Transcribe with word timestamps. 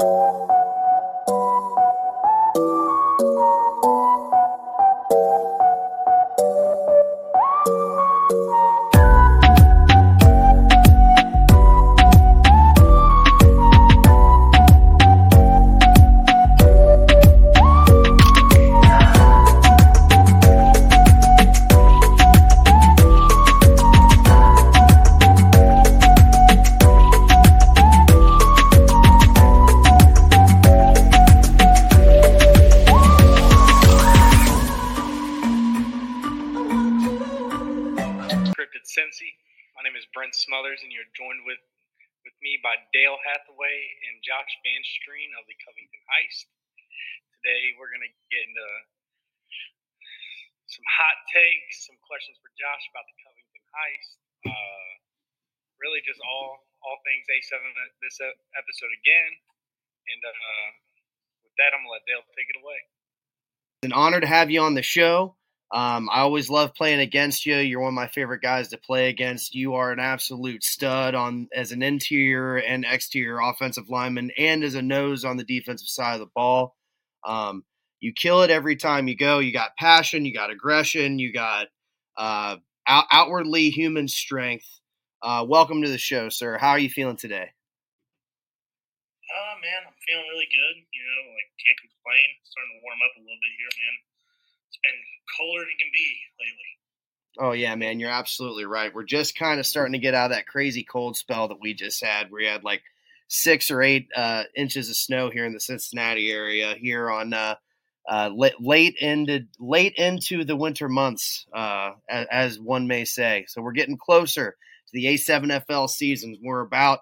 Cincy. 0.00 0.33
Uh, 54.44 54.90
really, 55.80 56.00
just 56.04 56.20
all 56.20 56.64
all 56.84 57.00
things 57.04 57.24
A7 57.32 57.56
this 58.04 58.20
episode 58.20 58.92
again. 59.00 59.32
And 60.04 60.20
uh, 60.20 60.66
with 61.44 61.54
that, 61.56 61.72
I'm 61.72 61.80
gonna 61.80 61.96
let 61.96 62.04
Dale 62.04 62.24
take 62.36 62.52
it 62.52 62.60
away. 62.60 62.80
It's 63.82 63.92
an 63.92 63.96
honor 63.96 64.20
to 64.20 64.26
have 64.26 64.50
you 64.50 64.60
on 64.60 64.74
the 64.74 64.82
show. 64.82 65.36
Um, 65.72 66.08
I 66.12 66.20
always 66.20 66.50
love 66.50 66.74
playing 66.74 67.00
against 67.00 67.46
you. 67.46 67.56
You're 67.56 67.80
one 67.80 67.88
of 67.88 67.94
my 67.94 68.06
favorite 68.06 68.42
guys 68.42 68.68
to 68.68 68.78
play 68.78 69.08
against. 69.08 69.54
You 69.54 69.74
are 69.74 69.90
an 69.90 69.98
absolute 69.98 70.62
stud 70.62 71.14
on 71.14 71.48
as 71.54 71.72
an 71.72 71.82
interior 71.82 72.56
and 72.56 72.84
exterior 72.88 73.40
offensive 73.40 73.88
lineman, 73.88 74.30
and 74.38 74.62
as 74.62 74.74
a 74.74 74.82
nose 74.82 75.24
on 75.24 75.36
the 75.36 75.44
defensive 75.44 75.88
side 75.88 76.14
of 76.14 76.20
the 76.20 76.30
ball. 76.34 76.76
Um, 77.24 77.64
you 78.00 78.12
kill 78.12 78.42
it 78.42 78.50
every 78.50 78.76
time 78.76 79.08
you 79.08 79.16
go. 79.16 79.38
You 79.38 79.52
got 79.52 79.76
passion, 79.76 80.26
you 80.26 80.34
got 80.34 80.50
aggression, 80.50 81.18
you 81.18 81.32
got 81.32 81.68
uh, 82.16 82.56
out- 82.86 83.08
outwardly 83.10 83.70
human 83.70 84.08
strength. 84.08 84.68
Uh, 85.22 85.44
welcome 85.48 85.82
to 85.82 85.88
the 85.88 85.98
show, 85.98 86.28
sir. 86.28 86.58
How 86.58 86.70
are 86.70 86.78
you 86.78 86.90
feeling 86.90 87.16
today? 87.16 87.48
Uh, 89.24 89.54
man, 89.60 89.88
I'm 89.88 89.96
feeling 90.06 90.28
really 90.28 90.48
good. 90.52 90.76
You 90.92 91.02
know, 91.02 91.20
like 91.32 91.48
can't 91.64 91.80
complain. 91.80 92.28
Starting 92.44 92.72
to 92.76 92.80
warm 92.84 93.00
up 93.00 93.16
a 93.16 93.20
little 93.24 93.40
bit 93.40 93.54
here, 93.56 93.72
man 93.72 93.96
it's 94.74 94.80
been 94.82 95.00
colder 95.36 95.60
than 95.60 95.68
it 95.68 95.78
can 95.78 95.90
be 95.92 96.16
lately. 96.40 96.70
Oh 97.38 97.52
yeah, 97.52 97.74
man, 97.74 97.98
you're 97.98 98.10
absolutely 98.10 98.64
right. 98.64 98.94
We're 98.94 99.04
just 99.04 99.36
kind 99.36 99.58
of 99.58 99.66
starting 99.66 99.92
to 99.92 99.98
get 99.98 100.14
out 100.14 100.30
of 100.30 100.36
that 100.36 100.46
crazy 100.46 100.84
cold 100.84 101.16
spell 101.16 101.48
that 101.48 101.60
we 101.60 101.74
just 101.74 102.04
had. 102.04 102.30
We 102.30 102.46
had 102.46 102.64
like 102.64 102.82
six 103.28 103.70
or 103.70 103.82
eight 103.82 104.08
uh, 104.14 104.44
inches 104.56 104.88
of 104.88 104.96
snow 104.96 105.30
here 105.30 105.44
in 105.44 105.52
the 105.52 105.60
Cincinnati 105.60 106.30
area 106.30 106.74
here 106.78 107.10
on 107.10 107.32
uh, 107.32 107.56
uh, 108.10 108.30
late, 108.34 108.60
late 108.60 108.96
into 109.00 109.46
late 109.58 109.94
into 109.96 110.44
the 110.44 110.56
winter 110.56 110.88
months, 110.88 111.46
uh, 111.54 111.92
as, 112.08 112.26
as, 112.30 112.60
one 112.60 112.86
may 112.86 113.04
say. 113.04 113.46
So 113.48 113.62
we're 113.62 113.72
getting 113.72 113.96
closer 113.96 114.50
to 114.50 114.90
the 114.92 115.06
A7FL 115.06 115.88
season. 115.88 116.36
We're 116.42 116.60
about, 116.60 117.00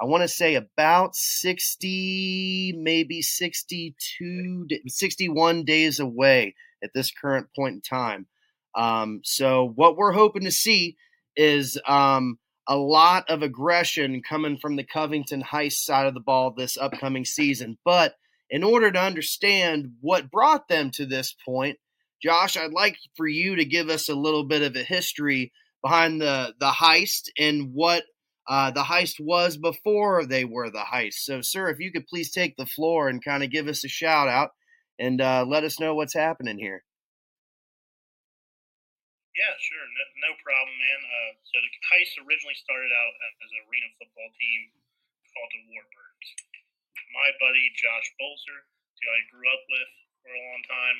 I 0.00 0.04
want 0.04 0.22
to 0.22 0.28
say, 0.28 0.56
about 0.56 1.16
sixty, 1.16 2.74
maybe 2.76 3.22
62, 3.22 4.66
61 4.86 5.64
days 5.64 6.00
away 6.00 6.54
at 6.82 6.90
this 6.94 7.10
current 7.10 7.48
point 7.56 7.76
in 7.76 7.80
time. 7.80 8.26
Um, 8.74 9.20
so 9.24 9.72
what 9.74 9.96
we're 9.96 10.12
hoping 10.12 10.44
to 10.44 10.50
see 10.50 10.96
is 11.36 11.78
um, 11.86 12.38
a 12.68 12.76
lot 12.76 13.28
of 13.28 13.42
aggression 13.42 14.22
coming 14.22 14.58
from 14.58 14.76
the 14.76 14.84
Covington 14.84 15.42
Heist 15.42 15.84
side 15.84 16.06
of 16.06 16.14
the 16.14 16.20
ball 16.20 16.52
this 16.52 16.78
upcoming 16.78 17.24
season. 17.24 17.78
But 17.84 18.16
in 18.52 18.62
order 18.62 18.92
to 18.92 19.00
understand 19.00 19.92
what 20.02 20.30
brought 20.30 20.68
them 20.68 20.90
to 20.92 21.06
this 21.06 21.34
point, 21.44 21.78
Josh, 22.22 22.56
I'd 22.56 22.70
like 22.70 22.98
for 23.16 23.26
you 23.26 23.56
to 23.56 23.64
give 23.64 23.88
us 23.88 24.10
a 24.10 24.14
little 24.14 24.44
bit 24.44 24.60
of 24.60 24.76
a 24.76 24.84
history 24.84 25.50
behind 25.82 26.20
the 26.20 26.54
the 26.60 26.70
heist 26.70 27.32
and 27.40 27.72
what 27.72 28.04
uh, 28.46 28.70
the 28.70 28.84
heist 28.84 29.16
was 29.18 29.56
before 29.56 30.26
they 30.26 30.44
were 30.44 30.68
the 30.68 30.84
heist. 30.84 31.24
So, 31.24 31.40
sir, 31.40 31.70
if 31.70 31.80
you 31.80 31.90
could 31.90 32.06
please 32.06 32.30
take 32.30 32.54
the 32.56 32.68
floor 32.68 33.08
and 33.08 33.24
kind 33.24 33.42
of 33.42 33.50
give 33.50 33.66
us 33.66 33.84
a 33.84 33.88
shout 33.88 34.28
out 34.28 34.50
and 34.98 35.20
uh, 35.20 35.46
let 35.48 35.64
us 35.64 35.80
know 35.80 35.94
what's 35.94 36.14
happening 36.14 36.58
here. 36.58 36.84
Yeah, 39.32 39.56
sure, 39.64 39.80
no, 39.80 40.28
no 40.28 40.32
problem, 40.44 40.76
man. 40.76 41.00
Uh, 41.08 41.32
so 41.40 41.56
the 41.56 41.72
heist 41.88 42.20
originally 42.20 42.58
started 42.60 42.92
out 42.92 43.14
as 43.40 43.48
an 43.48 43.64
arena 43.64 43.88
football 43.96 44.28
team 44.36 44.60
called 45.32 45.50
the 45.56 45.62
Warbirds. 45.72 46.51
My 47.12 47.28
buddy 47.40 47.72
Josh 47.76 48.08
Bolzer, 48.16 48.68
who 48.68 49.06
I 49.08 49.20
grew 49.28 49.46
up 49.48 49.64
with 49.68 49.90
for 50.22 50.30
a 50.32 50.42
long 50.52 50.62
time, 50.64 50.98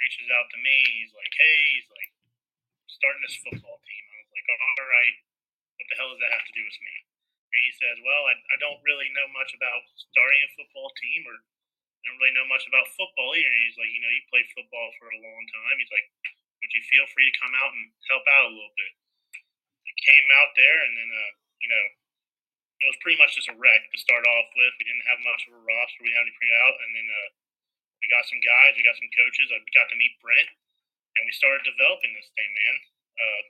reaches 0.00 0.28
out 0.32 0.48
to 0.52 0.58
me. 0.60 0.76
He's 1.02 1.14
like, 1.16 1.32
"Hey, 1.36 1.58
he's 1.76 1.88
like 1.90 2.10
starting 2.88 3.22
this 3.24 3.38
football 3.40 3.78
team." 3.84 4.04
I 4.12 4.16
was 4.24 4.30
like, 4.32 4.48
"All 4.52 4.86
right, 4.86 5.16
what 5.76 5.86
the 5.88 5.96
hell 5.96 6.10
does 6.12 6.22
that 6.22 6.34
have 6.36 6.46
to 6.46 6.56
do 6.56 6.64
with 6.64 6.78
me?" 6.80 6.94
And 7.52 7.60
he 7.64 7.72
says, 7.76 7.96
"Well, 8.04 8.24
I, 8.28 8.34
I 8.52 8.56
don't 8.60 8.80
really 8.84 9.08
know 9.12 9.28
much 9.32 9.52
about 9.56 9.84
starting 9.96 10.40
a 10.44 10.50
football 10.56 10.92
team 11.00 11.24
or 11.28 11.36
I 12.06 12.14
don't 12.14 12.22
really 12.22 12.38
know 12.38 12.46
much 12.46 12.62
about 12.70 12.86
football 12.94 13.34
either. 13.34 13.50
And 13.50 13.64
he's 13.66 13.74
like, 13.74 13.90
you 13.90 13.98
know, 13.98 14.06
you 14.06 14.22
played 14.30 14.46
football 14.54 14.94
for 14.94 15.10
a 15.10 15.18
long 15.18 15.42
time. 15.50 15.74
He's 15.74 15.90
like, 15.90 16.06
would 16.62 16.70
you 16.70 16.82
feel 16.86 17.06
free 17.10 17.26
to 17.26 17.40
come 17.42 17.50
out 17.58 17.74
and 17.74 17.90
help 18.06 18.22
out 18.30 18.46
a 18.46 18.54
little 18.54 18.74
bit? 18.78 18.92
I 19.34 19.92
came 20.06 20.28
out 20.38 20.54
there, 20.54 20.78
and 20.86 20.92
then, 20.94 21.10
uh, 21.10 21.32
you 21.58 21.68
know, 21.70 21.84
it 22.80 22.86
was 22.86 22.98
pretty 23.00 23.16
much 23.16 23.32
just 23.36 23.48
a 23.52 23.56
wreck 23.56 23.82
to 23.88 23.98
start 23.98 24.24
off 24.24 24.48
with. 24.52 24.72
We 24.76 24.86
didn't 24.86 25.08
have 25.08 25.20
much 25.24 25.42
of 25.48 25.56
a 25.56 25.62
roster. 25.62 26.00
We 26.04 26.12
didn't 26.12 26.22
have 26.24 26.32
out, 26.60 26.76
and 26.76 26.90
then 26.92 27.08
uh, 27.08 27.28
we 28.00 28.06
got 28.12 28.28
some 28.28 28.42
guys, 28.44 28.76
we 28.76 28.84
got 28.84 28.98
some 29.00 29.12
coaches. 29.16 29.48
We 29.48 29.72
got 29.72 29.88
to 29.88 29.96
meet 29.96 30.12
Brent, 30.20 30.50
and 31.16 31.22
we 31.24 31.32
started 31.32 31.64
developing 31.64 32.12
this 32.12 32.28
thing, 32.36 32.50
man. 32.52 32.76
Uh, 33.16 33.42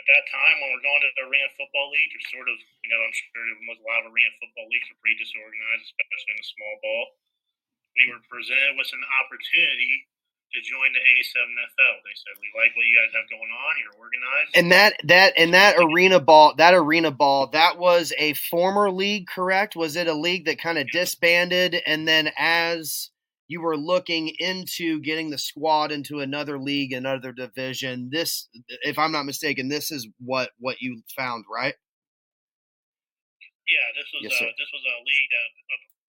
at 0.00 0.06
that 0.08 0.24
time, 0.32 0.56
when 0.64 0.72
we're 0.72 0.86
going 0.88 1.04
to 1.04 1.12
the 1.20 1.28
Arena 1.28 1.52
Football 1.60 1.92
League, 1.92 2.12
or 2.16 2.22
sort 2.32 2.48
of, 2.48 2.56
you 2.56 2.88
know, 2.88 3.00
I'm 3.04 3.12
sure 3.12 3.44
most 3.68 3.84
a 3.84 3.86
of 4.00 4.08
Arena 4.08 4.32
Football 4.40 4.72
Leagues 4.72 4.88
are 4.88 4.96
pretty 5.04 5.20
disorganized, 5.20 5.92
especially 5.92 6.32
in 6.32 6.40
the 6.40 6.48
small 6.48 6.74
ball 6.80 7.04
we 7.96 8.08
were 8.08 8.22
presented 8.28 8.76
with 8.76 8.88
an 8.92 9.04
opportunity 9.20 10.08
to 10.54 10.60
join 10.60 10.92
the 10.92 11.00
A7FL. 11.00 11.96
They 12.04 12.16
said, 12.16 12.34
"We 12.40 12.48
like 12.56 12.76
what 12.76 12.84
you 12.84 12.94
guys 12.94 13.12
have 13.14 13.28
going 13.30 13.50
on. 13.50 13.72
You're 13.80 13.98
organized." 13.98 14.56
And 14.56 14.72
that 14.72 14.94
that 15.04 15.32
and 15.36 15.54
that 15.54 15.76
arena 15.78 16.20
ball, 16.20 16.54
that 16.56 16.74
arena 16.74 17.10
ball, 17.10 17.48
that 17.48 17.78
was 17.78 18.12
a 18.18 18.34
former 18.34 18.90
league, 18.90 19.26
correct? 19.26 19.76
Was 19.76 19.96
it 19.96 20.08
a 20.08 20.14
league 20.14 20.44
that 20.46 20.60
kind 20.60 20.78
of 20.78 20.86
disbanded, 20.90 21.80
and 21.86 22.06
then 22.06 22.30
as 22.36 23.10
you 23.48 23.60
were 23.60 23.76
looking 23.76 24.28
into 24.38 25.00
getting 25.00 25.30
the 25.30 25.38
squad 25.38 25.92
into 25.92 26.20
another 26.20 26.58
league, 26.58 26.92
another 26.92 27.32
division, 27.32 28.08
this, 28.10 28.48
if 28.80 28.98
I'm 28.98 29.12
not 29.12 29.28
mistaken, 29.28 29.68
this 29.68 29.90
is 29.90 30.08
what 30.20 30.50
what 30.58 30.80
you 30.80 31.02
found, 31.16 31.44
right? 31.52 31.74
Yeah, 33.68 33.88
this 33.96 34.08
was 34.12 34.22
yes, 34.24 34.36
uh, 34.40 34.52
this 34.56 34.70
was 34.72 34.84
a 34.84 34.96
league 35.04 35.30
that 35.32 35.48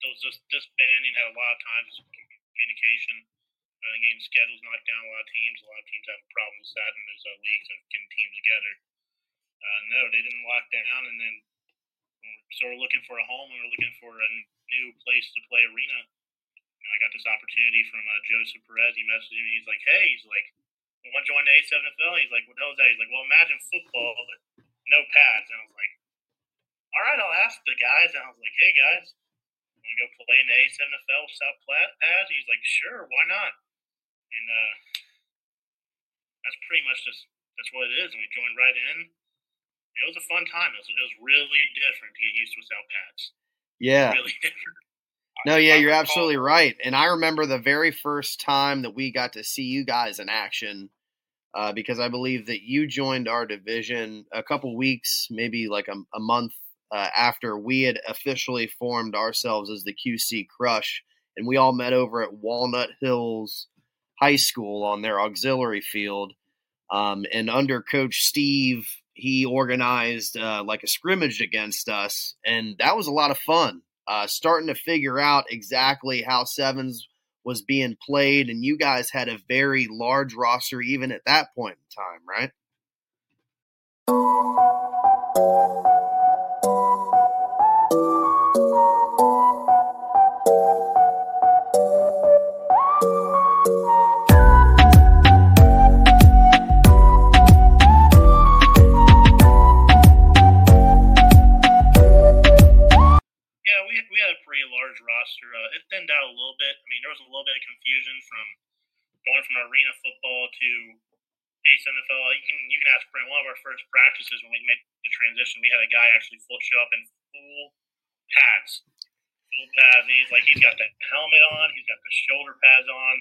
was 0.03 0.19
just 0.19 0.39
disbanding 0.51 1.15
had 1.15 1.31
a 1.31 1.35
lot 1.35 1.51
of 1.55 1.59
times 1.63 1.95
communication. 2.51 3.23
Uh, 3.83 3.95
getting 3.99 4.23
schedules 4.23 4.63
knocked 4.63 4.87
down 4.87 5.03
a 5.03 5.11
lot 5.11 5.27
of 5.27 5.29
teams. 5.29 5.59
A 5.59 5.67
lot 5.67 5.83
of 5.83 5.87
teams 5.91 6.07
have 6.07 6.23
problems 6.31 6.71
with 6.71 6.77
that, 6.79 6.91
and 6.95 7.03
there's 7.03 7.25
uh, 7.27 7.35
leagues 7.43 7.67
of 7.67 7.79
getting 7.91 8.11
teams 8.15 8.35
together. 8.39 8.73
Uh, 9.59 9.79
no, 9.91 10.01
they 10.07 10.23
didn't 10.23 10.47
lock 10.47 10.65
down, 10.71 11.01
and 11.07 11.17
then 11.19 11.35
so 12.55 12.71
we're 12.71 12.79
looking 12.79 13.03
for 13.03 13.19
a 13.19 13.25
home, 13.27 13.51
and 13.51 13.59
we're 13.59 13.73
looking 13.75 13.95
for 13.99 14.15
a 14.15 14.29
new 14.71 14.87
place 15.03 15.27
to 15.35 15.43
play 15.51 15.67
arena. 15.67 15.99
You 16.55 16.83
know, 16.87 16.91
I 16.95 16.99
got 17.03 17.11
this 17.11 17.27
opportunity 17.27 17.83
from 17.91 18.03
uh, 18.07 18.19
Joseph 18.23 18.63
Perez. 18.63 18.95
He 18.95 19.03
messaged 19.03 19.35
me. 19.35 19.59
He's 19.59 19.67
like, 19.67 19.83
"Hey, 19.83 20.15
he's 20.15 20.27
like, 20.27 20.47
I 21.03 21.11
want 21.11 21.27
to 21.27 21.31
join 21.31 21.43
the 21.43 21.53
A7FL." 21.59 22.23
He's 22.23 22.31
like, 22.31 22.47
"What 22.47 22.55
the 22.55 22.63
hell 22.63 22.71
is 22.71 22.79
that?" 22.79 22.87
He's 22.87 23.01
like, 23.03 23.11
"Well, 23.11 23.27
imagine 23.27 23.59
football, 23.67 24.15
but 24.15 24.39
no 24.87 24.99
pads." 25.11 25.47
And 25.51 25.59
I 25.59 25.63
was 25.67 25.75
like, 25.75 25.93
"All 26.95 27.03
right, 27.03 27.19
I'll 27.19 27.39
ask 27.43 27.59
the 27.67 27.75
guys." 27.75 28.15
And 28.15 28.23
I 28.23 28.31
was 28.31 28.39
like, 28.39 28.55
"Hey, 28.55 28.71
guys." 28.71 29.11
want 29.83 29.99
to 29.99 29.99
go 29.99 30.23
play 30.23 30.39
in 30.39 30.47
the 30.47 30.57
A7FL 30.63 31.27
South 31.35 31.59
Platte 31.67 31.93
pads? 31.99 32.31
He's 32.31 32.47
like, 32.47 32.63
sure, 32.63 33.03
why 33.03 33.23
not? 33.27 33.51
And 34.33 34.45
uh, 34.49 34.73
that's 36.43 36.59
pretty 36.65 36.83
much 36.89 36.99
just 37.05 37.29
that's 37.57 37.71
what 37.71 37.89
it 37.89 37.95
is. 38.01 38.11
And 38.11 38.19
we 38.19 38.27
joined 38.33 38.57
right 38.57 38.77
in. 38.93 38.97
It 39.93 40.09
was 40.09 40.17
a 40.17 40.25
fun 40.25 40.43
time. 40.49 40.73
It 40.73 40.81
was, 40.81 40.89
it 40.89 41.05
was 41.05 41.15
really 41.21 41.63
different 41.77 42.17
to 42.17 42.21
get 42.21 42.33
used 42.33 42.53
to 42.57 42.59
without 42.65 42.85
pads. 42.89 43.21
Yeah. 43.77 44.09
Really 44.17 44.37
different. 44.41 44.77
No, 45.45 45.57
yeah, 45.57 45.75
you're 45.75 45.91
absolutely 45.91 46.37
right. 46.37 46.75
And 46.83 46.95
I 46.95 47.05
remember 47.05 47.45
the 47.45 47.59
very 47.59 47.91
first 47.91 48.39
time 48.39 48.83
that 48.83 48.95
we 48.95 49.11
got 49.11 49.33
to 49.33 49.43
see 49.43 49.63
you 49.63 49.83
guys 49.83 50.19
in 50.19 50.29
action, 50.29 50.89
uh, 51.53 51.73
because 51.73 51.99
I 51.99 52.07
believe 52.07 52.47
that 52.47 52.63
you 52.63 52.87
joined 52.87 53.27
our 53.27 53.45
division 53.45 54.25
a 54.31 54.41
couple 54.41 54.75
weeks, 54.77 55.27
maybe 55.29 55.67
like 55.67 55.87
a, 55.87 55.95
a 56.15 56.19
month 56.19 56.53
uh, 56.91 57.09
after 57.15 57.57
we 57.57 57.81
had 57.83 57.99
officially 58.07 58.67
formed 58.67 59.15
ourselves 59.15 59.69
as 59.69 59.83
the 59.83 59.93
QC 59.93 60.47
Crush, 60.47 61.03
and 61.35 61.47
we 61.47 61.57
all 61.57 61.73
met 61.73 61.93
over 61.93 62.21
at 62.21 62.33
Walnut 62.33 62.89
Hills 63.01 63.67
High 64.23 64.37
School 64.37 64.85
on 64.85 65.01
their 65.01 65.19
auxiliary 65.19 65.81
field. 65.81 66.31
Um, 66.89 67.25
and 67.33 67.49
under 67.49 67.81
Coach 67.81 68.19
Steve, 68.21 68.87
he 69.13 69.45
organized 69.45 70.37
uh, 70.37 70.63
like 70.65 70.81
a 70.83 70.87
scrimmage 70.87 71.41
against 71.41 71.89
us, 71.89 72.35
and 72.45 72.77
that 72.79 72.95
was 72.95 73.07
a 73.07 73.11
lot 73.11 73.31
of 73.31 73.37
fun. 73.37 73.81
Uh, 74.07 74.25
starting 74.27 74.67
to 74.67 74.75
figure 74.75 75.19
out 75.19 75.45
exactly 75.49 76.21
how 76.21 76.45
sevens 76.45 77.05
was 77.43 77.61
being 77.63 77.97
played, 78.01 78.49
and 78.49 78.63
you 78.63 78.77
guys 78.77 79.09
had 79.11 79.27
a 79.27 79.39
very 79.49 79.89
large 79.91 80.33
roster 80.33 80.81
even 80.81 81.11
at 81.11 81.25
that 81.25 81.47
point 81.53 81.75
in 81.77 82.03
time, 82.03 82.21
right? 82.25 82.51
Pretty 104.53 104.69
large 104.69 105.01
roster. 105.01 105.49
Uh, 105.49 105.73
it 105.73 105.81
thinned 105.89 106.13
out 106.13 106.29
a 106.29 106.37
little 106.37 106.53
bit. 106.61 106.77
I 106.77 106.85
mean, 106.93 107.01
there 107.01 107.09
was 107.09 107.17
a 107.25 107.29
little 107.33 107.41
bit 107.41 107.57
of 107.57 107.65
confusion 107.65 108.13
from 108.21 108.45
going 109.25 109.41
from 109.49 109.65
arena 109.65 109.89
football 109.97 110.45
to 110.45 110.69
A7FL. 111.65 112.37
You 112.37 112.45
can 112.45 112.59
you 112.69 112.77
can 112.77 112.89
ask 112.93 113.01
Brent. 113.09 113.33
One 113.33 113.41
of 113.41 113.49
our 113.49 113.57
first 113.65 113.81
practices 113.89 114.45
when 114.45 114.53
we 114.53 114.61
made 114.69 114.77
the 115.01 115.09
transition, 115.09 115.57
we 115.57 115.73
had 115.73 115.81
a 115.81 115.89
guy 115.89 116.05
actually 116.13 116.37
full, 116.45 116.61
show 116.61 116.77
up 116.85 116.93
in 116.93 117.01
full 117.33 117.73
pads, 118.29 118.85
full 119.49 119.69
pads, 119.73 120.05
and 120.05 120.13
he's 120.21 120.29
like, 120.29 120.45
he's 120.45 120.61
got 120.61 120.77
the 120.77 120.85
helmet 121.09 121.43
on, 121.57 121.73
he's 121.73 121.89
got 121.89 121.97
the 121.97 122.13
shoulder 122.29 122.53
pads 122.61 122.85
on. 122.85 123.15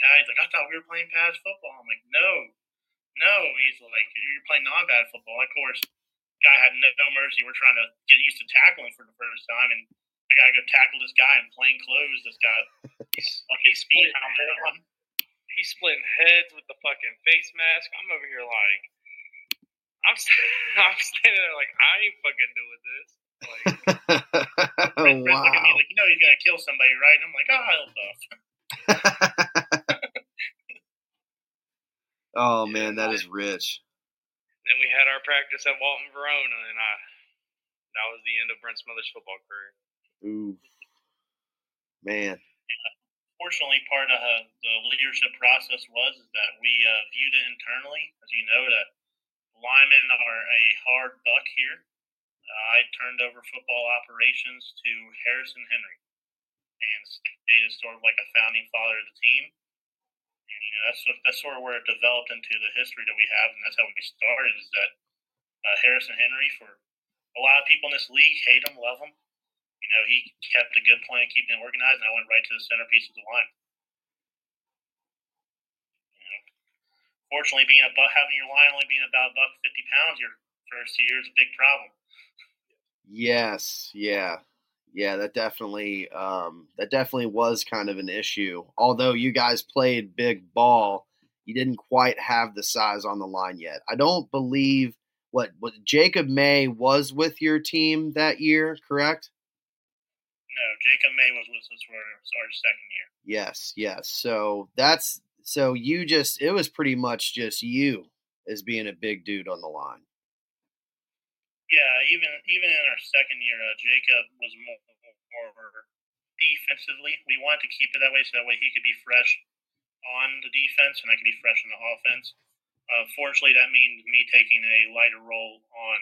He's 0.00 0.30
like, 0.32 0.40
I 0.40 0.48
thought 0.48 0.72
we 0.72 0.80
were 0.80 0.88
playing 0.88 1.12
pads 1.12 1.36
football. 1.44 1.84
I'm 1.84 1.84
like, 1.84 2.00
no, 2.08 2.48
no. 3.20 3.36
He's 3.60 3.76
like, 3.76 4.08
you're 4.16 4.48
playing 4.48 4.64
non-pad 4.64 5.12
football. 5.12 5.36
Of 5.36 5.52
course, 5.52 5.84
guy 6.40 6.56
had 6.64 6.72
no 6.80 7.06
mercy. 7.12 7.44
We're 7.44 7.60
trying 7.60 7.76
to 7.76 7.92
get 8.08 8.24
used 8.24 8.40
to 8.40 8.48
tackling 8.48 8.96
for 8.96 9.04
the 9.04 9.12
first 9.20 9.44
time, 9.52 9.68
and 9.68 9.84
I 10.32 10.34
gotta 10.40 10.56
go 10.56 10.64
tackle 10.72 11.00
this 11.04 11.12
guy 11.12 11.36
in 11.44 11.52
plain 11.52 11.76
clothes. 11.84 12.24
This 12.24 12.40
guy, 12.40 12.56
He's, 13.12 13.28
fucking 13.52 13.68
he's 13.68 13.84
speed 13.84 14.08
splitting 14.08 14.16
helmet 14.16 14.48
on. 14.72 14.74
he's 15.52 15.68
splitting 15.76 16.06
heads 16.24 16.50
with 16.56 16.64
the 16.72 16.76
fucking 16.80 17.16
face 17.28 17.52
mask. 17.52 17.92
I'm 17.92 18.08
over 18.16 18.24
here 18.24 18.40
like, 18.48 18.84
I'm 20.08 20.16
st- 20.16 20.40
I'm 20.88 20.96
standing 20.96 21.36
there 21.36 21.52
like 21.60 21.72
I 21.76 21.92
ain't 22.08 22.16
fucking 22.24 22.52
doing 22.56 22.80
this. 22.88 23.10
Like, 23.44 23.64
Brent, 24.96 25.20
Brent's 25.20 25.44
looking 25.44 25.60
at 25.60 25.66
me 25.68 25.76
wow. 25.76 25.76
like, 25.76 25.90
you 25.92 25.96
know, 26.00 26.08
he's 26.08 26.22
gonna 26.24 26.40
kill 26.40 26.56
somebody, 26.56 26.94
right? 26.96 27.18
And 27.20 27.28
I'm 27.28 27.36
like, 27.36 27.50
oh, 27.52 27.64
hell 27.68 27.86
no. 27.92 28.08
oh 32.40 32.62
man, 32.72 32.96
that 32.96 33.12
is 33.12 33.28
rich. 33.28 33.84
then 34.64 34.80
we 34.80 34.88
had 34.88 35.10
our 35.12 35.20
practice 35.28 35.66
at 35.68 35.76
Walton 35.76 36.08
Verona, 36.16 36.58
and 36.72 36.78
I 36.80 36.92
that 37.92 38.08
was 38.08 38.24
the 38.24 38.40
end 38.40 38.48
of 38.48 38.56
Brent 38.64 38.80
Smothers' 38.80 39.10
football 39.12 39.36
career. 39.44 39.76
Ooh, 40.22 40.54
man. 42.06 42.38
Fortunately, 43.42 43.82
part 43.90 44.06
of 44.06 44.22
uh, 44.22 44.42
the 44.62 44.74
leadership 44.86 45.34
process 45.34 45.82
was 45.90 46.14
is 46.14 46.30
that 46.30 46.52
we 46.62 46.70
uh, 46.86 47.02
viewed 47.10 47.34
it 47.34 47.44
internally. 47.50 48.14
As 48.22 48.30
you 48.30 48.46
know, 48.46 48.62
that 48.70 48.86
linemen 49.58 50.06
are 50.14 50.42
a 50.46 50.62
hard 50.86 51.12
buck 51.26 51.46
here. 51.58 51.82
Uh, 52.46 52.64
I 52.78 52.86
turned 52.94 53.18
over 53.18 53.42
football 53.42 53.84
operations 53.98 54.62
to 54.86 54.92
Harrison 55.26 55.66
Henry, 55.74 55.98
and 55.98 57.00
stayed 57.02 57.66
as 57.66 57.82
sort 57.82 57.98
of 57.98 58.06
like 58.06 58.18
a 58.18 58.30
founding 58.38 58.70
father 58.70 59.02
of 59.02 59.06
the 59.10 59.18
team. 59.18 59.42
And 59.50 60.60
you 60.62 60.72
know, 60.78 60.82
that's 60.86 61.02
that's 61.26 61.42
sort 61.42 61.58
of 61.58 61.66
where 61.66 61.82
it 61.82 61.86
developed 61.86 62.30
into 62.30 62.54
the 62.62 62.78
history 62.78 63.02
that 63.10 63.18
we 63.18 63.26
have, 63.42 63.50
and 63.58 63.62
that's 63.66 63.78
how 63.78 63.90
we 63.90 64.06
started. 64.06 64.54
Is 64.54 64.70
that 64.70 64.90
uh, 65.66 65.76
Harrison 65.82 66.14
Henry 66.14 66.46
for 66.62 66.70
a 66.70 67.40
lot 67.42 67.58
of 67.58 67.66
people 67.66 67.90
in 67.90 67.96
this 67.98 68.06
league 68.06 68.38
hate 68.46 68.62
him, 68.70 68.78
love 68.78 69.02
him. 69.02 69.10
You 69.82 69.88
know, 69.90 70.02
he 70.08 70.18
kept 70.54 70.72
a 70.78 70.82
good 70.86 71.02
plan, 71.04 71.26
keeping 71.34 71.58
it 71.58 71.62
organized, 71.62 72.00
and 72.00 72.08
I 72.08 72.14
went 72.14 72.30
right 72.30 72.44
to 72.46 72.54
the 72.54 72.64
centerpiece 72.64 73.10
of 73.10 73.14
the 73.18 73.26
line. 73.26 73.50
You 76.16 76.24
know, 76.24 76.40
fortunately, 77.34 77.66
being 77.68 77.84
a 77.84 77.92
buck, 77.92 78.12
having 78.14 78.38
your 78.38 78.48
line 78.48 78.72
only 78.72 78.88
being 78.88 79.04
about 79.06 79.34
buck 79.36 79.52
fifty 79.62 79.84
pounds 79.92 80.22
your 80.22 80.32
first 80.70 80.96
year 81.02 81.20
is 81.20 81.28
a 81.28 81.34
big 81.36 81.50
problem. 81.58 81.90
Yes, 83.08 83.90
yeah. 83.94 84.38
Yeah, 84.94 85.16
that 85.16 85.34
definitely 85.34 86.08
um 86.10 86.68
that 86.78 86.90
definitely 86.90 87.26
was 87.26 87.64
kind 87.64 87.90
of 87.90 87.98
an 87.98 88.08
issue. 88.10 88.64
Although 88.78 89.14
you 89.14 89.32
guys 89.32 89.62
played 89.62 90.16
big 90.16 90.52
ball, 90.54 91.08
you 91.46 91.54
didn't 91.54 91.76
quite 91.78 92.18
have 92.20 92.54
the 92.54 92.62
size 92.62 93.04
on 93.04 93.18
the 93.20 93.26
line 93.26 93.58
yet. 93.60 93.82
I 93.90 93.96
don't 93.96 94.30
believe 94.30 94.96
what 95.32 95.50
what 95.60 95.74
Jacob 95.84 96.28
May 96.28 96.68
was 96.68 97.12
with 97.12 97.42
your 97.42 97.58
team 97.60 98.12
that 98.14 98.40
year, 98.40 98.78
correct? 98.88 99.31
No, 100.52 100.66
Jacob 100.84 101.16
May 101.16 101.32
was 101.32 101.48
with 101.48 101.64
us 101.64 101.82
for 101.88 101.96
our 101.96 102.50
second 102.52 102.88
year. 102.92 103.08
Yes, 103.24 103.72
yes. 103.76 104.12
So 104.12 104.68
that's 104.76 105.20
so 105.42 105.72
you 105.72 106.04
just 106.04 106.40
it 106.40 106.52
was 106.52 106.68
pretty 106.68 106.94
much 106.94 107.34
just 107.34 107.62
you 107.62 108.12
as 108.46 108.62
being 108.62 108.86
a 108.86 108.92
big 108.92 109.24
dude 109.24 109.48
on 109.48 109.60
the 109.60 109.72
line. 109.72 110.04
Yeah, 111.72 111.92
even 112.12 112.28
even 112.52 112.68
in 112.68 112.84
our 112.92 113.00
second 113.00 113.40
year, 113.40 113.56
uh, 113.56 113.74
Jacob 113.80 114.28
was 114.36 114.52
more, 114.60 114.80
more 115.56 115.88
defensively. 116.36 117.16
We 117.24 117.40
wanted 117.40 117.64
to 117.64 117.72
keep 117.72 117.88
it 117.96 118.00
that 118.04 118.12
way 118.12 118.20
so 118.28 118.36
that 118.36 118.48
way 118.48 118.60
he 118.60 118.68
could 118.76 118.84
be 118.84 118.96
fresh 119.00 119.30
on 120.20 120.42
the 120.42 120.52
defense 120.52 121.00
and 121.00 121.08
I 121.08 121.16
could 121.16 121.28
be 121.28 121.38
fresh 121.40 121.62
on 121.64 121.72
the 121.72 121.80
offense. 121.96 122.34
Uh, 122.90 123.06
fortunately, 123.14 123.54
that 123.56 123.72
means 123.72 124.04
me 124.04 124.26
taking 124.28 124.60
a 124.60 124.92
lighter 124.92 125.22
role 125.22 125.62
on 125.72 125.98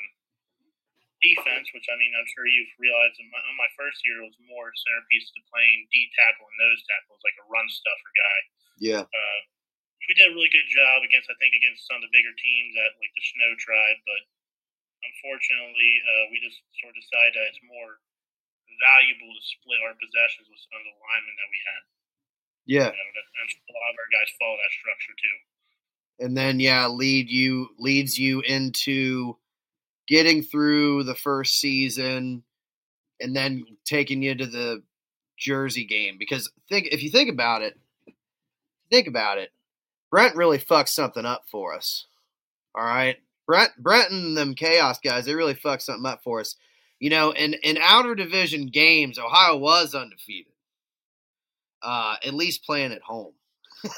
defense, 1.21 1.69
which 1.73 1.87
I 1.89 1.97
mean 2.01 2.13
I'm 2.17 2.29
sure 2.33 2.45
you've 2.49 2.75
realized. 2.81 3.17
In 3.21 3.29
my, 3.33 3.41
in 3.53 3.57
my 3.61 3.71
first 3.77 4.01
year, 4.09 4.25
was 4.25 4.37
more 4.49 4.73
centerpiece 4.73 5.29
to 5.37 5.41
playing 5.53 5.87
D 5.93 6.09
tackle 6.17 6.49
and 6.49 6.59
nose 6.61 6.83
tackle, 6.89 7.21
like 7.23 7.39
a 7.41 7.47
run 7.49 7.69
stuffer 7.69 8.13
guy. 8.17 8.39
Yeah. 8.81 9.05
Uh, 9.05 9.41
we 10.09 10.17
did 10.17 10.33
a 10.33 10.35
really 10.35 10.51
good 10.51 10.67
job 10.73 11.05
against, 11.07 11.31
I 11.31 11.37
think, 11.39 11.55
against 11.55 11.87
some 11.87 12.01
of 12.01 12.05
the 12.09 12.11
bigger 12.11 12.33
teams 12.35 12.73
at 12.81 12.97
like 12.99 13.13
the 13.15 13.25
Snow 13.31 13.53
Tribe, 13.61 14.01
but 14.09 14.23
unfortunately, 15.07 15.93
uh, 16.03 16.25
we 16.33 16.41
just 16.43 16.59
sort 16.83 16.93
of 16.93 16.99
decided 16.99 17.37
that 17.37 17.47
it's 17.53 17.63
more 17.69 18.01
valuable 18.81 19.31
to 19.31 19.43
split 19.45 19.81
our 19.85 19.95
possessions 20.01 20.49
with 20.49 20.61
some 20.67 20.81
of 20.81 20.87
the 20.89 20.97
linemen 20.99 21.37
that 21.37 21.51
we 21.53 21.61
had. 21.63 21.83
Yeah. 22.65 22.89
You 22.91 22.97
know, 22.97 23.09
and 23.45 23.49
a 23.49 23.73
lot 23.77 23.93
of 23.93 24.01
our 24.01 24.11
guys 24.11 24.29
follow 24.41 24.57
that 24.57 24.73
structure 24.73 25.15
too. 25.21 25.37
and 26.21 26.33
then 26.37 26.61
yeah 26.61 26.87
lead 26.87 27.29
you 27.31 27.69
leads 27.79 28.19
you 28.19 28.41
into 28.43 29.37
getting 30.11 30.43
through 30.43 31.05
the 31.05 31.15
first 31.15 31.59
season 31.59 32.43
and 33.21 33.35
then 33.35 33.65
taking 33.87 34.23
you 34.23 34.35
to 34.35 34.47
the 34.47 34.83
jersey 35.39 35.87
game 35.87 36.17
because 36.19 36.53
think 36.69 36.89
if 36.93 37.03
you 37.03 37.09
think 37.09 37.31
about 37.31 37.63
it 37.63 37.79
think 38.91 39.07
about 39.07 39.39
it 39.39 39.51
brent 40.11 40.37
really 40.37 40.59
fucked 40.59 40.91
something 40.91 41.25
up 41.25 41.45
for 41.51 41.75
us 41.75 42.07
all 42.75 42.85
right? 42.85 43.17
Brent 43.47 43.73
brent 43.79 44.13
and 44.13 44.37
them 44.37 44.55
chaos 44.55 44.99
guys 45.03 45.25
they 45.25 45.35
really 45.35 45.55
fucked 45.55 45.83
something 45.83 46.07
up 46.07 46.23
for 46.23 46.41
us. 46.41 46.57
You 47.01 47.11
know 47.11 47.33
in 47.33 47.55
in 47.55 47.79
outer 47.81 48.15
division 48.15 48.67
games 48.67 49.19
ohio 49.19 49.57
was 49.57 49.95
undefeated 49.95 50.53
uh 51.83 52.17
at 52.25 52.35
least 52.35 52.65
playing 52.65 52.93
at 52.93 53.03
home 53.03 53.33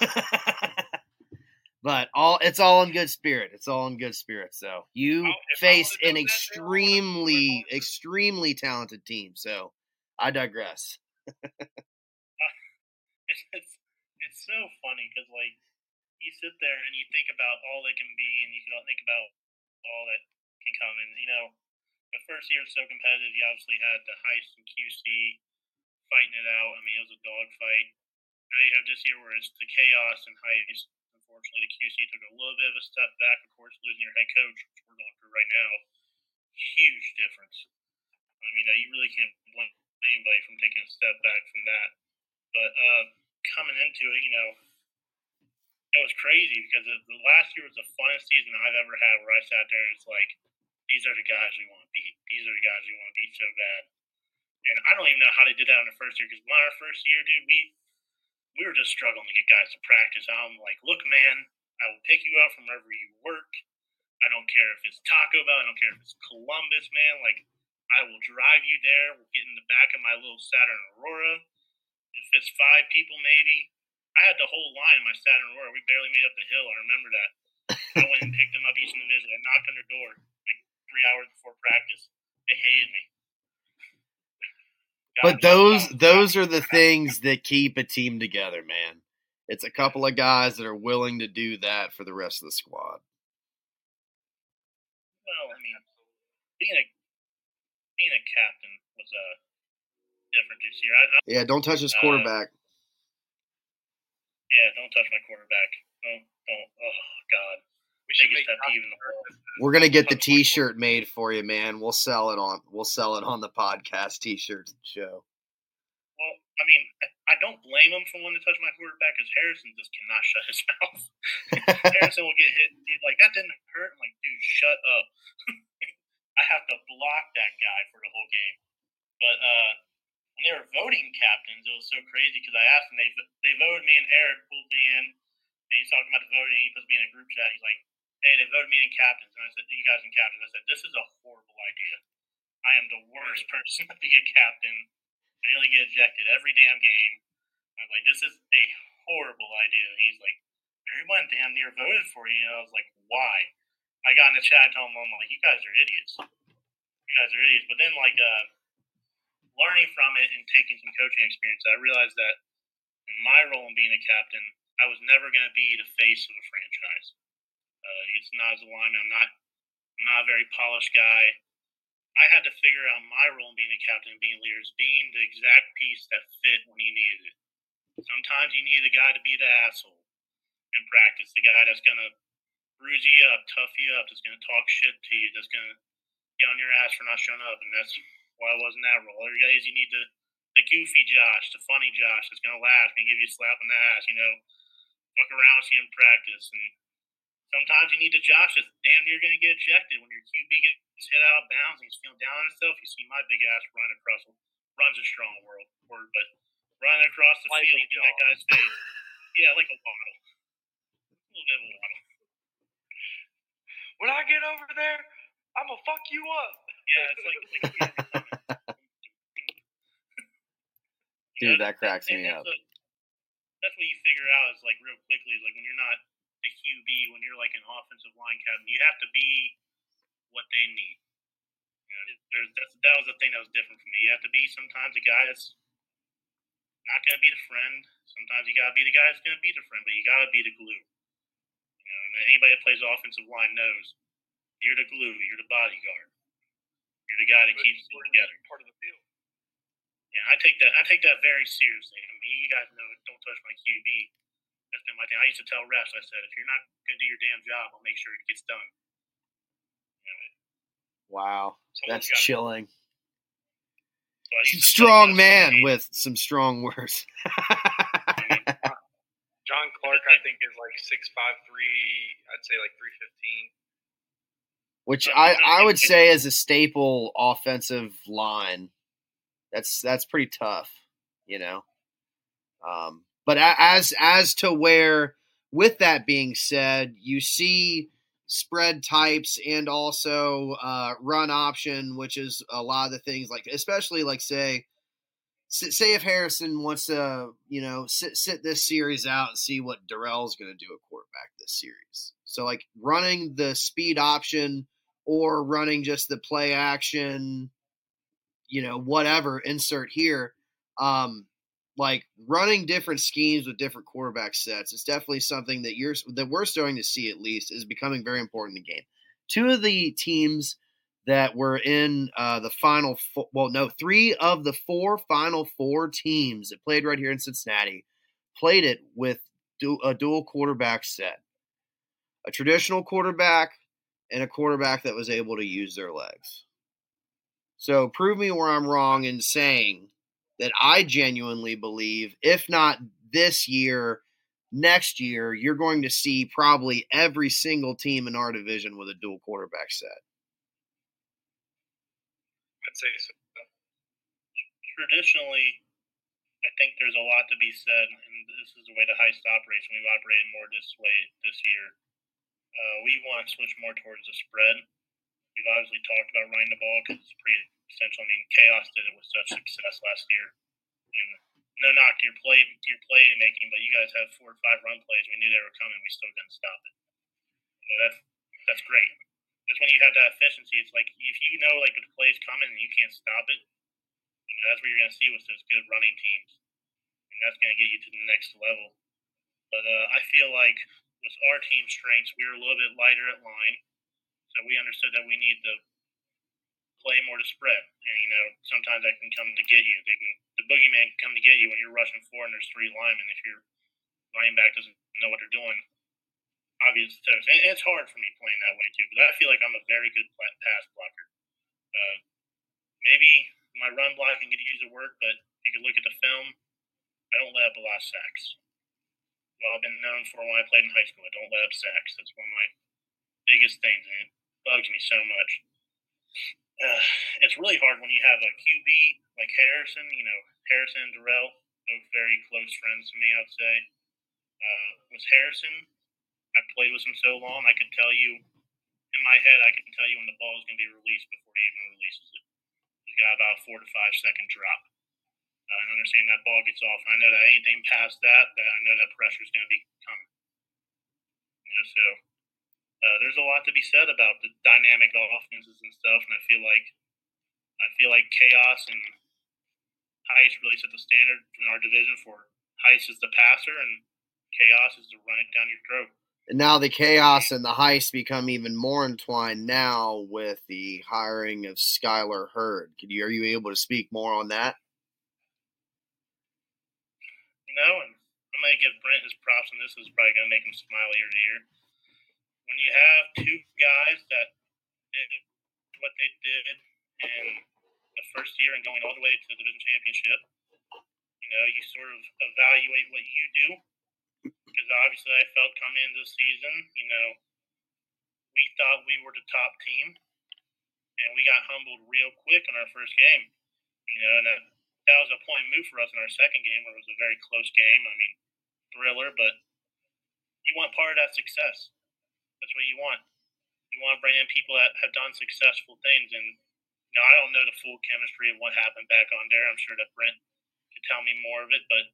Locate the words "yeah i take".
250.12-250.56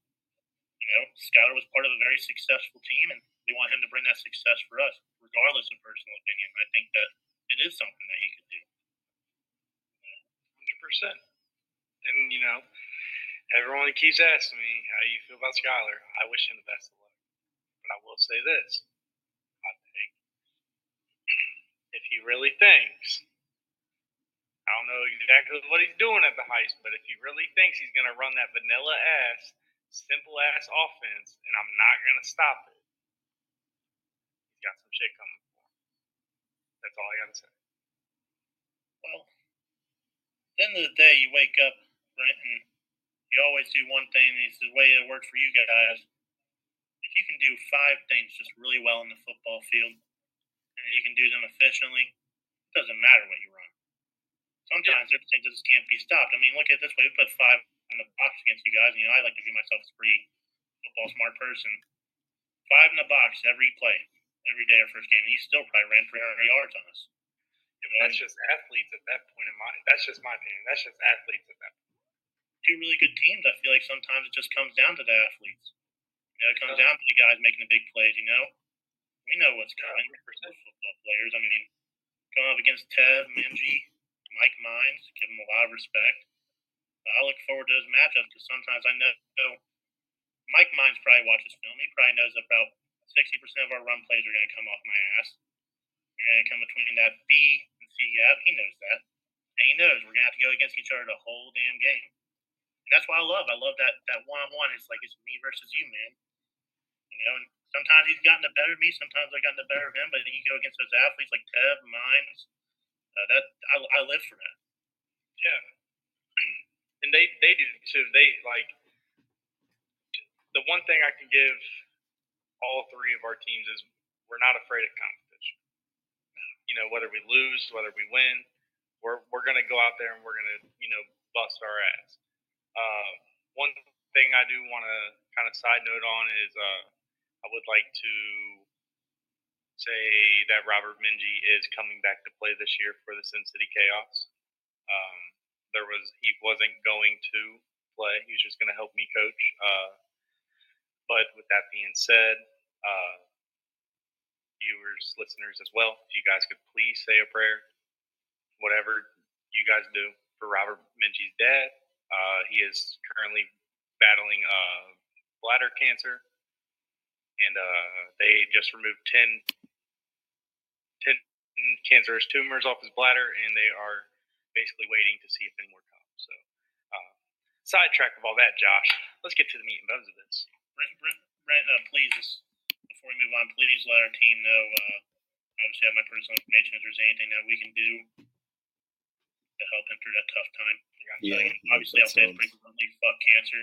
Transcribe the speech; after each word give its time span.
you 0.80 0.88
know, 0.96 1.04
Skylar 1.20 1.52
was 1.52 1.68
part 1.76 1.84
of 1.84 1.92
a 1.92 2.00
very 2.00 2.18
successful 2.18 2.80
team, 2.88 3.12
and 3.12 3.20
we 3.46 3.52
want 3.54 3.70
him 3.76 3.84
to 3.84 3.90
bring 3.92 4.08
that 4.08 4.18
success 4.18 4.58
for 4.72 4.80
us, 4.80 4.96
regardless 5.20 5.68
of 5.68 5.78
personal 5.84 6.16
opinion. 6.24 6.48
I 6.56 6.68
think 6.72 6.86
that 6.96 7.08
it 7.52 7.58
is 7.62 7.76
something 7.76 8.08
that 8.08 8.20
he 8.24 8.28
could 8.32 8.48
do. 8.48 8.62
Hundred 10.64 10.80
percent. 10.80 11.20
And 12.08 12.32
you 12.32 12.40
know, 12.40 12.64
everyone 13.60 13.92
keeps 13.94 14.18
asking 14.18 14.58
me 14.58 14.72
how 14.88 15.02
you 15.06 15.18
feel 15.28 15.38
about 15.38 15.54
Skylar. 15.60 15.98
I 16.22 16.30
wish 16.32 16.48
him 16.48 16.58
the 16.58 16.66
best 16.66 16.90
of 16.90 16.96
luck. 17.04 17.14
But 17.84 17.90
I 17.94 17.98
will 18.02 18.18
say 18.18 18.38
this: 18.42 18.87
if 21.98 22.06
he 22.06 22.22
really 22.22 22.54
thinks, 22.62 23.26
I 24.64 24.70
don't 24.78 24.86
know 24.86 25.02
exactly 25.18 25.58
what 25.66 25.82
he's 25.82 25.98
doing 25.98 26.22
at 26.22 26.38
the 26.38 26.46
heist, 26.46 26.78
but 26.86 26.94
if 26.94 27.02
he 27.02 27.18
really 27.18 27.50
thinks 27.58 27.82
he's 27.82 27.90
going 27.98 28.06
to 28.06 28.14
run 28.14 28.38
that 28.38 28.54
vanilla 28.54 28.94
ass, 28.94 29.42
simple 29.90 30.38
ass 30.38 30.70
offense, 30.70 31.34
and 31.42 31.54
I'm 31.58 31.72
not 31.74 32.06
going 32.06 32.20
to 32.22 32.26
stop 32.28 32.58
it, 32.70 32.78
he's 34.54 34.62
got 34.62 34.78
some 34.78 34.94
shit 34.94 35.10
coming 35.18 35.42
for 35.42 35.58
him. 35.58 35.74
That's 36.86 36.94
all 36.94 37.10
I 37.10 37.18
got 37.18 37.30
to 37.34 37.38
say. 37.42 37.52
Well, 39.02 39.20
at 39.26 40.54
the 40.54 40.62
end 40.62 40.74
of 40.78 40.84
the 40.86 40.96
day, 41.00 41.18
you 41.18 41.34
wake 41.34 41.58
up, 41.64 41.74
Brent, 42.14 42.38
and 42.38 42.62
you 43.34 43.38
always 43.42 43.66
do 43.74 43.82
one 43.90 44.06
thing, 44.14 44.26
and 44.30 44.46
it's 44.46 44.60
the 44.62 44.74
way 44.78 44.94
it 44.94 45.10
works 45.10 45.26
for 45.26 45.40
you 45.40 45.50
guys. 45.50 45.98
If 47.02 47.10
you 47.16 47.24
can 47.26 47.38
do 47.40 47.56
five 47.72 47.98
things 48.06 48.36
just 48.36 48.52
really 48.60 48.84
well 48.84 49.00
in 49.02 49.10
the 49.10 49.20
football 49.24 49.64
field, 49.72 49.96
and 50.88 50.96
you 50.96 51.04
can 51.04 51.12
do 51.12 51.28
them 51.28 51.44
efficiently, 51.44 52.08
it 52.08 52.72
doesn't 52.72 52.96
matter 52.96 53.28
what 53.28 53.36
you 53.44 53.52
run. 53.52 53.68
Sometimes 54.72 55.12
yeah. 55.12 55.20
things 55.28 55.44
just 55.44 55.64
can't 55.68 55.84
be 55.88 56.00
stopped. 56.00 56.32
I 56.32 56.40
mean, 56.40 56.56
look 56.56 56.68
at 56.72 56.80
it 56.80 56.84
this 56.84 56.96
way: 56.96 57.04
we 57.04 57.12
put 57.12 57.28
five 57.36 57.60
in 57.92 58.00
the 58.00 58.08
box 58.16 58.32
against 58.44 58.64
you 58.64 58.72
guys, 58.72 58.96
and 58.96 59.00
you 59.00 59.08
know 59.08 59.16
I 59.16 59.24
like 59.24 59.36
to 59.36 59.44
view 59.44 59.56
myself 59.56 59.84
as 59.84 59.92
a 59.92 59.96
pretty 59.96 60.28
football 60.84 61.08
smart 61.12 61.34
person. 61.36 61.72
Five 62.68 62.92
in 62.92 63.00
the 63.00 63.08
box 63.08 63.40
every 63.48 63.72
play, 63.80 63.96
every 64.48 64.68
day 64.68 64.80
our 64.80 64.92
first 64.92 65.08
game, 65.08 65.24
and 65.24 65.32
you 65.32 65.40
still 65.40 65.64
probably 65.72 65.88
ran 65.88 66.04
300 66.08 66.52
yards 66.52 66.74
on 66.76 66.84
us. 66.88 67.00
Yeah, 67.80 67.88
but 67.88 67.98
that's 68.04 68.18
just 68.20 68.36
athletes 68.52 68.92
at 68.92 69.04
that 69.08 69.24
point 69.32 69.48
in 69.48 69.56
my. 69.56 69.72
That's 69.88 70.04
just 70.04 70.20
my 70.20 70.36
opinion. 70.36 70.62
That's 70.68 70.84
just 70.84 70.98
athletes 71.00 71.48
at 71.48 71.58
that 71.64 71.72
point. 71.72 71.96
Two 72.68 72.76
really 72.76 73.00
good 73.00 73.14
teams. 73.16 73.46
I 73.48 73.56
feel 73.64 73.72
like 73.72 73.86
sometimes 73.88 74.28
it 74.28 74.34
just 74.36 74.52
comes 74.52 74.76
down 74.76 74.98
to 75.00 75.04
the 75.06 75.16
athletes. 75.16 75.72
You 76.36 76.40
know, 76.44 76.50
it 76.52 76.60
comes 76.60 76.76
down 76.76 76.92
to 76.92 77.04
the 77.08 77.16
guys 77.16 77.40
making 77.40 77.64
the 77.64 77.72
big 77.72 77.88
plays. 77.96 78.12
You 78.18 78.28
know, 78.28 78.44
we 79.28 79.34
know 79.40 79.52
what's 79.60 79.76
coming 79.76 80.08
for 80.24 80.32
football 80.40 80.96
players. 81.04 81.32
I 81.36 81.40
mean, 81.44 81.64
going 82.32 82.50
up 82.52 82.60
against 82.60 82.88
Tev, 82.92 83.28
Minji, 83.36 83.76
Mike 84.40 84.56
Mines, 84.64 85.04
give 85.20 85.28
them 85.28 85.40
a 85.44 85.48
lot 85.52 85.68
of 85.68 85.76
respect. 85.76 86.18
I 87.08 87.24
look 87.24 87.40
forward 87.48 87.68
to 87.68 87.72
those 87.72 87.88
matchups 87.88 88.28
because 88.28 88.44
sometimes 88.48 88.84
I 88.84 88.92
know 89.00 89.12
Mike 90.52 90.72
Mines 90.76 91.00
probably 91.00 91.24
watches 91.24 91.56
film. 91.60 91.76
He 91.80 91.88
probably 91.96 92.16
knows 92.20 92.36
about 92.36 92.68
60% 93.16 93.64
of 93.64 93.72
our 93.72 93.84
run 93.84 94.04
plays 94.04 94.24
are 94.24 94.34
going 94.34 94.48
to 94.48 94.56
come 94.56 94.68
off 94.68 94.82
my 94.84 95.00
ass. 95.20 95.28
They're 96.16 96.28
going 96.28 96.44
to 96.44 96.50
come 96.52 96.62
between 96.68 96.94
that 97.00 97.14
B 97.28 97.32
and 97.80 97.88
C 97.88 97.96
gap. 98.12 98.36
He 98.44 98.52
knows 98.52 98.76
that. 98.84 99.00
And 99.58 99.64
he 99.72 99.74
knows 99.80 99.98
we're 100.04 100.12
going 100.12 100.24
to 100.24 100.28
have 100.28 100.36
to 100.36 100.44
go 100.44 100.52
against 100.52 100.76
each 100.76 100.92
other 100.92 101.08
the 101.08 101.24
whole 101.24 101.50
damn 101.56 101.80
game. 101.80 102.08
And 102.88 102.90
that's 102.92 103.08
what 103.08 103.20
I 103.20 103.24
love. 103.24 103.48
I 103.48 103.56
love 103.56 103.76
that 103.80 104.00
that 104.12 104.24
one 104.24 104.40
on 104.40 104.52
one. 104.56 104.72
It's 104.72 104.88
like 104.88 105.00
it's 105.04 105.16
me 105.28 105.36
versus 105.44 105.68
you, 105.76 105.84
man. 105.88 106.12
You 107.12 107.18
know, 107.24 107.34
and 107.36 107.46
sometimes 107.72 108.04
he's 108.08 108.22
gotten 108.24 108.44
the 108.44 108.54
better 108.56 108.74
of 108.74 108.80
me. 108.80 108.90
Sometimes 108.96 109.28
I've 109.32 109.44
gotten 109.44 109.60
the 109.60 109.70
better 109.70 109.88
of 109.88 109.94
him. 109.96 110.08
But 110.12 110.24
you 110.24 110.42
go 110.48 110.56
against 110.56 110.78
those 110.80 110.92
athletes 111.08 111.32
like 111.32 111.44
Tev, 111.52 111.76
Mines, 111.88 112.40
uh, 113.16 113.26
that 113.34 113.44
I, 113.74 113.76
I 113.80 114.00
live 114.08 114.22
for 114.28 114.36
that. 114.38 114.56
Yeah, 115.38 115.60
and 117.06 117.10
they 117.14 117.30
they 117.44 117.54
do 117.54 117.66
too. 117.92 118.04
They 118.12 118.26
like 118.42 118.68
the 120.56 120.64
one 120.66 120.82
thing 120.88 120.98
I 121.04 121.12
can 121.14 121.28
give 121.30 121.58
all 122.64 122.88
three 122.90 123.14
of 123.14 123.22
our 123.22 123.38
teams 123.38 123.66
is 123.70 123.80
we're 124.26 124.42
not 124.42 124.58
afraid 124.58 124.82
of 124.82 124.92
competition. 124.98 125.58
You 126.66 126.74
know, 126.76 126.90
whether 126.92 127.08
we 127.08 127.22
lose, 127.24 127.62
whether 127.72 127.92
we 127.94 128.04
win, 128.10 128.44
we're 129.00 129.22
we're 129.30 129.46
gonna 129.46 129.64
go 129.68 129.78
out 129.78 129.96
there 130.00 130.16
and 130.16 130.20
we're 130.26 130.36
gonna 130.36 130.60
you 130.82 130.90
know 130.90 131.02
bust 131.36 131.60
our 131.62 131.78
ass. 131.96 132.10
Uh, 132.74 133.10
one 133.54 133.72
thing 134.14 134.30
I 134.34 134.44
do 134.48 134.58
want 134.70 134.84
to 134.86 134.98
kind 135.36 135.46
of 135.46 135.54
side 135.54 135.82
note 135.86 136.04
on 136.04 136.24
is 136.44 136.52
uh, 136.54 136.82
I 137.44 137.46
would 137.50 137.66
like 137.70 137.86
to 137.86 138.14
say 139.78 140.02
that 140.50 140.66
Robert 140.66 140.98
Minji 140.98 141.34
is 141.54 141.62
coming 141.74 142.02
back 142.02 142.22
to 142.26 142.30
play 142.42 142.54
this 142.58 142.74
year 142.82 142.98
for 143.06 143.14
the 143.14 143.22
Sin 143.22 143.42
City 143.46 143.68
Chaos. 143.70 144.30
Um, 144.90 145.18
there 145.76 145.86
was 145.86 146.02
he 146.24 146.34
wasn't 146.42 146.74
going 146.82 147.18
to 147.20 147.40
play; 147.94 148.24
he 148.26 148.34
was 148.34 148.42
just 148.42 148.58
going 148.58 148.70
to 148.70 148.78
help 148.78 148.90
me 148.98 149.06
coach. 149.14 149.42
Uh, 149.62 149.90
but 151.06 151.26
with 151.38 151.46
that 151.48 151.70
being 151.72 151.94
said, 151.94 152.36
uh, 152.84 153.16
viewers, 154.60 155.14
listeners 155.16 155.56
as 155.62 155.70
well, 155.72 155.96
if 156.04 156.10
you 156.12 156.22
guys 156.26 156.44
could 156.50 156.60
please 156.74 156.98
say 157.06 157.16
a 157.22 157.28
prayer, 157.30 157.62
whatever 158.60 159.14
you 159.54 159.62
guys 159.64 159.86
do 159.94 160.10
for 160.38 160.50
Robert 160.50 160.82
Minji's 160.98 161.34
dad. 161.38 161.68
Uh, 162.08 162.40
he 162.48 162.64
is 162.64 162.96
currently 163.04 163.44
battling 164.00 164.40
uh, 164.46 164.84
bladder 165.44 165.68
cancer, 165.76 166.24
and 167.38 167.54
uh, 167.54 167.92
they 168.18 168.46
just 168.50 168.74
removed 168.74 168.98
10, 169.08 169.42
10 171.06 171.14
cancerous 171.86 172.26
tumors 172.30 172.66
off 172.66 172.82
his 172.82 172.90
bladder, 172.94 173.34
and 173.46 173.54
they 173.54 173.70
are 173.70 174.06
basically 174.54 174.90
waiting 174.90 175.18
to 175.22 175.28
see 175.30 175.46
if 175.46 175.54
any 175.58 175.70
more 175.70 175.82
come. 175.86 176.06
So, 176.18 176.32
uh, 176.94 177.10
sidetrack 177.62 178.18
of 178.18 178.26
all 178.26 178.34
that, 178.38 178.58
Josh. 178.58 178.90
Let's 179.22 179.38
get 179.38 179.46
to 179.54 179.58
the 179.58 179.66
meat 179.66 179.82
and 179.82 179.88
bones 179.90 180.06
of 180.10 180.14
this. 180.18 180.46
Brent, 180.74 180.92
Brent, 181.02 181.18
Brent 181.46 181.66
uh, 181.70 181.82
please, 181.90 182.10
just 182.14 182.42
before 182.90 183.10
we 183.14 183.18
move 183.22 183.34
on, 183.38 183.46
please 183.54 183.82
let 183.86 184.02
our 184.02 184.14
team 184.14 184.36
know. 184.42 184.62
Uh, 184.78 184.98
obviously, 185.62 185.84
I 185.86 185.88
have 185.94 185.98
my 185.98 186.06
personal 186.10 186.36
information. 186.38 186.70
If 186.78 186.82
there's 186.82 187.02
anything 187.02 187.28
that 187.34 187.44
we 187.46 187.54
can 187.58 187.70
do 187.74 187.90
to 189.58 189.64
help 189.74 189.84
him 189.90 189.98
through 190.02 190.14
that 190.14 190.28
tough 190.30 190.50
time. 190.54 190.78
Yeah, 191.18 191.50
obviously, 191.74 191.98
I'll 192.02 192.10
say 192.10 192.30
it 192.30 192.30
sounds- 192.30 192.38
frequently. 192.38 192.86
Fuck 193.02 193.18
cancer. 193.26 193.62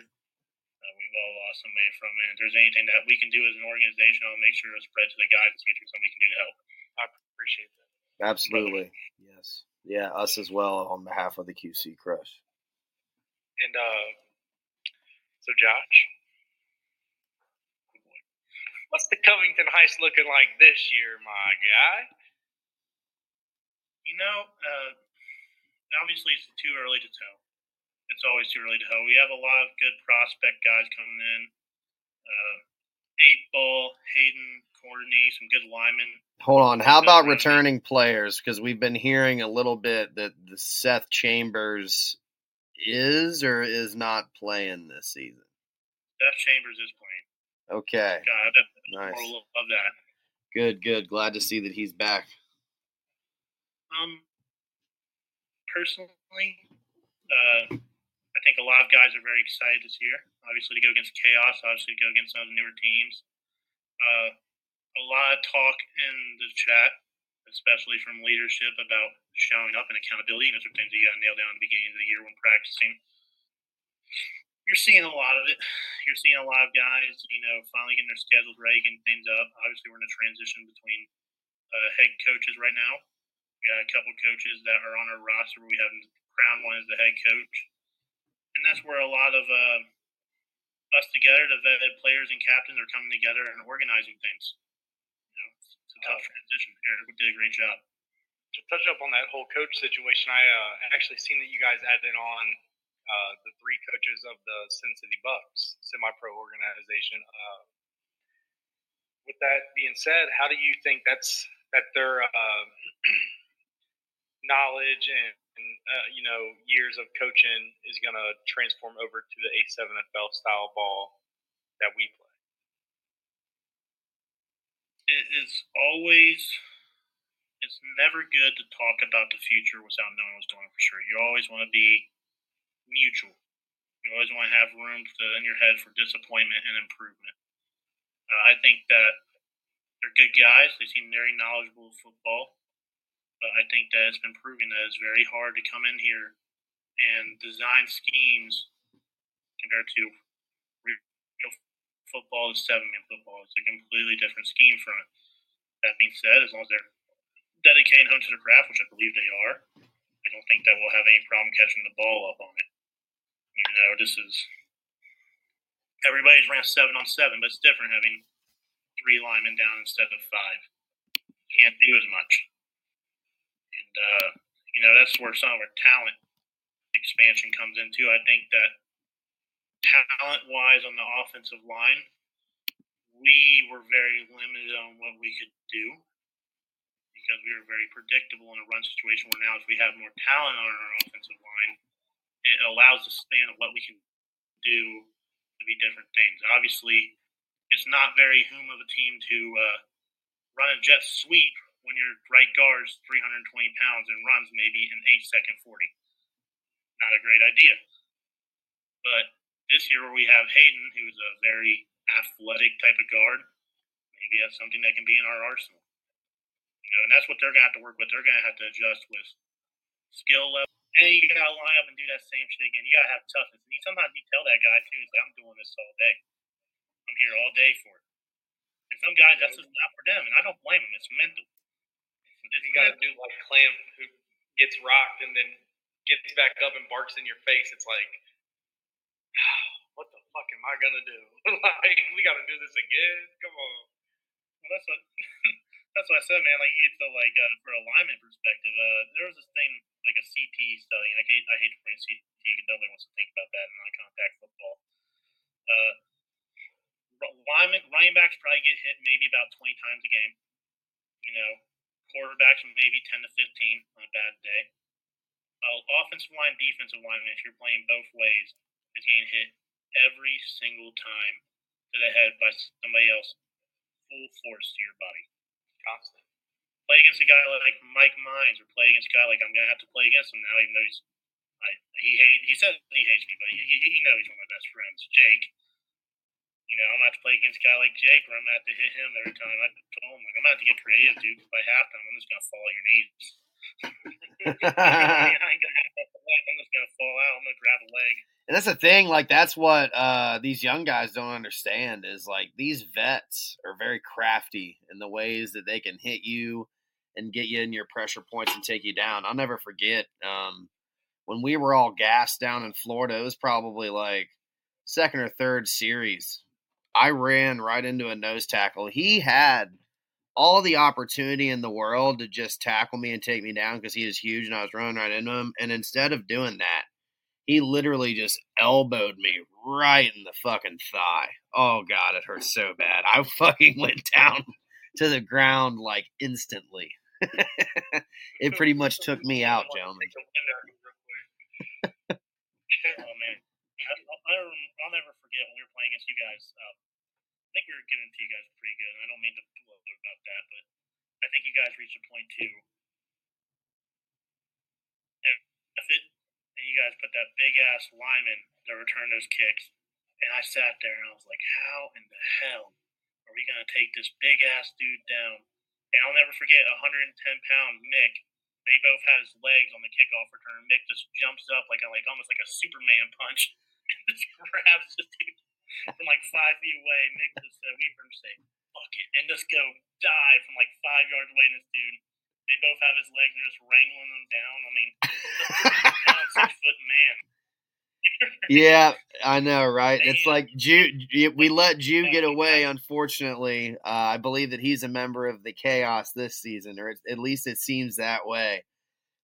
Uh, 0.85 0.93
we've 1.01 1.17
all 1.17 1.33
lost 1.49 1.65
somebody 1.65 1.89
from 1.97 2.13
it. 2.13 2.25
If 2.29 2.37
there's 2.37 2.57
anything 2.61 2.85
that 2.93 3.01
we 3.09 3.17
can 3.17 3.33
do 3.33 3.41
as 3.49 3.57
an 3.57 3.65
organization, 3.65 4.21
I'll 4.29 4.37
make 4.37 4.53
sure 4.53 4.69
to 4.69 4.81
spread 4.85 5.09
to 5.09 5.17
the 5.17 5.29
guys 5.33 5.49
and 5.49 5.59
see 5.65 5.73
if 5.73 5.77
there's 5.81 5.89
something 5.89 6.05
we 6.05 6.13
can 6.13 6.21
do 6.21 6.29
to 6.29 6.41
help. 6.45 6.55
I 6.95 7.03
appreciate 7.09 7.71
that. 7.73 7.89
Absolutely. 8.21 8.87
Yes. 9.17 9.65
Yeah, 9.81 10.13
us 10.13 10.37
as 10.37 10.53
well 10.53 10.85
on 10.93 11.01
behalf 11.01 11.41
of 11.41 11.49
the 11.49 11.57
QC 11.57 11.97
Crush. 11.97 12.41
And 13.65 13.73
uh, 13.73 14.07
so, 15.41 15.49
Josh, 15.57 15.97
what's 18.93 19.09
the 19.09 19.17
Covington 19.25 19.69
Heist 19.73 19.97
looking 20.01 20.29
like 20.29 20.53
this 20.61 20.89
year, 20.93 21.17
my 21.25 21.49
guy? 21.57 21.97
You 24.05 24.17
know, 24.21 24.37
uh, 24.45 24.91
obviously 26.01 26.33
it's 26.35 26.49
too 26.61 26.73
early 26.77 27.01
to 27.01 27.09
tell. 27.09 27.35
It's 28.15 28.23
always 28.23 28.47
too 28.51 28.63
early 28.63 28.79
to 28.79 28.87
tell. 28.87 29.03
We 29.03 29.19
have 29.19 29.29
a 29.29 29.41
lot 29.43 29.59
of 29.67 29.75
good 29.75 29.95
prospect 30.07 30.63
guys 30.63 30.87
coming 30.95 31.19
in. 31.19 31.41
Uh, 32.23 32.57
Eight 33.19 33.43
Ball, 33.51 33.91
Hayden, 34.15 34.49
Courtney, 34.81 35.25
some 35.35 35.47
good 35.51 35.67
linemen. 35.71 36.07
Hold 36.41 36.61
on. 36.61 36.79
How 36.79 36.99
Good 36.99 37.05
about 37.05 37.25
returning 37.27 37.79
players? 37.81 38.39
Because 38.39 38.59
we've 38.59 38.79
been 38.79 38.95
hearing 38.95 39.41
a 39.41 39.47
little 39.47 39.75
bit 39.75 40.15
that 40.15 40.31
the 40.49 40.57
Seth 40.57 41.09
Chambers 41.09 42.17
is 42.77 43.43
or 43.43 43.61
is 43.61 43.95
not 43.95 44.25
playing 44.39 44.87
this 44.87 45.07
season. 45.07 45.43
Seth 46.19 46.37
Chambers 46.39 46.77
is 46.83 46.91
playing. 46.99 47.79
Okay. 47.81 48.19
God, 48.25 49.01
Nice. 49.11 49.15
love 49.31 49.43
that. 49.69 49.91
Good, 50.53 50.83
good. 50.83 51.09
Glad 51.09 51.33
to 51.33 51.41
see 51.41 51.61
that 51.61 51.71
he's 51.73 51.93
back. 51.93 52.25
Um, 54.01 54.19
personally, 55.73 56.57
uh, 57.31 57.75
think 58.45 58.61
a 58.61 58.69
lot 58.69 58.85
of 58.85 58.93
guys 58.93 59.09
are 59.17 59.25
very 59.25 59.41
excited 59.41 59.81
this 59.81 59.97
year. 59.97 60.13
Obviously, 60.45 60.77
to 60.77 60.85
go 60.85 60.93
against 60.93 61.17
Chaos, 61.17 61.57
obviously, 61.65 61.97
to 61.97 62.01
go 62.05 62.13
against 62.13 62.37
some 62.37 62.45
of 62.45 62.49
the 62.53 62.55
newer 62.55 62.71
teams. 62.77 63.25
Uh, 63.97 64.29
a 64.95 65.03
lot 65.09 65.33
of 65.33 65.41
talk 65.49 65.77
in 66.05 66.15
the 66.37 66.49
chat, 66.53 66.93
especially 67.49 67.97
from 68.05 68.21
leadership, 68.21 68.71
about 68.77 69.17
showing 69.33 69.73
up 69.73 69.89
and 69.89 69.97
accountability. 69.97 70.53
And 70.53 70.55
those 70.55 70.69
are 70.69 70.77
things 70.77 70.93
you 70.93 71.01
got 71.03 71.17
to 71.17 71.23
nail 71.25 71.35
down 71.35 71.49
at 71.51 71.57
the 71.57 71.65
beginning 71.65 71.89
of 71.91 71.97
the 71.97 72.07
year 72.07 72.21
when 72.21 72.37
practicing. 72.37 73.01
You're 74.69 74.81
seeing 74.81 75.05
a 75.05 75.11
lot 75.11 75.37
of 75.41 75.45
it. 75.49 75.57
You're 76.05 76.21
seeing 76.21 76.37
a 76.37 76.45
lot 76.45 76.65
of 76.65 76.73
guys, 76.73 77.17
you 77.29 77.41
know, 77.41 77.65
finally 77.73 77.97
getting 77.97 78.09
their 78.09 78.21
schedules 78.21 78.57
ready, 78.61 78.81
getting 78.85 79.01
things 79.05 79.25
up. 79.25 79.49
Obviously, 79.65 79.89
we're 79.89 80.01
in 80.01 80.05
a 80.05 80.15
transition 80.21 80.69
between 80.69 81.01
uh, 81.73 81.89
head 81.97 82.13
coaches 82.21 82.55
right 82.61 82.73
now. 82.73 82.93
We 83.57 83.73
got 83.73 83.81
a 83.81 83.89
couple 83.93 84.13
coaches 84.21 84.61
that 84.69 84.85
are 84.85 84.95
on 85.01 85.09
our 85.17 85.21
roster 85.21 85.65
where 85.65 85.73
we 85.73 85.81
haven't 85.81 86.05
crowned 86.33 86.61
one 86.61 86.77
as 86.77 86.85
the 86.85 86.97
head 86.97 87.13
coach. 87.25 87.55
And 88.55 88.61
that's 88.65 88.81
where 88.87 88.99
a 89.03 89.09
lot 89.09 89.35
of 89.35 89.45
uh, 89.45 89.79
us 90.95 91.07
together, 91.11 91.43
the 91.51 91.59
vetted 91.59 91.99
players 91.99 92.31
and 92.31 92.39
captains, 92.39 92.79
are 92.79 92.87
coming 92.95 93.11
together 93.11 93.43
and 93.51 93.59
organizing 93.67 94.15
things. 94.23 94.43
You 95.35 95.37
know, 95.43 95.49
it's, 95.59 95.69
it's 95.75 95.95
a 95.99 96.01
tough 96.07 96.23
Oh. 96.23 96.29
transition. 96.31 96.71
Eric 96.87 97.15
did 97.19 97.29
a 97.31 97.35
great 97.35 97.55
job. 97.55 97.75
To 98.55 98.59
touch 98.71 98.85
up 98.87 99.03
on 99.03 99.11
that 99.11 99.27
whole 99.35 99.43
coach 99.51 99.75
situation, 99.83 100.31
I 100.31 100.39
uh, 100.47 100.95
actually 100.95 101.19
seen 101.19 101.43
that 101.43 101.51
you 101.51 101.59
guys 101.59 101.83
added 101.83 102.15
on 102.15 102.45
uh, 103.03 103.31
the 103.43 103.51
three 103.59 103.75
coaches 103.91 104.23
of 104.31 104.39
the 104.47 104.59
Sin 104.71 104.91
City 104.95 105.19
Bucks 105.27 105.75
semi-pro 105.83 106.31
organization. 106.31 107.19
Uh, 107.19 107.59
with 109.27 109.35
that 109.43 109.75
being 109.75 109.91
said, 109.99 110.31
how 110.39 110.47
do 110.47 110.55
you 110.55 110.71
think 110.87 111.03
that's 111.03 111.43
that 111.75 111.83
their 111.97 112.23
uh, 112.23 112.63
knowledge 114.47 115.05
and, 115.11 115.35
and 115.55 115.71
uh, 115.87 116.07
you 116.11 116.23
know 116.23 116.51
years 116.67 116.99
of 116.99 117.07
coaching 117.15 117.61
is 117.87 117.99
going 118.03 118.15
to 118.15 118.29
transform 118.47 118.99
over 118.99 119.23
to 119.23 119.37
the 119.39 119.51
A7FL 119.63 120.29
style 120.35 120.71
ball 120.75 121.19
that 121.79 121.91
we 121.95 122.11
play? 122.15 122.33
It 125.05 125.25
is 125.37 125.51
always, 125.77 126.41
it's 127.61 127.77
never 128.01 128.25
good 128.25 128.53
to 128.57 128.65
talk 128.73 128.97
about 129.05 129.29
the 129.29 129.37
future 129.37 129.85
without 129.85 130.11
knowing 130.17 130.33
what's 130.33 130.49
going 130.49 130.65
on 130.65 130.73
for 130.73 130.81
sure. 130.81 131.01
You 131.05 131.21
always 131.21 131.45
want 131.45 131.61
to 131.61 131.71
be 131.71 132.09
mutual. 132.89 133.37
You 134.01 134.17
always 134.17 134.33
want 134.33 134.49
to 134.49 134.57
have 134.57 134.73
room 134.73 135.01
to, 135.05 135.23
in 135.37 135.45
your 135.45 135.57
head 135.61 135.77
for 135.81 135.93
disappointment 135.93 136.61
and 136.65 136.77
improvement. 136.81 137.37
Uh, 138.29 138.41
I 138.49 138.53
think 138.65 138.85
that 138.89 139.13
they're 140.01 140.17
good 140.17 140.33
guys. 140.37 140.73
They 140.77 140.89
seem 140.89 141.13
very 141.13 141.33
knowledgeable 141.37 141.93
of 141.93 141.97
football. 142.01 142.57
But 143.45 143.61
I 143.61 143.63
think 143.69 143.93
that 143.93 144.09
it's 144.09 144.17
been 144.25 144.33
proven 144.41 144.73
that 144.73 144.89
it's 144.89 144.97
very 144.97 145.21
hard 145.29 145.53
to 145.53 145.69
come 145.69 145.85
in 145.85 146.01
here 146.01 146.33
and 146.97 147.37
design 147.37 147.85
schemes 147.85 148.73
compared 149.61 149.85
to 149.85 150.01
real 150.81 151.53
football 152.09 152.49
to 152.49 152.57
seven 152.57 152.89
man 152.89 153.05
football. 153.05 153.45
It's 153.45 153.53
a 153.53 153.69
completely 153.69 154.17
different 154.17 154.49
scheme 154.49 154.81
from. 154.81 154.97
That 155.85 155.93
being 156.01 156.17
said, 156.17 156.41
as 156.41 156.49
long 156.49 156.65
as 156.65 156.71
they're 156.73 156.89
dedicating 157.61 158.09
home 158.09 158.17
to 158.17 158.33
the 158.33 158.41
craft, 158.41 158.73
which 158.73 158.81
I 158.81 158.89
believe 158.89 159.13
they 159.13 159.29
are, 159.45 159.61
I 159.77 160.27
don't 160.33 160.47
think 160.49 160.65
that 160.65 160.73
we'll 160.81 160.97
have 160.97 161.05
any 161.05 161.21
problem 161.29 161.53
catching 161.53 161.85
the 161.85 161.93
ball 161.93 162.33
up 162.33 162.41
on 162.41 162.49
it. 162.49 162.69
You 163.53 163.61
know, 163.69 163.93
this 164.01 164.17
is 164.17 164.33
everybody's 166.09 166.49
ran 166.49 166.65
seven 166.65 166.97
on 166.97 167.05
seven, 167.05 167.37
but 167.37 167.53
it's 167.53 167.61
different 167.61 167.93
having 167.93 168.25
three 168.97 169.21
linemen 169.21 169.53
down 169.53 169.85
instead 169.85 170.09
of 170.09 170.17
five. 170.33 170.61
Can't 171.53 171.77
do 171.77 171.93
as 171.93 172.09
much. 172.09 172.54
Uh, 173.95 174.29
you 174.75 174.81
know, 174.83 174.91
that's 174.95 175.15
where 175.19 175.33
some 175.33 175.51
of 175.51 175.59
our 175.59 175.73
talent 175.79 176.17
expansion 176.95 177.51
comes 177.55 177.79
into. 177.79 178.11
I 178.11 178.19
think 178.27 178.47
that 178.51 178.71
talent 179.83 180.43
wise 180.51 180.83
on 180.83 180.95
the 180.95 181.07
offensive 181.23 181.63
line, 181.63 182.01
we 183.15 183.67
were 183.71 183.83
very 183.87 184.27
limited 184.27 184.75
on 184.75 184.99
what 184.99 185.15
we 185.19 185.31
could 185.39 185.53
do 185.71 185.85
because 187.15 187.39
we 187.41 187.55
were 187.55 187.65
very 187.65 187.87
predictable 187.89 188.51
in 188.53 188.61
a 188.61 188.67
run 188.69 188.83
situation. 188.83 189.31
Where 189.31 189.41
now, 189.41 189.57
if 189.57 189.65
we 189.65 189.79
have 189.81 189.97
more 189.97 190.11
talent 190.27 190.59
on 190.59 190.67
our 190.67 190.93
offensive 191.01 191.39
line, 191.41 191.73
it 192.45 192.59
allows 192.69 193.01
the 193.01 193.13
span 193.13 193.49
of 193.49 193.57
what 193.57 193.73
we 193.73 193.81
can 193.81 193.97
do 194.61 194.81
to 195.57 195.63
be 195.65 195.79
different 195.81 196.09
things. 196.13 196.37
Obviously, 196.53 197.17
it's 197.73 197.87
not 197.89 198.13
very 198.13 198.45
whom 198.51 198.69
of 198.69 198.77
a 198.77 198.89
team 198.93 199.17
to 199.17 199.39
uh, 199.57 199.77
run 200.59 200.69
a 200.75 200.79
jet 200.85 201.01
sweep 201.01 201.55
when 201.85 201.95
your 201.95 202.13
right 202.33 202.49
guard's 202.57 202.97
320 203.05 203.45
pounds 203.81 204.09
and 204.09 204.25
runs 204.25 204.49
maybe 204.51 204.89
an 204.89 205.01
8 205.21 205.25
second 205.29 205.57
40. 205.61 205.77
Not 206.99 207.17
a 207.17 207.25
great 207.25 207.43
idea. 207.45 207.75
But 209.05 209.37
this 209.69 209.85
year, 209.93 210.09
we 210.09 210.25
have 210.25 210.49
Hayden, 210.49 210.85
who's 210.97 211.17
a 211.17 211.31
very 211.45 211.85
athletic 212.17 212.77
type 212.81 212.97
of 212.97 213.07
guard, 213.09 213.41
maybe 214.17 214.41
that's 214.41 214.57
something 214.57 214.81
that 214.81 214.97
can 214.97 215.05
be 215.05 215.17
in 215.17 215.25
our 215.25 215.41
arsenal. 215.45 215.81
You 216.85 216.91
know, 216.93 217.01
and 217.09 217.11
that's 217.13 217.25
what 217.25 217.41
they're 217.41 217.53
to 217.53 217.65
have 217.65 217.73
to 217.77 217.81
work 217.81 217.97
with. 217.97 218.09
They're 218.13 218.25
going 218.25 218.37
to 218.37 218.45
have 218.45 218.57
to 218.61 218.69
adjust 218.69 219.09
with 219.09 219.25
skill 220.13 220.53
level. 220.53 220.69
And 221.01 221.11
you 221.11 221.27
got 221.27 221.43
to 221.43 221.57
line 221.57 221.77
up 221.81 221.89
and 221.89 221.97
do 221.97 222.07
that 222.13 222.23
same 222.23 222.45
shit 222.45 222.69
again. 222.71 222.85
You 222.85 222.93
got 222.93 223.05
to 223.09 223.13
have 223.19 223.25
toughness. 223.27 223.61
And 223.61 223.73
you, 223.73 223.81
sometimes 223.83 224.13
you 224.13 224.23
tell 224.31 224.45
that 224.45 224.61
guy, 224.61 224.77
too, 224.85 225.01
he's 225.01 225.11
like, 225.11 225.23
I'm 225.25 225.35
doing 225.35 225.57
this 225.57 225.73
all 225.75 225.93
day. 225.97 226.15
I'm 227.09 227.17
here 227.19 227.35
all 227.41 227.51
day 227.57 227.71
for 227.83 227.93
it. 227.99 228.05
And 228.93 228.97
some 229.01 229.15
guys, 229.17 229.37
that's 229.41 229.57
just 229.59 229.67
not 229.67 229.91
for 229.97 230.03
them. 230.07 230.23
And 230.29 230.33
I 230.37 230.41
don't 230.45 230.61
blame 230.61 230.79
them. 230.79 230.93
It's 230.93 231.09
mental. 231.09 231.45
It's 232.51 232.65
You 232.65 232.73
got 232.75 232.93
mental. 232.93 233.01
do 233.01 233.09
like 233.21 233.35
Clamp, 233.49 233.75
who 233.97 234.05
gets 234.59 234.75
rocked 234.85 235.21
and 235.25 235.33
then 235.33 235.49
gets 236.05 236.21
back 236.37 236.53
up 236.61 236.77
and 236.77 236.85
barks 236.87 237.17
in 237.17 237.25
your 237.25 237.39
face. 237.43 237.69
It's 237.73 237.85
like, 237.87 238.11
what 239.97 240.07
the 240.13 240.21
fuck 240.31 240.47
am 240.53 240.63
I 240.65 240.75
gonna 240.79 241.05
do? 241.05 241.19
like, 241.81 241.99
we 242.13 242.21
gotta 242.21 242.45
do 242.45 242.57
this 242.61 242.75
again? 242.77 243.19
Come 243.41 243.55
on. 243.55 243.79
Well, 244.65 244.71
that's 244.73 244.87
what 244.89 244.99
that's 245.95 246.07
what 246.11 246.19
I 246.19 246.25
said, 246.27 246.41
man. 246.43 246.57
Like 246.59 246.73
you 246.75 246.81
get 246.89 246.95
to 246.99 247.09
like 247.15 247.35
uh, 247.39 247.53
for 247.63 247.71
a 247.71 247.81
lineman 247.81 248.19
perspective, 248.19 248.75
uh, 248.75 249.01
there 249.15 249.27
was 249.31 249.37
this 249.39 249.49
thing 249.55 249.71
like 250.03 250.17
a 250.19 250.25
CT 250.25 250.57
study. 250.83 251.09
I 251.15 251.23
hate 251.23 251.45
I 251.47 251.57
hate 251.61 251.73
to 251.73 251.81
bring 251.81 251.97
CT 251.97 252.21
because 252.43 252.67
nobody 252.67 252.89
wants 252.91 253.05
to 253.07 253.13
think 253.15 253.29
about 253.31 253.49
that 253.55 253.65
in 253.65 253.73
non-contact 253.79 254.33
football. 254.43 254.75
Uh, 255.65 255.93
linemen, 257.47 257.81
running 257.89 258.13
backs 258.13 258.35
probably 258.43 258.61
get 258.61 258.77
hit 258.83 258.99
maybe 259.01 259.25
about 259.31 259.49
twenty 259.55 259.73
times 259.79 260.03
a 260.03 260.11
game. 260.11 260.33
You 261.25 261.33
know, 261.39 261.51
quarterbacks 262.13 262.61
maybe 262.75 262.99
ten 263.09 263.21
to 263.23 263.29
fifteen 263.33 263.85
on 263.97 264.05
a 264.05 264.11
bad 264.11 264.33
day. 264.41 264.61
Uh, 265.65 265.79
offensive 266.03 266.33
line, 266.37 266.53
defensive 266.61 267.01
line, 267.01 267.21
if 267.31 267.41
you're 267.41 267.57
playing 267.57 267.87
both 267.89 268.05
ways, 268.13 268.53
is 268.93 269.05
getting 269.05 269.29
hit 269.33 269.49
every 270.05 270.37
single 270.61 270.93
time 270.93 271.35
to 271.93 271.97
the 271.97 272.11
head 272.11 272.35
by 272.37 272.51
somebody 272.83 273.07
else, 273.09 273.33
full 274.11 274.27
force 274.43 274.67
to 274.75 274.79
your 274.83 274.97
body. 274.99 275.25
Constant. 275.81 276.25
Play 276.85 277.01
against 277.01 277.23
a 277.23 277.25
guy 277.25 277.41
like 277.65 277.77
Mike 277.97 278.13
Mines, 278.21 278.61
or 278.61 278.69
play 278.77 278.93
against 278.93 279.09
a 279.09 279.15
guy 279.15 279.25
like 279.25 279.41
I'm 279.41 279.53
gonna 279.55 279.71
have 279.73 279.81
to 279.81 279.89
play 279.89 280.05
against 280.05 280.29
him 280.35 280.41
now, 280.45 280.55
even 280.61 280.73
though 280.75 280.85
he's 280.85 281.01
I, 281.65 281.69
he 281.97 282.11
hate 282.19 282.41
he 282.45 282.53
says 282.53 282.77
he 282.93 283.01
hates 283.07 283.25
me, 283.25 283.33
but 283.41 283.49
he, 283.49 283.57
he, 283.57 283.75
he 283.81 283.99
knows 284.05 284.21
he's 284.21 284.29
one 284.29 284.37
of 284.37 284.43
my 284.45 284.53
best 284.53 284.67
friends, 284.69 284.99
Jake. 285.09 285.45
You 286.65 286.75
know, 286.81 286.87
I'm 286.91 287.01
gonna 287.01 287.21
play 287.21 287.37
against 287.37 287.61
a 287.61 287.63
guy 287.63 287.75
like 287.77 287.93
Jake, 287.97 288.25
or 288.25 288.33
I'm 288.35 288.43
gonna 288.43 288.57
have 288.57 288.67
to 288.67 288.75
hit 288.75 288.91
him 288.97 289.11
every 289.21 289.35
time. 289.37 289.57
I 289.61 289.69
told 289.69 290.17
him 290.17 290.23
like 290.25 290.35
I'm 290.35 290.43
gonna 290.43 290.53
have 290.57 290.61
to 290.63 290.69
get 290.69 290.81
creative, 290.81 291.17
dude. 291.21 291.45
By 291.53 291.61
halftime, 291.65 292.03
I'm 292.03 292.17
just 292.17 292.29
gonna 292.31 292.49
fall 292.49 292.65
at 292.65 292.75
your 292.75 292.87
knees. 292.89 293.25
I 294.75 295.33
ain't 295.33 295.61
gonna 295.61 295.79
have 295.81 295.93
to 295.95 296.05
I'm 296.25 296.57
just 296.57 296.73
gonna 296.73 296.95
fall 296.97 297.15
out. 297.21 297.37
I'm 297.37 297.45
gonna 297.45 297.61
grab 297.61 297.81
a 297.81 297.89
leg. 297.93 298.15
And 298.47 298.55
that's 298.55 298.65
the 298.65 298.75
thing, 298.75 299.07
like 299.07 299.27
that's 299.27 299.57
what 299.57 299.91
uh, 299.93 300.39
these 300.41 300.63
young 300.63 300.83
guys 300.83 301.13
don't 301.13 301.33
understand 301.33 302.05
is 302.05 302.27
like 302.27 302.49
these 302.57 302.85
vets 302.93 303.57
are 303.65 303.75
very 303.77 303.99
crafty 303.99 304.77
in 304.91 304.99
the 304.99 305.09
ways 305.09 305.51
that 305.53 305.65
they 305.65 305.79
can 305.79 305.97
hit 305.99 306.21
you 306.23 306.67
and 307.15 307.33
get 307.33 307.47
you 307.47 307.61
in 307.61 307.73
your 307.73 307.87
pressure 307.89 308.23
points 308.31 308.53
and 308.53 308.63
take 308.63 308.83
you 308.83 308.93
down. 308.93 309.25
I'll 309.25 309.33
never 309.33 309.57
forget 309.57 310.05
um, 310.23 310.69
when 311.25 311.41
we 311.41 311.57
were 311.57 311.73
all 311.73 311.93
gassed 311.97 312.39
down 312.39 312.63
in 312.63 312.73
Florida. 312.73 313.17
It 313.17 313.23
was 313.23 313.35
probably 313.35 313.89
like 313.89 314.29
second 314.85 315.21
or 315.21 315.29
third 315.29 315.67
series. 315.67 316.41
I 316.95 317.09
ran 317.09 317.59
right 317.59 317.83
into 317.83 318.07
a 318.07 318.15
nose 318.15 318.45
tackle. 318.45 318.87
He 318.87 319.19
had 319.19 319.71
all 320.35 320.61
the 320.61 320.77
opportunity 320.77 321.49
in 321.49 321.61
the 321.61 321.69
world 321.69 322.19
to 322.19 322.27
just 322.27 322.61
tackle 322.61 322.97
me 322.97 323.11
and 323.11 323.21
take 323.21 323.43
me 323.43 323.53
down 323.53 323.77
because 323.77 323.93
he 323.93 324.07
is 324.07 324.17
huge 324.17 324.45
and 324.45 324.55
I 324.55 324.61
was 324.61 324.73
running 324.73 324.95
right 324.95 325.11
into 325.11 325.31
him. 325.31 325.53
And 325.59 325.71
instead 325.71 326.11
of 326.11 326.27
doing 326.27 326.57
that, 326.59 326.83
he 327.45 327.61
literally 327.61 328.15
just 328.15 328.39
elbowed 328.57 329.15
me 329.17 329.33
right 329.65 330.11
in 330.15 330.23
the 330.23 330.33
fucking 330.43 330.77
thigh. 330.91 331.29
Oh 331.55 331.83
god, 331.87 332.15
it 332.15 332.23
hurt 332.25 332.43
so 332.43 332.73
bad. 332.77 333.03
I 333.05 333.23
fucking 333.37 333.79
went 333.79 334.01
down 334.15 334.43
to 334.97 335.09
the 335.09 335.21
ground 335.21 335.79
like 335.79 336.05
instantly. 336.19 336.89
it 338.39 338.55
pretty 338.55 338.73
much 338.73 338.99
took 338.99 339.23
me 339.23 339.43
out, 339.43 339.65
gentlemen. 339.75 340.07
oh 341.85 341.85
man, 342.11 343.35
I, 343.85 344.33
will 344.35 344.91
never 344.91 345.15
forget 345.21 345.45
when 345.47 345.55
we 345.55 345.63
were 345.63 345.73
playing 345.73 345.91
against 345.95 346.09
you 346.09 346.17
guys. 346.17 346.43
Uh, 346.55 346.84
think 347.55 347.71
we 347.71 347.79
were 347.79 347.87
getting 347.87 348.11
to 348.11 348.19
you 348.19 348.27
guys 348.27 348.51
pretty 348.59 348.75
good. 348.75 348.93
I 348.99 349.05
don't 349.07 349.23
mean 349.23 349.35
to 349.39 349.45
blow 349.63 349.79
about 349.79 350.19
that, 350.27 350.43
but 350.51 350.63
I 351.23 351.27
think 351.31 351.47
you 351.47 351.55
guys 351.55 351.71
reached 351.79 351.95
a 351.95 352.03
point 352.11 352.27
too. 352.35 352.51
And 355.23 355.39
it, 355.87 356.03
and 356.59 356.65
you 356.67 356.75
guys 356.75 356.99
put 356.99 357.15
that 357.15 357.31
big 357.39 357.55
ass 357.71 357.87
lineman 357.95 358.51
to 358.67 358.75
return 358.75 359.07
those 359.07 359.25
kicks, 359.31 359.71
and 360.19 360.35
I 360.35 360.43
sat 360.43 360.75
there 360.83 360.99
and 360.99 361.07
I 361.07 361.15
was 361.15 361.23
like, 361.23 361.39
how 361.63 361.95
in 361.95 362.03
the 362.11 362.23
hell 362.43 362.75
are 363.23 363.35
we 363.35 363.47
gonna 363.47 363.65
take 363.71 363.95
this 363.95 364.11
big 364.19 364.43
ass 364.59 364.75
dude 364.75 365.07
down? 365.07 365.39
And 365.95 366.03
I'll 366.03 366.17
never 366.19 366.35
forget 366.35 366.67
110 366.83 367.15
pound 367.47 367.79
Mick. 367.87 368.19
They 368.67 368.77
both 368.83 368.99
had 369.07 369.23
his 369.23 369.31
legs 369.39 369.71
on 369.71 369.79
the 369.79 369.93
kickoff 369.95 370.27
return. 370.27 370.67
Mick 370.67 370.83
just 370.91 371.07
jumps 371.15 371.47
up 371.55 371.69
like 371.71 371.79
a, 371.85 371.89
like 371.93 372.03
almost 372.09 372.27
like 372.27 372.41
a 372.43 372.49
Superman 372.49 373.07
punch 373.15 373.55
and 373.89 373.99
just 374.11 374.27
grabs 374.43 374.91
the 374.99 375.07
dude 375.07 375.34
from 375.83 376.05
like 376.07 376.23
five 376.31 376.55
feet 376.63 376.77
away. 376.79 377.01
Mick 377.19 377.31
just 377.43 377.59
said, 377.59 377.75
"We 377.75 377.87
from 377.95 378.11
say 378.15 378.33
fuck 378.71 378.93
it," 378.95 379.07
and 379.19 379.25
just 379.27 379.45
go 379.51 379.61
dive 380.01 380.41
from 380.47 380.55
like 380.55 380.71
five 380.81 381.05
yards 381.11 381.31
away. 381.31 381.45
And 381.51 381.55
this 381.59 381.69
dude, 381.71 381.97
they 382.47 382.57
both 382.61 382.79
have 382.81 382.95
his 382.99 383.09
legs 383.11 383.33
and 383.33 383.39
they're 383.41 383.53
just 383.53 383.63
wrangling 383.65 384.11
them 384.13 384.25
down. 384.31 384.57
I 384.59 384.71
mean, 384.73 384.91
six 386.37 386.51
foot 386.59 386.79
man. 386.85 387.15
yeah, 388.49 388.93
I 389.23 389.39
know, 389.39 389.65
right? 389.65 389.99
It's 390.03 390.25
like 390.25 390.49
Jew. 390.55 390.87
We 391.35 391.49
let 391.49 391.79
Jew 391.79 392.09
get 392.11 392.23
away. 392.23 392.63
Unfortunately, 392.63 393.75
uh, 393.83 394.15
I 394.15 394.17
believe 394.17 394.51
that 394.51 394.59
he's 394.59 394.83
a 394.83 394.87
member 394.87 395.27
of 395.27 395.43
the 395.43 395.53
chaos 395.53 396.11
this 396.11 396.37
season, 396.37 396.79
or 396.79 396.93
at 397.09 397.19
least 397.19 397.47
it 397.47 397.57
seems 397.57 397.97
that 397.97 398.27
way. 398.27 398.63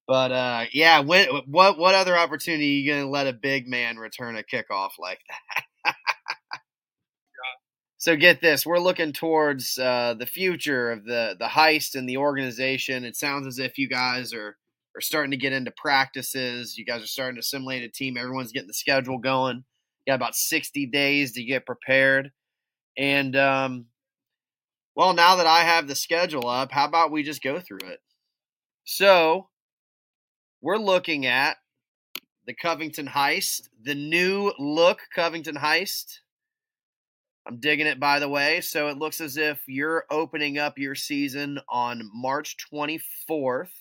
But 0.07 0.31
uh, 0.31 0.65
yeah, 0.73 0.99
when, 0.99 1.27
what 1.47 1.77
what 1.77 1.95
other 1.95 2.17
opportunity 2.17 2.65
are 2.65 2.79
you 2.81 2.91
going 2.91 3.03
to 3.05 3.09
let 3.09 3.27
a 3.27 3.33
big 3.33 3.67
man 3.67 3.97
return 3.97 4.35
a 4.35 4.43
kickoff 4.43 4.91
like 4.99 5.19
that? 5.55 5.63
So 8.01 8.15
get 8.15 8.41
this: 8.41 8.65
we're 8.65 8.79
looking 8.79 9.13
towards 9.13 9.77
uh, 9.77 10.15
the 10.17 10.25
future 10.25 10.89
of 10.89 11.05
the 11.05 11.35
the 11.37 11.45
heist 11.45 11.93
and 11.93 12.09
the 12.09 12.17
organization. 12.17 13.05
It 13.05 13.15
sounds 13.15 13.45
as 13.45 13.59
if 13.59 13.77
you 13.77 13.87
guys 13.87 14.33
are 14.33 14.57
are 14.95 15.01
starting 15.01 15.29
to 15.29 15.37
get 15.37 15.53
into 15.53 15.69
practices. 15.69 16.79
You 16.79 16.83
guys 16.83 17.03
are 17.03 17.07
starting 17.07 17.35
to 17.35 17.41
assimilate 17.41 17.83
a 17.83 17.89
team. 17.89 18.17
Everyone's 18.17 18.51
getting 18.53 18.67
the 18.67 18.73
schedule 18.73 19.19
going. 19.19 19.57
You 19.57 20.11
got 20.11 20.15
about 20.15 20.33
60 20.33 20.87
days 20.87 21.33
to 21.33 21.43
get 21.43 21.67
prepared. 21.67 22.31
And, 22.97 23.35
um, 23.35 23.85
well, 24.95 25.13
now 25.13 25.35
that 25.35 25.45
I 25.45 25.59
have 25.59 25.87
the 25.87 25.93
schedule 25.93 26.47
up, 26.47 26.71
how 26.71 26.85
about 26.85 27.11
we 27.11 27.21
just 27.21 27.43
go 27.43 27.59
through 27.59 27.87
it? 27.87 27.99
So, 28.83 29.47
we're 30.59 30.77
looking 30.77 31.27
at 31.27 31.57
the 32.47 32.55
Covington 32.55 33.07
Heist, 33.07 33.69
the 33.79 33.93
new 33.93 34.53
look 34.57 35.01
Covington 35.15 35.55
Heist. 35.55 36.17
I'm 37.47 37.59
digging 37.59 37.87
it, 37.87 37.99
by 37.99 38.19
the 38.19 38.29
way. 38.29 38.61
So 38.61 38.87
it 38.87 38.97
looks 38.97 39.19
as 39.19 39.37
if 39.37 39.61
you're 39.67 40.05
opening 40.11 40.57
up 40.57 40.77
your 40.77 40.95
season 40.95 41.59
on 41.69 42.09
March 42.13 42.55
24th 42.71 43.71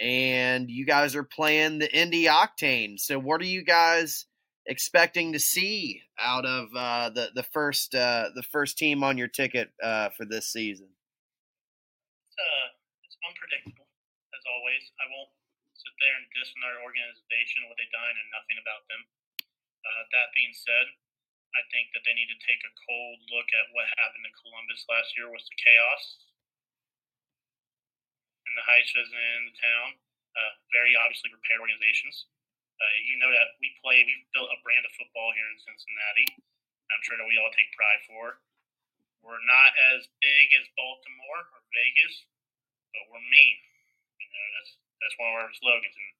and 0.00 0.70
you 0.70 0.86
guys 0.86 1.16
are 1.16 1.24
playing 1.24 1.78
the 1.78 1.90
Indy 1.92 2.24
Octane. 2.26 2.98
So, 2.98 3.18
what 3.18 3.40
are 3.40 3.50
you 3.50 3.64
guys 3.64 4.26
expecting 4.66 5.32
to 5.32 5.40
see 5.40 6.02
out 6.20 6.46
of 6.46 6.68
uh, 6.76 7.10
the 7.10 7.30
the 7.34 7.42
first 7.42 7.94
uh, 7.94 8.30
the 8.34 8.42
first 8.42 8.78
team 8.78 9.02
on 9.02 9.18
your 9.18 9.28
ticket 9.28 9.70
uh, 9.82 10.10
for 10.16 10.24
this 10.24 10.46
season? 10.52 10.88
It's, 12.30 12.38
uh, 12.38 13.28
unpredictable, 13.28 13.90
as 14.32 14.44
always. 14.46 14.84
I 15.02 15.06
won't 15.10 15.34
sit 15.74 15.94
there 15.98 16.14
and 16.14 16.26
diss 16.30 16.48
our 16.62 16.80
organization, 16.86 17.66
what 17.66 17.76
they've 17.76 17.90
done, 17.90 18.14
and 18.14 18.28
nothing 18.30 18.58
about 18.62 18.86
them. 18.86 19.02
Uh, 19.82 20.02
that 20.14 20.30
being 20.34 20.54
said, 20.54 20.86
I 21.56 21.62
think 21.72 21.92
that 21.96 22.04
they 22.04 22.12
need 22.12 22.28
to 22.28 22.40
take 22.44 22.60
a 22.60 22.72
cold 22.84 23.18
look 23.32 23.48
at 23.56 23.72
what 23.72 23.88
happened 23.96 24.24
in 24.24 24.34
Columbus 24.44 24.84
last 24.88 25.16
year 25.16 25.32
with 25.32 25.44
the 25.48 25.56
chaos 25.56 26.02
and 28.48 28.54
the 28.56 28.64
Heist 28.64 28.92
in 28.96 29.40
the 29.48 29.56
town. 29.56 29.88
Uh, 30.36 30.52
very 30.70 30.94
obviously 30.94 31.32
prepared 31.32 31.60
organizations. 31.60 32.28
Uh, 32.78 32.96
you 33.10 33.18
know 33.18 33.32
that 33.32 33.58
we 33.58 33.74
play, 33.82 34.06
we've 34.06 34.28
built 34.30 34.54
a 34.54 34.62
brand 34.62 34.86
of 34.86 34.92
football 34.94 35.34
here 35.34 35.48
in 35.50 35.58
Cincinnati. 35.58 36.46
I'm 36.94 37.02
sure 37.02 37.18
that 37.18 37.26
we 37.26 37.36
all 37.36 37.50
take 37.52 37.74
pride 37.74 38.02
for. 38.06 38.24
We're 39.26 39.42
not 39.42 39.70
as 39.98 40.06
big 40.22 40.46
as 40.54 40.64
Baltimore 40.78 41.42
or 41.42 41.60
Vegas, 41.74 42.14
but 42.94 43.02
we're 43.10 43.26
mean. 43.28 43.58
You 44.22 44.28
know, 44.30 44.46
that's 44.56 44.72
that's 45.02 45.16
one 45.18 45.28
of 45.34 45.42
our 45.42 45.50
slogans. 45.58 45.94
And 45.94 46.10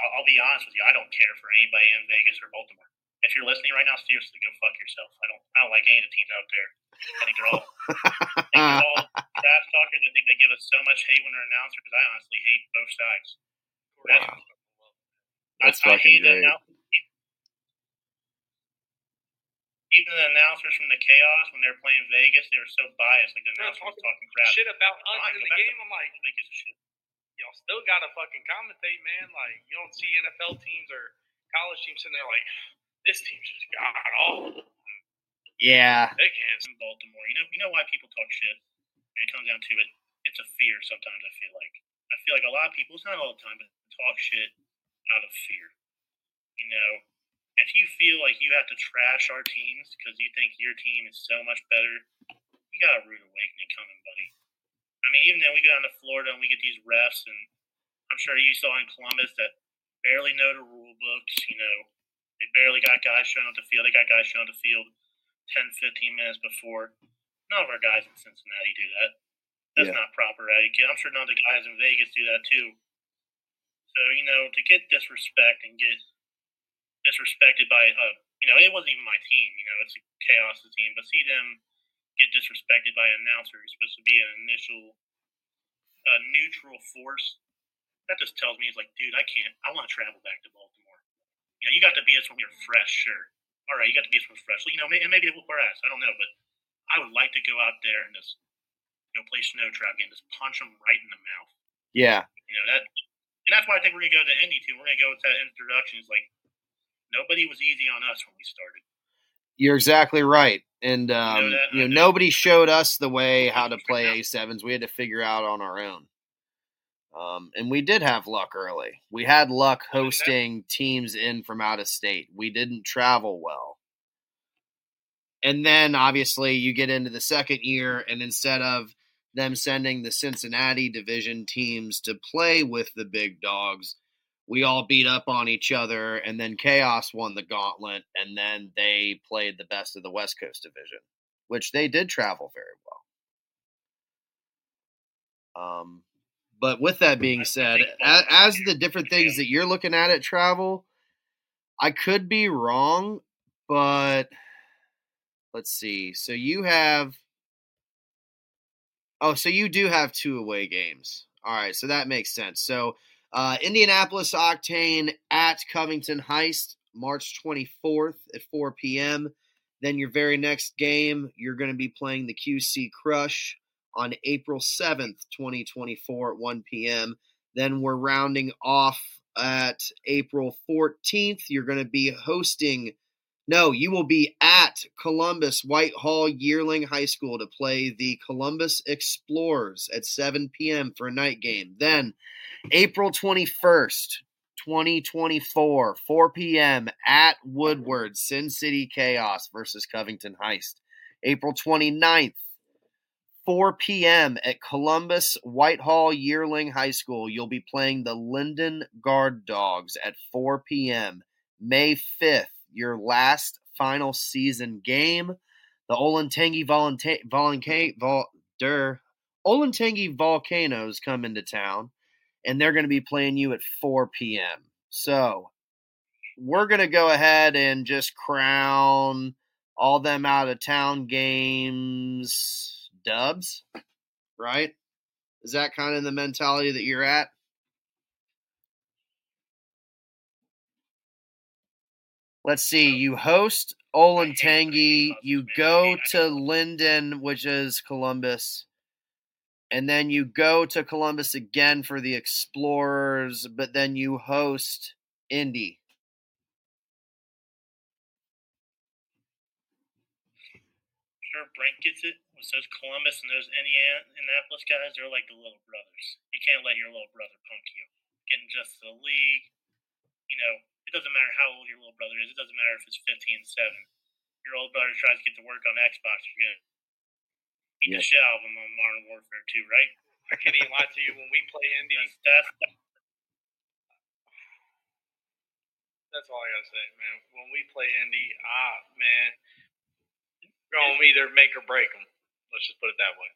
I'll, 0.00 0.10
I'll 0.20 0.28
be 0.28 0.38
honest 0.38 0.70
with 0.70 0.76
you, 0.78 0.86
I 0.86 0.94
don't 0.94 1.10
care 1.10 1.34
for 1.42 1.50
anybody 1.50 1.88
in 1.98 2.06
Vegas 2.06 2.38
or 2.38 2.48
Baltimore. 2.54 2.90
If 3.26 3.34
you're 3.34 3.46
listening 3.46 3.74
right 3.74 3.86
now, 3.86 3.98
seriously, 4.06 4.38
go 4.38 4.50
fuck 4.62 4.74
yourself. 4.78 5.10
I 5.18 5.26
don't 5.26 5.42
I 5.54 5.58
don't 5.66 5.74
like 5.74 5.86
any 5.90 5.98
of 5.98 6.06
the 6.06 6.14
teams 6.14 6.30
out 6.30 6.46
there. 6.46 6.68
I 6.96 7.22
think 7.26 7.34
they're 7.36 7.50
all, 7.52 7.64
I 7.66 8.42
think 8.46 8.54
they're 8.54 8.86
all 8.86 9.02
trash 9.42 9.66
talkers. 9.74 10.02
I 10.06 10.10
think 10.14 10.24
they 10.30 10.38
give 10.38 10.52
us 10.54 10.64
so 10.64 10.78
much 10.86 11.04
hate 11.10 11.20
when 11.26 11.34
they're 11.34 11.48
announcers. 11.50 11.84
I 11.90 12.02
honestly 12.14 12.40
hate 12.40 12.62
both 12.72 12.92
sides. 12.94 13.28
Wow. 14.06 14.38
That's, 15.60 15.80
I, 15.84 15.98
fucking 15.98 16.22
I 16.22 16.40
great. 16.40 16.46
even 19.96 20.12
the 20.12 20.28
announcers 20.36 20.74
from 20.76 20.88
the 20.92 21.00
chaos 21.00 21.46
when 21.54 21.64
they 21.64 21.70
were 21.72 21.80
playing 21.80 22.04
Vegas, 22.12 22.44
they 22.52 22.60
were 22.60 22.68
so 22.68 22.84
biased. 23.00 23.32
Like 23.32 23.44
the 23.48 23.54
announcers 23.56 23.80
talking, 23.80 24.04
talking 24.04 24.28
crap. 24.36 24.52
Shit 24.52 24.68
about 24.68 24.96
us 25.00 25.20
in 25.32 25.40
the 25.40 25.52
game. 25.56 25.76
I'm 25.80 25.92
like, 25.92 26.12
shit. 26.52 26.76
Y'all 27.40 27.56
still 27.56 27.84
gotta 27.84 28.08
fucking 28.16 28.44
commentate, 28.48 29.00
man. 29.04 29.28
Like 29.32 29.60
you 29.68 29.76
don't 29.76 29.92
see 29.92 30.08
NFL 30.24 30.56
teams 30.60 30.88
or 30.88 31.12
college 31.52 31.80
teams 31.84 32.00
sitting 32.00 32.16
there 32.16 32.24
like, 32.28 32.46
this 33.06 33.22
team's 33.22 33.46
just 33.46 33.70
got 33.72 33.94
all. 34.20 34.66
Yeah. 35.62 36.12
They 36.18 36.28
can't 36.28 36.68
in 36.68 36.76
Baltimore. 36.76 37.26
You 37.30 37.36
know, 37.40 37.46
you 37.48 37.60
know 37.62 37.72
why 37.72 37.86
people 37.88 38.10
talk 38.12 38.28
shit. 38.28 38.58
When 39.16 39.24
it 39.24 39.32
comes 39.32 39.48
down 39.48 39.62
to 39.62 39.74
it, 39.80 39.88
it's 40.28 40.42
a 40.42 40.46
fear. 40.60 40.76
Sometimes 40.84 41.22
I 41.24 41.32
feel 41.40 41.54
like 41.56 41.74
I 42.12 42.16
feel 42.22 42.34
like 42.36 42.46
a 42.46 42.54
lot 42.54 42.70
of 42.70 42.76
people, 42.76 42.94
it's 42.94 43.06
not 43.06 43.18
all 43.18 43.34
the 43.34 43.42
time, 43.42 43.56
but 43.58 43.70
talk 43.96 44.16
shit 44.20 44.50
out 45.16 45.24
of 45.24 45.32
fear. 45.48 45.66
You 46.60 46.68
know, 46.70 46.90
if 47.58 47.72
you 47.72 47.88
feel 47.96 48.20
like 48.20 48.38
you 48.38 48.52
have 48.54 48.68
to 48.68 48.76
trash 48.78 49.32
our 49.32 49.42
teams 49.46 49.90
because 49.96 50.18
you 50.20 50.28
think 50.36 50.54
your 50.60 50.76
team 50.76 51.08
is 51.08 51.18
so 51.24 51.40
much 51.42 51.58
better, 51.72 51.94
you 52.28 52.78
got 52.84 53.00
a 53.00 53.06
rude 53.08 53.22
awakening 53.22 53.70
coming, 53.72 54.00
buddy. 54.04 54.28
I 55.02 55.10
mean, 55.14 55.24
even 55.30 55.40
then 55.40 55.54
we 55.54 55.64
go 55.64 55.72
down 55.72 55.86
to 55.86 55.98
Florida 56.02 56.34
and 56.34 56.42
we 56.42 56.50
get 56.50 56.60
these 56.60 56.82
refs, 56.82 57.24
and 57.24 57.40
I'm 58.10 58.20
sure 58.20 58.36
you 58.38 58.54
saw 58.54 58.74
in 58.78 58.90
Columbus 58.94 59.32
that 59.38 59.56
barely 60.02 60.34
know 60.34 60.62
the 60.62 60.66
rule 60.66 60.94
books. 60.98 61.34
You 61.48 61.58
know, 61.58 61.76
they 62.40 62.48
barely 62.52 62.80
got 62.84 63.00
guys 63.04 63.26
showing 63.26 63.48
up 63.48 63.56
the 63.56 63.64
field. 63.70 63.84
They 63.88 63.94
got 63.94 64.08
guys 64.08 64.26
showing 64.28 64.44
up 64.46 64.52
the 64.52 64.60
field 64.60 64.86
10, 65.56 65.70
15 65.80 66.16
minutes 66.16 66.38
before. 66.44 66.92
None 67.48 67.62
of 67.62 67.70
our 67.70 67.78
guys 67.80 68.04
in 68.04 68.12
Cincinnati 68.18 68.72
do 68.76 68.86
that. 69.00 69.10
That's 69.76 69.88
Yeah. 69.92 69.98
not 70.00 70.12
proper 70.16 70.48
etiquette. 70.50 70.88
I'm 70.90 70.96
sure 70.98 71.12
none 71.12 71.28
of 71.28 71.32
the 71.32 71.40
guys 71.40 71.64
in 71.66 71.76
Vegas 71.78 72.10
do 72.12 72.24
that 72.26 72.44
too. 72.44 72.76
So 73.96 74.00
you 74.12 74.24
know, 74.24 74.50
to 74.52 74.62
get 74.68 74.88
disrespect 74.92 75.64
and 75.64 75.78
get 75.78 75.96
disrespected 77.06 77.68
by, 77.70 77.86
a, 77.86 78.06
you 78.42 78.48
know, 78.50 78.58
it 78.58 78.72
wasn't 78.72 78.92
even 78.92 79.04
my 79.06 79.16
team. 79.30 79.48
You 79.56 79.64
know, 79.64 79.76
it's 79.86 79.96
a 79.96 80.02
chaos 80.26 80.60
team, 80.76 80.92
but 80.98 81.06
see 81.06 81.22
them 81.24 81.62
get 82.18 82.32
disrespected 82.34 82.92
by 82.96 83.06
an 83.08 83.20
announcer 83.24 83.56
who's 83.60 83.72
supposed 83.72 83.96
to 83.96 84.02
be 84.04 84.16
an 84.20 84.30
initial, 84.44 84.82
uh, 86.08 86.18
neutral 86.34 86.76
force. 86.92 87.38
That 88.08 88.18
just 88.18 88.36
tells 88.38 88.58
me 88.58 88.68
it's 88.68 88.76
like, 88.76 88.92
dude, 88.98 89.14
I 89.14 89.22
can't. 89.24 89.54
I 89.64 89.72
want 89.72 89.88
to 89.88 89.92
travel 89.94 90.20
back 90.20 90.42
to 90.44 90.50
Baltimore. 90.50 90.75
You 91.66 91.74
know, 91.74 91.74
you 91.74 91.82
got 91.82 91.98
to 91.98 92.06
beat 92.06 92.14
us 92.14 92.30
when 92.30 92.38
we 92.38 92.46
were 92.46 92.62
fresh, 92.62 92.86
sure. 92.86 93.26
All 93.66 93.74
right, 93.74 93.90
you 93.90 93.94
got 93.98 94.06
to 94.06 94.12
beat 94.14 94.22
us 94.22 94.30
when 94.30 94.38
we're 94.38 94.46
fresh. 94.46 94.62
You 94.70 94.78
know, 94.78 94.86
and 94.86 95.10
maybe 95.10 95.26
they 95.26 95.34
whoop 95.34 95.50
our 95.50 95.58
ass. 95.58 95.82
I 95.82 95.90
don't 95.90 95.98
know, 95.98 96.14
but 96.14 96.30
I 96.94 97.02
would 97.02 97.10
like 97.10 97.34
to 97.34 97.42
go 97.42 97.58
out 97.58 97.74
there 97.82 98.06
and 98.06 98.14
just, 98.14 98.38
you 99.10 99.18
know, 99.18 99.26
play 99.26 99.42
snow 99.42 99.66
trap 99.74 99.98
game, 99.98 100.06
just 100.06 100.22
punch 100.30 100.62
them 100.62 100.70
right 100.86 100.94
in 101.02 101.10
the 101.10 101.18
mouth. 101.18 101.50
Yeah. 101.90 102.22
You 102.22 102.54
know 102.54 102.66
that, 102.70 102.86
and 102.86 103.50
that's 103.50 103.66
why 103.66 103.74
I 103.74 103.82
think 103.82 103.98
we're 103.98 104.06
gonna 104.06 104.14
go 104.14 104.22
to 104.22 104.38
Indy 104.46 104.62
too. 104.62 104.78
We're 104.78 104.86
gonna 104.86 105.02
go 105.02 105.10
with 105.10 105.26
that 105.26 105.34
introduction. 105.42 105.98
It's 105.98 106.06
like 106.06 106.30
nobody 107.10 107.50
was 107.50 107.58
easy 107.58 107.90
on 107.90 108.06
us 108.06 108.22
when 108.22 108.38
we 108.38 108.46
started. 108.46 108.86
You're 109.58 109.74
exactly 109.74 110.22
right. 110.22 110.62
And 110.82 111.10
um, 111.10 111.50
that? 111.50 111.74
you 111.74 111.82
know, 111.82 111.84
I 111.84 111.88
know. 111.90 112.06
nobody 112.06 112.30
showed 112.30 112.68
us 112.70 112.98
the 112.98 113.10
way 113.10 113.50
how 113.50 113.66
to 113.66 113.78
play 113.88 114.20
A7s. 114.20 114.62
We 114.62 114.70
had 114.70 114.82
to 114.82 114.88
figure 114.88 115.22
out 115.22 115.42
on 115.42 115.58
our 115.62 115.82
own. 115.82 116.06
Um, 117.18 117.50
and 117.54 117.70
we 117.70 117.80
did 117.80 118.02
have 118.02 118.26
luck 118.26 118.54
early. 118.54 119.00
We 119.10 119.24
had 119.24 119.50
luck 119.50 119.84
hosting 119.90 120.64
teams 120.68 121.14
in 121.14 121.44
from 121.44 121.62
out 121.62 121.80
of 121.80 121.88
state. 121.88 122.28
We 122.34 122.50
didn't 122.50 122.84
travel 122.84 123.40
well. 123.42 123.78
And 125.42 125.64
then 125.64 125.94
obviously 125.94 126.54
you 126.54 126.74
get 126.74 126.90
into 126.90 127.10
the 127.10 127.20
second 127.20 127.60
year, 127.62 128.04
and 128.06 128.20
instead 128.20 128.60
of 128.60 128.94
them 129.34 129.54
sending 129.54 130.02
the 130.02 130.10
Cincinnati 130.10 130.90
division 130.90 131.46
teams 131.46 132.00
to 132.00 132.18
play 132.32 132.62
with 132.62 132.90
the 132.96 133.04
big 133.04 133.40
dogs, 133.40 133.96
we 134.48 134.62
all 134.62 134.86
beat 134.86 135.06
up 135.06 135.24
on 135.26 135.48
each 135.48 135.72
other, 135.72 136.16
and 136.16 136.38
then 136.38 136.56
Chaos 136.56 137.12
won 137.14 137.34
the 137.34 137.42
gauntlet, 137.42 138.02
and 138.14 138.36
then 138.36 138.72
they 138.76 139.20
played 139.28 139.56
the 139.58 139.64
best 139.64 139.96
of 139.96 140.02
the 140.02 140.10
West 140.10 140.36
Coast 140.40 140.62
division, 140.62 140.98
which 141.48 141.72
they 141.72 141.88
did 141.88 142.08
travel 142.08 142.52
very 142.54 142.66
well. 145.56 145.80
Um, 145.80 146.02
but 146.60 146.80
with 146.80 146.98
that 147.00 147.20
being 147.20 147.44
said, 147.44 147.80
as, 148.02 148.22
as 148.30 148.58
the 148.64 148.74
different 148.74 149.10
things 149.10 149.36
that 149.36 149.48
you're 149.48 149.66
looking 149.66 149.94
at 149.94 150.10
at 150.10 150.22
travel, 150.22 150.86
I 151.80 151.90
could 151.90 152.28
be 152.28 152.48
wrong, 152.48 153.20
but 153.68 154.28
let's 155.52 155.70
see. 155.70 156.14
So 156.14 156.32
you 156.32 156.62
have. 156.62 157.14
Oh, 159.20 159.34
so 159.34 159.48
you 159.48 159.68
do 159.68 159.86
have 159.86 160.12
two 160.12 160.38
away 160.38 160.66
games. 160.66 161.26
All 161.44 161.54
right, 161.54 161.74
so 161.74 161.86
that 161.86 162.08
makes 162.08 162.34
sense. 162.34 162.60
So 162.60 162.96
uh, 163.32 163.56
Indianapolis 163.62 164.32
Octane 164.32 165.12
at 165.30 165.58
Covington 165.72 166.20
Heist, 166.20 166.76
March 166.94 167.40
24th 167.44 168.16
at 168.34 168.42
4 168.50 168.72
p.m. 168.72 169.32
Then 169.80 169.98
your 169.98 170.10
very 170.10 170.36
next 170.36 170.76
game, 170.76 171.30
you're 171.36 171.54
going 171.54 171.70
to 171.70 171.76
be 171.76 171.94
playing 171.96 172.26
the 172.26 172.34
QC 172.34 172.90
Crush 172.90 173.56
on 173.96 174.14
April 174.24 174.60
7th, 174.60 175.26
2024 175.36 176.32
at 176.32 176.38
1 176.38 176.64
p.m. 176.70 177.16
Then 177.54 177.80
we're 177.80 177.96
rounding 177.96 178.52
off 178.62 179.00
at 179.36 179.80
April 180.06 180.56
14th. 180.68 181.42
You're 181.48 181.64
going 181.64 181.78
to 181.78 181.84
be 181.84 182.10
hosting, 182.10 182.92
no, 183.48 183.72
you 183.72 183.90
will 183.90 184.04
be 184.04 184.36
at 184.40 184.84
Columbus 185.00 185.62
Whitehall 185.62 186.28
Yearling 186.28 186.82
High 186.82 187.06
School 187.06 187.38
to 187.38 187.46
play 187.46 187.94
the 187.98 188.20
Columbus 188.24 188.82
Explorers 188.86 189.88
at 189.94 190.04
7 190.04 190.50
p.m. 190.56 190.92
for 190.96 191.08
a 191.08 191.12
night 191.12 191.40
game. 191.40 191.74
Then 191.78 192.14
April 192.72 193.10
21st, 193.10 194.18
2024, 194.64 195.96
4 196.06 196.30
p.m. 196.30 196.88
at 197.06 197.36
Woodward, 197.44 198.16
Sin 198.16 198.50
City 198.50 198.88
Chaos 198.92 199.48
versus 199.52 199.86
Covington 199.86 200.36
Heist. 200.42 200.74
April 201.22 201.54
29th, 201.54 202.34
4 203.46 203.74
p.m. 203.74 204.36
at 204.44 204.60
Columbus 204.60 205.36
Whitehall 205.44 206.12
Yearling 206.12 206.72
High 206.72 206.90
School. 206.90 207.30
You'll 207.30 207.46
be 207.46 207.64
playing 207.70 208.02
the 208.02 208.14
Linden 208.14 208.84
Guard 209.00 209.46
Dogs 209.46 209.96
at 210.04 210.16
4 210.32 210.64
p.m. 210.68 211.22
May 211.60 211.96
5th, 212.20 212.46
your 212.74 212.98
last 212.98 213.60
final 213.78 214.12
season 214.12 214.82
game. 214.84 215.36
The 215.88 215.94
Olentangy 215.94 216.66
Volunta- 216.66 217.20
Vol- 217.28 218.32
Volcanoes 220.16 220.98
come 220.98 221.24
into 221.24 221.42
town, 221.42 221.90
and 222.44 222.60
they're 222.60 222.72
going 222.72 222.84
to 222.84 222.88
be 222.88 223.00
playing 223.00 223.36
you 223.36 223.52
at 223.52 223.62
4 223.80 224.08
p.m. 224.08 224.64
So 224.90 225.50
we're 226.36 226.66
going 226.66 226.80
to 226.80 226.88
go 226.88 227.10
ahead 227.10 227.54
and 227.54 227.86
just 227.86 228.16
crown 228.16 229.36
all 229.78 230.00
them 230.00 230.26
out 230.26 230.48
of 230.48 230.58
town 230.58 231.06
games 231.06 232.75
dubs, 233.06 233.62
right? 234.38 234.74
Is 235.42 235.52
that 235.52 235.74
kind 235.76 235.96
of 235.96 236.02
the 236.02 236.12
mentality 236.12 236.72
that 236.72 236.82
you're 236.82 237.04
at? 237.04 237.28
Let's 242.44 242.64
see. 242.64 242.90
You 242.90 243.16
host 243.16 243.74
Olentangy. 243.94 245.14
You 245.22 245.46
go 245.56 245.96
to 246.10 246.26
Linden, 246.26 247.20
which 247.20 247.46
is 247.46 247.80
Columbus. 247.80 248.66
And 249.70 249.88
then 249.88 250.10
you 250.10 250.24
go 250.24 250.64
to 250.66 250.84
Columbus 250.84 251.34
again 251.34 251.82
for 251.82 252.00
the 252.00 252.14
Explorers, 252.14 253.48
but 253.48 253.72
then 253.72 253.96
you 253.96 254.18
host 254.18 254.94
Indy. 255.28 255.80
Sure, 261.32 261.46
Brent 261.56 261.82
gets 261.82 262.04
it. 262.04 262.14
With 262.36 262.48
those 262.52 262.68
Columbus 262.80 263.16
and 263.24 263.32
those 263.32 263.48
Indianapolis 263.48 264.62
guys, 264.68 264.92
they're 264.92 265.08
like 265.08 265.24
the 265.26 265.36
little 265.40 265.60
brothers. 265.64 266.06
You 266.36 266.40
can't 266.44 266.60
let 266.62 266.76
your 266.76 266.92
little 266.92 267.08
brother 267.16 267.36
punk 267.48 267.64
you. 267.72 267.88
Getting 268.28 268.46
just 268.52 268.76
the 268.84 268.92
league, 268.92 269.46
you 270.28 270.36
know, 270.36 270.54
it 270.86 270.92
doesn't 270.92 271.10
matter 271.16 271.32
how 271.40 271.56
old 271.56 271.64
your 271.66 271.80
little 271.80 271.96
brother 271.96 272.18
is. 272.20 272.28
It 272.30 272.38
doesn't 272.38 272.54
matter 272.54 272.76
if 272.76 272.84
it's 272.86 273.00
15 273.08 273.40
and 273.40 273.48
7. 273.48 274.46
Your 274.46 274.60
old 274.60 274.70
brother 274.76 274.92
tries 275.00 275.16
to 275.18 275.24
get 275.26 275.34
to 275.40 275.44
work 275.48 275.64
on 275.66 275.74
Xbox, 275.80 276.18
you're 276.28 276.38
going 276.44 276.54
to 276.54 276.62
beat 277.82 277.90
Yeah. 277.96 277.98
the 277.98 278.06
shit 278.06 278.22
out 278.22 278.38
of 278.38 278.46
him 278.46 278.54
on 278.54 278.68
Modern 278.78 279.04
Warfare 279.10 279.42
2, 279.50 279.66
right? 279.72 279.90
I 280.30 280.36
can't 280.38 280.54
even 280.58 280.70
lie 280.70 280.86
to 280.86 281.00
you. 281.02 281.14
When 281.16 281.30
we 281.32 281.40
play 281.50 281.66
Indy, 281.82 281.96
That's, 281.98 282.14
that's 282.26 282.50
that's 286.14 286.28
all 286.32 286.40
I 286.40 286.48
gotta 286.48 286.70
say, 286.72 286.84
man. 286.96 287.16
When 287.36 287.48
we 287.52 287.60
play 287.76 287.86
Indy, 288.02 288.26
ah, 288.40 288.76
man, 288.96 289.28
we're 290.72 290.80
gonna 290.80 290.98
either 291.04 291.28
make 291.36 291.52
or 291.54 291.62
break 291.68 291.92
them. 291.92 292.06
Let's 292.52 292.66
just 292.66 292.80
put 292.80 292.90
it 292.90 292.98
that 292.98 293.16
way. 293.18 293.30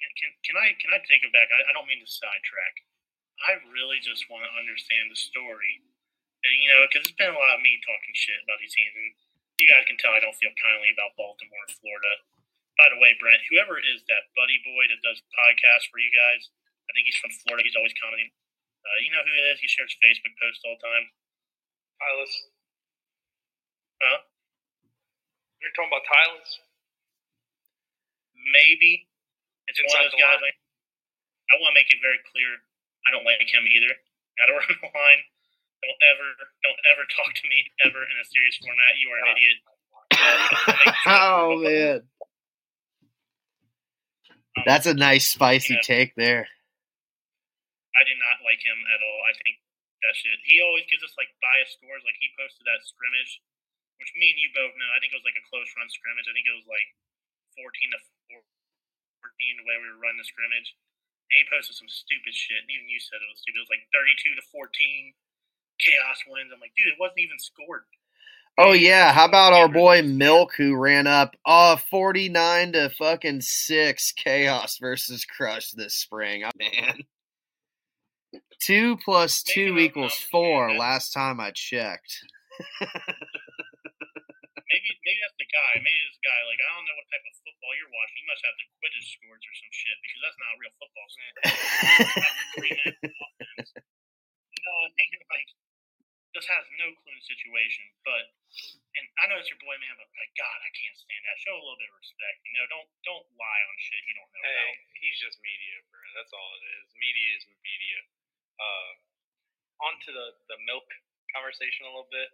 can, 0.00 0.10
can, 0.16 0.30
can 0.42 0.56
I 0.56 0.72
can 0.80 0.90
I 0.96 0.98
take 1.04 1.20
it 1.20 1.32
back? 1.32 1.52
I, 1.52 1.70
I 1.70 1.72
don't 1.76 1.86
mean 1.86 2.00
to 2.00 2.08
sidetrack. 2.08 2.74
I 3.44 3.60
really 3.72 4.00
just 4.00 4.28
want 4.28 4.44
to 4.44 4.52
understand 4.56 5.08
the 5.08 5.16
story. 5.16 5.80
And, 6.40 6.56
you 6.60 6.68
know, 6.72 6.84
because 6.88 7.08
it's 7.08 7.16
been 7.16 7.32
a 7.32 7.36
lot 7.36 7.56
of 7.56 7.64
me 7.64 7.76
talking 7.84 8.16
shit 8.16 8.40
about 8.44 8.60
these 8.60 8.72
teams, 8.72 8.96
and 8.96 9.12
you 9.60 9.68
guys 9.68 9.84
can 9.84 9.96
tell 10.00 10.12
I 10.12 10.20
don't 10.24 10.36
feel 10.36 10.52
kindly 10.56 10.92
about 10.92 11.16
Baltimore 11.16 11.64
and 11.68 11.76
Florida. 11.76 12.12
By 12.80 12.88
the 12.92 13.00
way, 13.00 13.12
Brent, 13.20 13.44
whoever 13.52 13.76
is 13.76 14.00
that 14.08 14.32
buddy 14.32 14.56
boy 14.64 14.88
that 14.88 15.04
does 15.04 15.20
podcasts 15.36 15.88
for 15.92 16.00
you 16.00 16.08
guys, 16.12 16.48
I 16.88 16.96
think 16.96 17.08
he's 17.08 17.20
from 17.20 17.32
Florida. 17.44 17.64
He's 17.64 17.76
always 17.76 17.96
commenting. 17.96 18.32
Uh, 18.80 18.98
you 19.04 19.12
know 19.12 19.20
who 19.20 19.32
it 19.36 19.52
is? 19.52 19.60
He 19.60 19.68
shares 19.68 19.92
Facebook 20.00 20.32
posts 20.40 20.64
all 20.64 20.80
the 20.80 20.84
time. 20.84 21.04
Tyler, 22.00 22.28
Huh? 24.00 24.29
You're 25.60 25.72
talking 25.76 25.92
about 25.92 26.04
Tyler's? 26.08 26.52
Maybe 28.52 29.06
it's 29.68 29.78
one 29.80 30.04
of 30.04 30.10
those 30.10 30.16
guys. 30.18 30.40
line. 30.40 30.56
I 31.52 31.58
want 31.60 31.74
to 31.74 31.78
make 31.78 31.90
it 31.92 32.00
very 32.00 32.18
clear. 32.32 32.50
I 33.06 33.12
don't 33.12 33.24
like 33.26 33.44
him 33.46 33.64
either. 33.68 33.92
Got 34.40 34.46
to 34.50 34.54
run 34.60 34.70
the 34.80 34.90
line. 34.90 35.22
Don't 35.80 36.00
ever, 36.12 36.28
don't 36.60 36.80
ever 36.92 37.04
talk 37.08 37.32
to 37.32 37.44
me 37.48 37.58
ever 37.88 38.00
in 38.04 38.16
a 38.20 38.26
serious 38.28 38.56
format. 38.60 38.96
You 39.00 39.08
are 39.12 39.20
an 39.20 39.28
idiot. 39.36 39.58
Oh 41.08 41.56
man. 41.64 42.04
Um, 44.56 44.64
That's 44.66 44.84
a 44.86 44.92
nice 44.94 45.28
spicy 45.30 45.74
Yeah. 45.80 45.86
take 45.86 46.12
there. 46.16 46.44
I 47.96 48.02
do 48.04 48.14
not 48.20 48.44
like 48.44 48.60
him 48.60 48.76
at 48.76 49.00
all. 49.00 49.20
I 49.28 49.32
think 49.40 49.56
that 50.04 50.14
shit. 50.16 50.36
He 50.44 50.60
always 50.60 50.84
gives 50.92 51.00
us 51.04 51.12
like 51.16 51.32
biased 51.40 51.76
scores. 51.80 52.04
Like 52.04 52.16
he 52.20 52.28
posted 52.36 52.64
that 52.68 52.80
scrimmage, 52.84 53.40
which 54.00 54.16
me 54.16 54.32
and 54.32 54.40
you 54.40 54.48
both 54.56 54.72
know. 54.80 54.90
I 54.96 54.98
think 54.98 55.12
it 55.12 55.20
was 55.20 55.28
like 55.28 55.36
a 55.36 55.48
close 55.52 55.68
run 55.76 55.92
scrimmage. 55.92 56.26
I 56.26 56.34
think 56.34 56.48
it 56.48 56.56
was 56.56 56.66
like 56.66 56.88
fourteen 57.54 57.92
to 57.92 58.00
fourteen 58.32 59.54
the 59.60 59.68
way 59.68 59.76
we 59.76 59.92
were 59.92 60.00
running 60.00 60.18
the 60.18 60.26
scrimmage. 60.26 60.72
And 61.28 61.36
he 61.36 61.52
posted 61.52 61.76
some 61.76 61.92
stupid 61.92 62.32
shit. 62.34 62.64
And 62.64 62.72
even 62.72 62.88
you 62.88 62.98
said 62.98 63.20
it 63.20 63.28
was 63.28 63.44
stupid. 63.44 63.60
It 63.60 63.66
was 63.68 63.74
like 63.76 63.86
thirty-two 63.92 64.34
to 64.34 64.44
fourteen. 64.48 65.14
Chaos 65.78 66.20
wins. 66.28 66.52
I'm 66.52 66.60
like, 66.60 66.76
dude, 66.76 66.92
it 66.92 67.00
wasn't 67.00 67.24
even 67.24 67.40
scored. 67.40 67.88
Oh 68.58 68.72
yeah, 68.72 69.12
how 69.12 69.24
about 69.24 69.54
our 69.54 69.68
boy 69.68 70.02
Milk 70.02 70.52
who 70.56 70.76
ran 70.76 71.06
up 71.06 71.34
uh 71.46 71.76
49 71.76 72.72
to 72.72 72.90
fucking 72.90 73.40
6 73.40 74.12
chaos 74.12 74.76
versus 74.78 75.24
crush 75.24 75.70
this 75.70 75.94
spring. 75.94 76.44
Oh, 76.44 76.50
man. 76.58 76.98
2 78.60 78.98
plus 79.02 79.42
2 79.42 79.72
Maybe 79.72 79.84
equals 79.84 80.14
4 80.30 80.76
last 80.76 81.12
time 81.12 81.40
I 81.40 81.52
checked. 81.52 82.22
Maybe 84.80 84.96
maybe 85.04 85.20
that's 85.20 85.36
the 85.36 85.48
guy. 85.52 85.72
Maybe 85.84 86.00
this 86.08 86.16
guy. 86.24 86.40
Like 86.48 86.56
I 86.64 86.68
don't 86.72 86.88
know 86.88 86.96
what 86.96 87.08
type 87.12 87.24
of 87.28 87.34
football 87.44 87.72
you're 87.76 87.92
watching. 87.92 88.16
You 88.24 88.28
must 88.32 88.40
have 88.48 88.56
the 88.56 88.64
Quidditch 88.80 89.08
scores 89.12 89.44
or 89.44 89.54
some 89.60 89.72
shit 89.76 89.98
because 90.00 90.20
that's 90.24 90.40
not 90.40 90.56
real 90.56 90.72
football. 90.80 91.08
Three 92.56 92.72
minutes 92.72 93.04
of 93.04 93.12
offense. 93.12 93.70
No, 93.76 94.72
I 94.88 94.90
think 94.96 95.10
like 95.36 95.48
just 96.32 96.48
has 96.48 96.64
no 96.80 96.88
clue 96.96 97.12
in 97.12 97.20
the 97.20 97.26
situation. 97.28 97.84
But 98.08 98.24
and 98.96 99.04
I 99.20 99.28
know 99.28 99.36
it's 99.36 99.52
your 99.52 99.60
boy, 99.60 99.76
man. 99.84 100.00
But 100.00 100.08
like 100.16 100.32
God, 100.40 100.58
I 100.64 100.70
can't 100.72 100.96
stand 100.96 101.22
that. 101.28 101.36
Show 101.44 101.52
a 101.52 101.60
little 101.60 101.76
bit 101.76 101.92
of 101.92 101.98
respect. 102.00 102.38
You 102.48 102.54
know, 102.56 102.66
don't 102.72 102.88
don't 103.04 103.26
lie 103.36 103.62
on 103.68 103.74
shit 103.84 104.00
you 104.08 104.16
don't 104.16 104.32
know 104.32 104.40
Hey, 104.48 104.64
about. 104.80 104.96
he's 105.04 105.18
just 105.20 105.36
media, 105.44 105.76
bro. 105.92 106.00
That's 106.16 106.32
all 106.32 106.50
it 106.56 106.64
is. 106.80 106.88
Media 106.96 107.28
is 107.36 107.44
media. 107.60 107.98
Uh, 108.56 108.90
on 109.88 109.94
to 110.04 110.10
the, 110.12 110.26
the 110.52 110.58
milk 110.68 110.84
conversation 111.32 111.88
a 111.88 111.90
little 111.92 112.10
bit. 112.12 112.28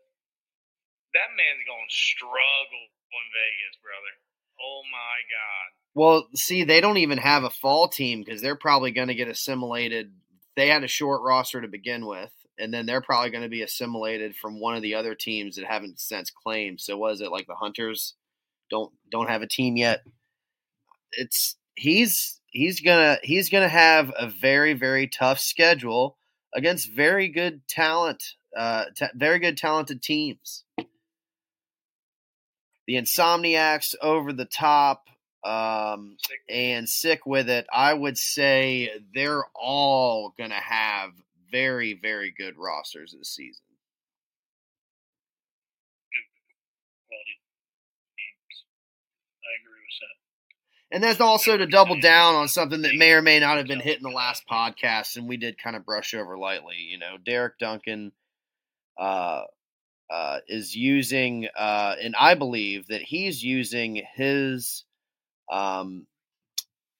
That 1.16 1.32
man's 1.32 1.64
going 1.64 1.88
to 1.88 1.96
struggle 1.96 2.84
in 3.08 3.26
Vegas, 3.32 3.80
brother. 3.80 4.12
Oh 4.60 4.82
my 4.92 5.16
God. 5.32 5.66
Well, 5.94 6.28
see, 6.34 6.64
they 6.64 6.82
don't 6.82 6.98
even 6.98 7.16
have 7.16 7.44
a 7.44 7.50
fall 7.50 7.88
team 7.88 8.20
because 8.20 8.42
they're 8.42 8.54
probably 8.56 8.90
going 8.90 9.08
to 9.08 9.14
get 9.14 9.28
assimilated. 9.28 10.12
They 10.56 10.68
had 10.68 10.84
a 10.84 10.88
short 10.88 11.22
roster 11.22 11.62
to 11.62 11.68
begin 11.68 12.04
with, 12.04 12.32
and 12.58 12.72
then 12.72 12.84
they're 12.84 13.00
probably 13.00 13.30
going 13.30 13.44
to 13.44 13.48
be 13.48 13.62
assimilated 13.62 14.36
from 14.36 14.60
one 14.60 14.76
of 14.76 14.82
the 14.82 14.94
other 14.94 15.14
teams 15.14 15.56
that 15.56 15.64
haven't 15.64 16.00
since 16.00 16.30
claimed. 16.30 16.82
So, 16.82 16.98
was 16.98 17.22
it 17.22 17.30
like 17.30 17.46
the 17.46 17.54
Hunters 17.54 18.14
don't 18.70 18.92
don't 19.10 19.30
have 19.30 19.40
a 19.40 19.48
team 19.48 19.78
yet? 19.78 20.02
It's 21.12 21.56
he's 21.76 22.40
he's 22.48 22.80
gonna 22.80 23.18
he's 23.22 23.48
gonna 23.48 23.68
have 23.68 24.12
a 24.18 24.28
very 24.28 24.74
very 24.74 25.06
tough 25.06 25.38
schedule 25.38 26.18
against 26.54 26.90
very 26.92 27.28
good 27.28 27.66
talent, 27.68 28.22
uh, 28.56 28.84
ta 28.98 29.08
very 29.14 29.38
good 29.38 29.56
talented 29.56 30.02
teams. 30.02 30.64
The 32.86 32.94
Insomniacs 32.94 33.94
over 34.00 34.32
the 34.32 34.44
top. 34.44 35.08
Um, 35.44 36.16
Sick. 36.18 36.40
and 36.48 36.88
sick 36.88 37.24
with 37.24 37.48
it, 37.48 37.68
I 37.72 37.94
would 37.94 38.18
say 38.18 38.90
they're 39.14 39.44
all 39.54 40.34
going 40.36 40.50
to 40.50 40.56
have 40.56 41.10
very, 41.52 41.94
very 41.94 42.34
good 42.36 42.56
rosters 42.56 43.14
this 43.16 43.28
season. 43.28 43.62
I 49.44 49.52
agree 49.62 49.80
with 49.80 50.00
that. 50.00 50.96
And 50.96 51.04
that's 51.04 51.20
also 51.20 51.56
to 51.56 51.66
double 51.66 52.00
down 52.00 52.34
on 52.34 52.48
something 52.48 52.82
that 52.82 52.96
may 52.96 53.12
or 53.12 53.22
may 53.22 53.38
not 53.38 53.58
have 53.58 53.66
been 53.66 53.80
hit 53.80 53.98
in 53.98 54.02
the 54.02 54.10
last 54.10 54.44
podcast, 54.50 55.16
and 55.16 55.28
we 55.28 55.36
did 55.36 55.62
kind 55.62 55.76
of 55.76 55.86
brush 55.86 56.14
over 56.14 56.36
lightly. 56.36 56.76
You 56.76 56.98
know, 56.98 57.18
Derek 57.24 57.58
Duncan 57.58 58.12
uh, 58.98 59.42
uh, 60.10 60.38
is 60.48 60.74
using, 60.74 61.48
uh, 61.56 61.96
and 62.00 62.14
I 62.18 62.34
believe 62.34 62.88
that 62.88 63.02
he's 63.02 63.42
using 63.42 64.02
his, 64.14 64.84
um, 65.50 66.06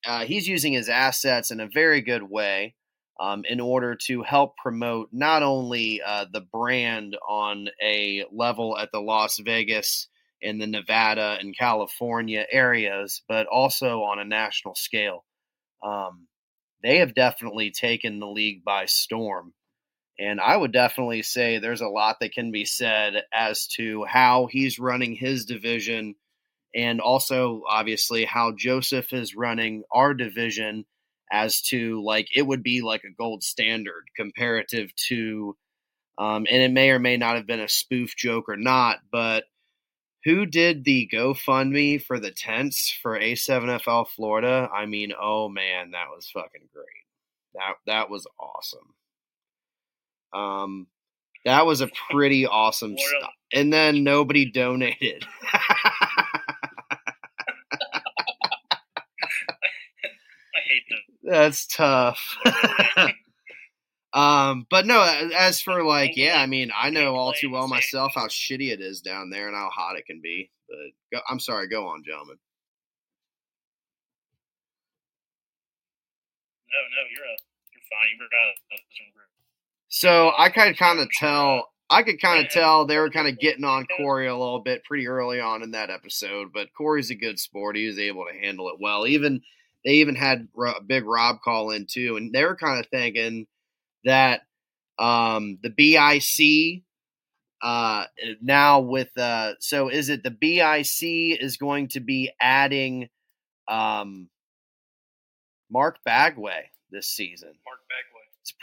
uh, 0.07 0.25
he's 0.25 0.49
using 0.49 0.73
his 0.73 0.89
assets 0.89 1.51
in 1.51 1.61
a 1.61 1.69
very 1.69 2.01
good 2.01 2.23
way 2.23 2.75
um, 3.19 3.45
in 3.49 3.61
order 3.61 3.95
to 4.07 4.23
help 4.23 4.57
promote 4.57 5.09
not 5.13 5.43
only 5.43 6.03
uh, 6.03 6.27
the 6.33 6.41
brand 6.41 7.17
on 7.29 7.69
a 7.83 8.25
level 8.33 8.77
at 8.79 8.91
the 8.93 9.01
Las 9.01 9.39
Vegas 9.39 10.09
in 10.41 10.59
the 10.59 10.67
Nevada 10.67 11.39
and 11.41 11.57
California 11.57 12.45
areas, 12.51 13.23
but 13.29 13.47
also 13.47 14.03
on 14.03 14.19
a 14.19 14.25
national 14.25 14.75
scale. 14.75 15.25
Um, 15.83 16.27
they 16.83 16.99
have 16.99 17.15
definitely 17.15 17.71
taken 17.71 18.19
the 18.19 18.29
league 18.29 18.65
by 18.65 18.85
storm. 18.87 19.55
And 20.19 20.41
I 20.41 20.57
would 20.57 20.73
definitely 20.73 21.23
say 21.23 21.59
there's 21.59 21.83
a 21.83 21.89
lot 21.89 22.17
that 22.21 22.33
can 22.33 22.51
be 22.51 22.64
said 22.64 23.23
as 23.35 23.67
to 23.77 24.05
how 24.05 24.49
he's 24.51 24.79
running 24.79 25.14
his 25.14 25.45
division 25.45 26.14
and 26.77 27.01
also, 27.01 27.62
obviously, 27.67 28.27
how 28.27 28.53
Joseph 28.53 29.14
is 29.14 29.35
running 29.35 29.85
our 29.91 30.12
division 30.12 30.85
as 31.33 31.62
to 31.62 32.05
like 32.05 32.29
it 32.37 32.43
would 32.43 32.62
be 32.62 32.83
like 32.83 33.03
a 33.05 33.17
gold 33.17 33.43
standard 33.43 34.05
comparative 34.14 34.95
to, 35.09 35.57
um, 36.19 36.47
and 36.51 36.62
it 36.62 36.71
may 36.71 36.91
or 36.91 36.99
may 36.99 37.17
not 37.17 37.37
have 37.37 37.47
been 37.47 37.61
a 37.61 37.69
spoof 37.69 38.14
joke 38.14 38.49
or 38.49 38.59
not, 38.59 38.99
but 39.11 39.45
who 40.25 40.45
did 40.45 40.85
the 40.85 41.09
GoFundMe 41.11 42.03
for 42.03 42.21
the 42.21 42.31
tents 42.31 42.91
for 42.91 43.19
A7FL 43.19 44.09
Florida? 44.09 44.69
I 44.73 44.85
mean, 44.85 45.12
oh 45.19 45.49
man, 45.49 45.93
that 45.93 46.09
was 46.14 46.29
fucking 46.29 46.69
great. 46.75 46.87
That 47.55 47.77
that 47.87 48.11
was 48.11 48.27
awesome. 48.39 48.95
Um, 50.37 50.87
that 51.45 51.64
was 51.64 51.80
a 51.80 51.89
pretty 52.11 52.45
awesome 52.47 52.99
stuff. 52.99 53.30
And 53.53 53.72
then 53.72 54.05
nobody 54.05 54.51
donated. 54.51 55.24
I 55.53 55.59
hate 60.66 60.82
them. 60.91 60.99
That's 61.22 61.66
tough. 61.66 62.37
um, 64.12 64.66
but 64.70 64.87
no, 64.87 65.03
as 65.37 65.61
for 65.61 65.82
like, 65.82 66.16
yeah, 66.16 66.41
I 66.41 66.47
mean, 66.47 66.70
I 66.76 66.91
know 66.91 67.14
all 67.14 67.32
too 67.32 67.51
well 67.51 67.68
myself 67.68 68.12
how 68.14 68.26
shitty 68.26 68.72
it 68.72 68.80
is 68.80 69.01
down 69.01 69.30
there 69.30 69.49
and 69.49 69.57
how 69.57 69.70
hot 69.70 69.97
it 69.97 70.07
can 70.07 70.20
be. 70.20 70.51
But 70.68 70.76
go, 71.12 71.20
I'm 71.28 71.41
sorry, 71.41 71.68
go 71.68 71.87
on, 71.87 72.03
gentlemen. 72.05 72.39
No, 76.68 76.78
no, 76.82 77.03
you're 77.11 77.24
a 77.24 77.37
you're 77.72 77.87
fine. 77.89 78.11
You 78.12 78.18
forgot 78.18 78.55
some 78.68 79.26
So 79.99 80.30
I 80.36 80.51
could 80.51 80.76
kind 80.76 81.01
of 81.01 81.09
tell. 81.11 81.70
I 81.88 82.03
could 82.03 82.20
kind 82.20 82.44
of 82.44 82.53
tell 82.53 82.84
they 82.84 82.99
were 82.99 83.09
kind 83.09 83.28
of 83.28 83.38
getting 83.38 83.64
on 83.64 83.86
Corey 83.97 84.26
a 84.26 84.36
little 84.36 84.61
bit 84.61 84.84
pretty 84.84 85.07
early 85.09 85.40
on 85.40 85.62
in 85.62 85.70
that 85.70 85.88
episode, 85.88 86.49
but 86.53 86.68
Corey's 86.76 87.11
a 87.11 87.14
good 87.14 87.38
sport. 87.38 87.76
He 87.76 87.86
was 87.86 87.99
able 87.99 88.26
to 88.26 88.38
handle 88.38 88.68
it 88.68 88.74
well. 88.78 89.07
Even 89.07 89.40
they 89.86 89.92
even 89.92 90.14
had 90.14 90.49
Ro- 90.55 90.80
Big 90.86 91.07
Rob 91.07 91.36
call 91.42 91.70
in 91.70 91.86
too, 91.86 92.18
and 92.18 92.30
they 92.30 92.44
were 92.44 92.57
kind 92.57 92.78
of 92.78 92.90
thinking 92.90 93.47
that 94.05 94.42
um, 94.99 95.59
the 95.62 95.70
BIC 95.70 96.82
uh, 97.62 98.05
now 98.42 98.80
with 98.80 99.16
uh, 99.16 99.55
so 99.61 99.88
is 99.88 100.11
it 100.11 100.22
the 100.22 100.30
BIC 100.30 101.40
is 101.40 101.57
going 101.57 101.88
to 101.88 102.01
be 102.01 102.32
adding 102.38 103.09
um, 103.66 104.28
Mark 105.70 106.01
Bagway 106.07 106.64
this 106.90 107.07
season? 107.07 107.55
Mark 107.64 107.80
Bagway. 107.90 108.16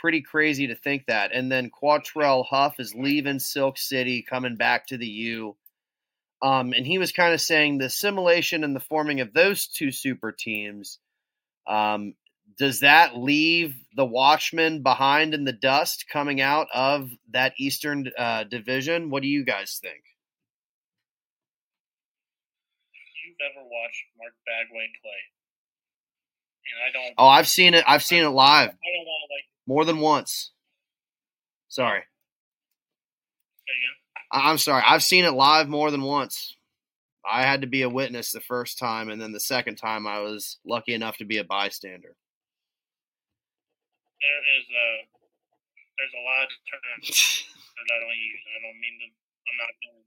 Pretty 0.04 0.20
crazy 0.20 0.66
to 0.66 0.74
think 0.74 1.06
that. 1.06 1.32
And 1.32 1.50
then 1.50 1.70
Quattrell 1.70 2.44
Huff 2.44 2.78
is 2.78 2.94
leaving 2.94 3.38
Silk 3.38 3.78
City, 3.78 4.20
coming 4.20 4.54
back 4.54 4.88
to 4.88 4.98
the 4.98 5.06
U. 5.06 5.56
Um, 6.42 6.74
and 6.74 6.86
he 6.86 6.98
was 6.98 7.10
kind 7.10 7.32
of 7.32 7.40
saying 7.40 7.78
the 7.78 7.86
assimilation 7.86 8.64
and 8.64 8.76
the 8.76 8.80
forming 8.80 9.22
of 9.22 9.32
those 9.32 9.66
two 9.66 9.90
super 9.90 10.30
teams. 10.30 10.98
Um, 11.66 12.16
does 12.58 12.80
that 12.80 13.16
leave 13.16 13.76
the 13.96 14.04
Watchmen 14.04 14.82
behind 14.82 15.32
in 15.32 15.44
the 15.44 15.54
dust 15.54 16.04
coming 16.12 16.38
out 16.38 16.66
of 16.74 17.08
that 17.30 17.54
Eastern 17.56 18.10
uh, 18.18 18.44
division? 18.44 19.08
What 19.08 19.22
do 19.22 19.28
you 19.28 19.42
guys 19.42 19.78
think? 19.80 20.02
Ever 23.40 23.64
watched 23.64 24.04
Mark 24.18 24.34
Bagway 24.44 24.88
play, 25.00 25.20
and 26.68 26.78
I 26.84 26.92
don't, 26.92 27.14
Oh, 27.16 27.26
I've 27.26 27.48
seen 27.48 27.72
it. 27.72 27.84
I've 27.86 28.02
seen 28.02 28.22
it 28.22 28.28
live 28.28 28.68
I 28.68 28.90
don't 28.92 29.06
want 29.06 29.28
to 29.28 29.34
like 29.34 29.53
more 29.66 29.84
than 29.84 29.98
once. 29.98 30.52
Sorry, 31.68 32.00
say 33.66 33.72
again. 33.72 33.96
I- 34.32 34.50
I'm 34.50 34.58
sorry. 34.58 34.82
I've 34.86 35.02
seen 35.02 35.24
it 35.24 35.32
live 35.32 35.68
more 35.68 35.90
than 35.90 36.02
once. 36.02 36.56
I 37.24 37.42
had 37.42 37.62
to 37.62 37.66
be 37.66 37.82
a 37.82 37.88
witness 37.88 38.30
the 38.30 38.40
first 38.44 38.78
time, 38.78 39.08
and 39.08 39.20
then 39.20 39.32
the 39.32 39.40
second 39.40 39.76
time 39.76 40.06
I 40.06 40.20
was 40.20 40.58
lucky 40.64 40.92
enough 40.92 41.16
to 41.18 41.24
be 41.24 41.38
a 41.38 41.44
bystander. 41.44 42.16
There 44.20 44.42
is 44.60 44.66
a 44.68 44.88
there's 45.98 46.16
a 46.16 46.24
lot 46.26 46.44
of 46.44 46.58
terms 46.68 47.08
that 47.76 47.88
I 47.88 47.98
don't 48.00 48.18
use. 48.18 48.42
I 48.44 48.58
don't 48.60 48.80
mean 48.80 48.96
to. 49.00 49.08
I'm 49.08 49.58
not 49.60 49.74
going 49.84 50.04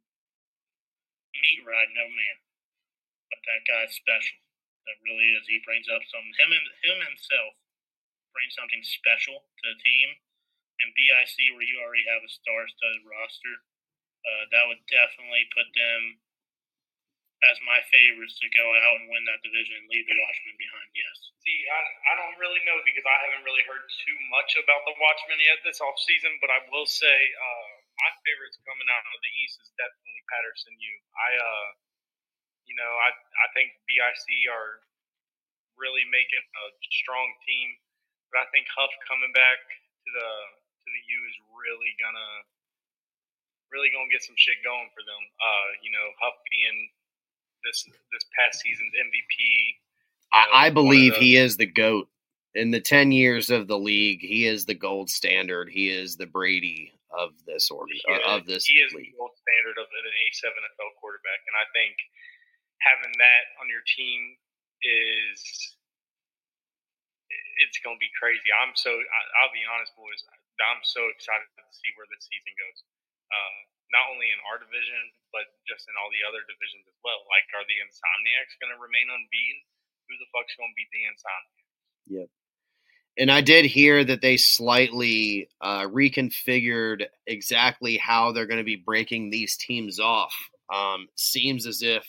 meat 1.38 1.62
ride 1.66 1.91
no 1.93 2.05
man, 2.10 2.38
but 3.30 3.41
that 3.45 3.62
guy's 3.70 3.93
special. 3.93 4.38
That 4.89 4.97
really 5.05 5.30
is. 5.38 5.45
He 5.45 5.62
brings 5.66 5.86
up 5.89 6.01
some 6.10 6.26
him 6.41 6.49
and 6.53 6.66
him 6.86 6.97
himself 7.05 7.53
brings 8.38 8.54
something 8.54 8.86
special 8.86 9.42
to 9.42 9.66
the 9.74 9.82
team. 9.82 10.14
And 10.78 10.94
BIC, 10.94 11.58
where 11.58 11.66
you 11.66 11.82
already 11.82 12.06
have 12.06 12.22
a 12.22 12.30
star-studded 12.30 13.02
roster, 13.02 13.56
uh, 14.22 14.44
that 14.54 14.70
would 14.70 14.86
definitely 14.86 15.50
put 15.50 15.66
them 15.74 16.22
as 17.46 17.58
my 17.66 17.82
favorites 17.90 18.38
to 18.42 18.50
go 18.54 18.66
out 18.66 18.98
and 19.02 19.10
win 19.10 19.26
that 19.26 19.42
division 19.46 19.78
and 19.78 19.90
leave 19.90 20.06
the 20.10 20.18
Watchmen 20.18 20.58
behind. 20.58 20.90
Yes. 20.94 21.18
See, 21.46 21.60
I, 21.70 21.82
I 21.82 22.14
don't 22.18 22.38
really 22.42 22.62
know 22.66 22.78
because 22.82 23.06
I 23.06 23.18
haven't 23.30 23.46
really 23.46 23.66
heard 23.66 23.86
too 24.06 24.18
much 24.34 24.58
about 24.58 24.86
the 24.90 24.98
Watchmen 24.98 25.42
yet 25.42 25.62
this 25.62 25.82
off 25.82 25.98
season, 26.02 26.34
but 26.42 26.50
I 26.50 26.66
will 26.74 26.90
say 26.90 27.14
uh, 27.14 27.70
my 28.02 28.10
favorites 28.26 28.58
coming 28.66 28.90
out 28.90 29.06
of 29.06 29.22
the 29.22 29.34
East 29.46 29.62
is 29.62 29.70
definitely 29.78 30.22
Paterson 30.34 30.74
U. 30.78 30.94
I, 31.14 31.30
uh, 31.38 31.70
you 32.66 32.76
know, 32.78 32.90
I 33.06 33.10
I 33.14 33.48
think 33.54 33.74
BIC 33.86 34.28
are 34.50 34.82
really 35.78 36.06
making 36.10 36.42
a 36.42 36.66
strong 36.90 37.30
team, 37.46 37.78
but 38.32 38.43
I 38.43 38.47
think 38.51 38.67
Huff 38.71 38.91
coming 39.07 39.32
back 39.34 39.59
to 39.61 40.09
the 40.11 40.30
to 40.84 40.88
the 40.88 41.03
U 41.03 41.19
is 41.28 41.36
really 41.55 41.91
gonna 41.99 42.32
really 43.71 43.91
gonna 43.91 44.11
get 44.11 44.23
some 44.23 44.38
shit 44.39 44.59
going 44.63 44.89
for 44.95 45.03
them. 45.03 45.23
Uh, 45.39 45.69
you 45.84 45.91
know, 45.91 46.07
Huff 46.19 46.38
being 46.51 46.78
this 47.63 47.84
this 48.11 48.25
past 48.38 48.61
season's 48.61 48.93
MVP. 48.95 49.80
I, 50.34 50.67
I 50.67 50.69
believe 50.69 51.15
he 51.15 51.38
is 51.38 51.57
the 51.57 51.67
goat. 51.69 52.07
In 52.55 52.71
the 52.71 52.82
ten 52.82 53.11
years 53.11 53.49
of 53.49 53.67
the 53.67 53.78
league, 53.78 54.21
he 54.21 54.47
is 54.47 54.65
the 54.65 54.73
gold 54.73 55.09
standard. 55.09 55.69
He 55.69 55.89
is 55.89 56.17
the 56.17 56.25
Brady 56.25 56.93
of 57.13 57.32
this 57.45 57.69
organ 57.71 57.97
uh, 58.09 58.36
of 58.38 58.45
this 58.45 58.65
he 58.65 58.80
is 58.82 58.93
league. 58.93 59.13
the 59.13 59.17
gold 59.17 59.32
standard 59.39 59.78
of 59.80 59.88
an 59.88 60.05
A7FL 60.28 60.91
quarterback, 60.99 61.39
and 61.45 61.55
I 61.55 61.65
think 61.71 61.95
having 62.82 63.13
that 63.19 63.43
on 63.61 63.69
your 63.69 63.84
team 63.86 64.38
is 64.82 65.76
it's 67.63 67.80
going 67.84 67.97
to 67.97 68.03
be 68.03 68.11
crazy. 68.17 68.49
I'm 68.51 68.73
so 68.75 68.91
I, 68.91 69.19
I'll 69.43 69.53
be 69.53 69.63
honest, 69.67 69.93
boys. 69.95 70.21
I'm 70.57 70.82
so 70.82 71.05
excited 71.13 71.45
to 71.53 71.61
see 71.69 71.93
where 71.93 72.09
this 72.09 72.25
season 72.25 72.53
goes. 72.57 72.80
Uh, 73.30 73.59
not 73.93 74.09
only 74.11 74.28
in 74.34 74.39
our 74.49 74.59
division, 74.59 74.99
but 75.32 75.47
just 75.69 75.88
in 75.88 75.95
all 75.95 76.11
the 76.11 76.23
other 76.28 76.43
divisions 76.43 76.84
as 76.89 76.97
well. 77.05 77.23
Like, 77.30 77.47
are 77.55 77.63
the 77.67 77.80
Insomniacs 77.80 78.57
going 78.59 78.73
to 78.73 78.80
remain 78.82 79.07
unbeaten? 79.07 79.59
Who 80.09 80.15
the 80.19 80.30
fuck's 80.34 80.55
going 80.57 80.71
to 80.71 80.78
beat 80.78 80.91
the 80.91 81.03
Insomniacs? 81.07 81.67
Yep. 82.07 82.28
And 83.17 83.32
I 83.32 83.41
did 83.41 83.65
hear 83.65 84.03
that 84.03 84.21
they 84.21 84.38
slightly 84.38 85.49
uh, 85.61 85.88
reconfigured 85.88 87.07
exactly 87.25 87.97
how 87.97 88.32
they're 88.32 88.45
going 88.45 88.61
to 88.61 88.67
be 88.67 88.75
breaking 88.75 89.30
these 89.30 89.57
teams 89.57 89.99
off. 89.99 90.36
Um, 90.73 91.07
seems 91.15 91.65
as 91.65 91.82
if, 91.82 92.05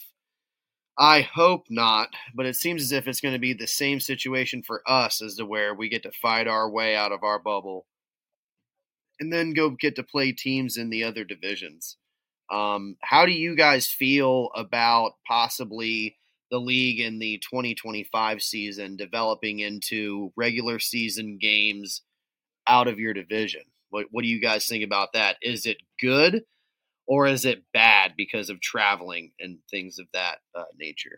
I 0.99 1.21
hope 1.21 1.67
not, 1.69 2.09
but 2.35 2.45
it 2.45 2.57
seems 2.57 2.83
as 2.83 2.91
if 2.91 3.07
it's 3.07 3.21
going 3.21 3.33
to 3.33 3.39
be 3.39 3.53
the 3.53 3.67
same 3.67 4.01
situation 4.01 4.61
for 4.61 4.81
us 4.85 5.21
as 5.21 5.35
to 5.35 5.45
where 5.45 5.73
we 5.73 5.87
get 5.87 6.03
to 6.03 6.11
fight 6.11 6.45
our 6.45 6.69
way 6.69 6.93
out 6.93 7.13
of 7.13 7.23
our 7.23 7.39
bubble 7.39 7.85
and 9.17 9.31
then 9.31 9.53
go 9.53 9.69
get 9.69 9.95
to 9.95 10.03
play 10.03 10.33
teams 10.33 10.75
in 10.75 10.89
the 10.89 11.05
other 11.05 11.23
divisions. 11.23 11.95
Um, 12.51 12.97
how 13.01 13.25
do 13.25 13.31
you 13.31 13.55
guys 13.55 13.87
feel 13.87 14.49
about 14.55 15.13
possibly 15.25 16.17
the 16.51 16.59
league 16.59 16.99
in 16.99 17.19
the 17.19 17.37
2025 17.37 18.41
season 18.41 18.97
developing 18.97 19.59
into 19.59 20.33
regular 20.35 20.79
season 20.79 21.37
games 21.37 22.01
out 22.67 22.89
of 22.89 22.99
your 22.99 23.13
division? 23.13 23.61
What, 23.89 24.07
what 24.11 24.23
do 24.23 24.27
you 24.27 24.41
guys 24.41 24.67
think 24.67 24.83
about 24.83 25.13
that? 25.13 25.37
Is 25.41 25.65
it 25.65 25.77
good 26.01 26.43
or 27.09 27.25
is 27.25 27.41
it 27.41 27.65
bad 27.73 28.13
because 28.13 28.53
of 28.53 28.61
traveling 28.61 29.33
and 29.41 29.57
things 29.65 29.97
of 29.97 30.05
that 30.13 30.45
uh, 30.53 30.69
nature? 30.77 31.17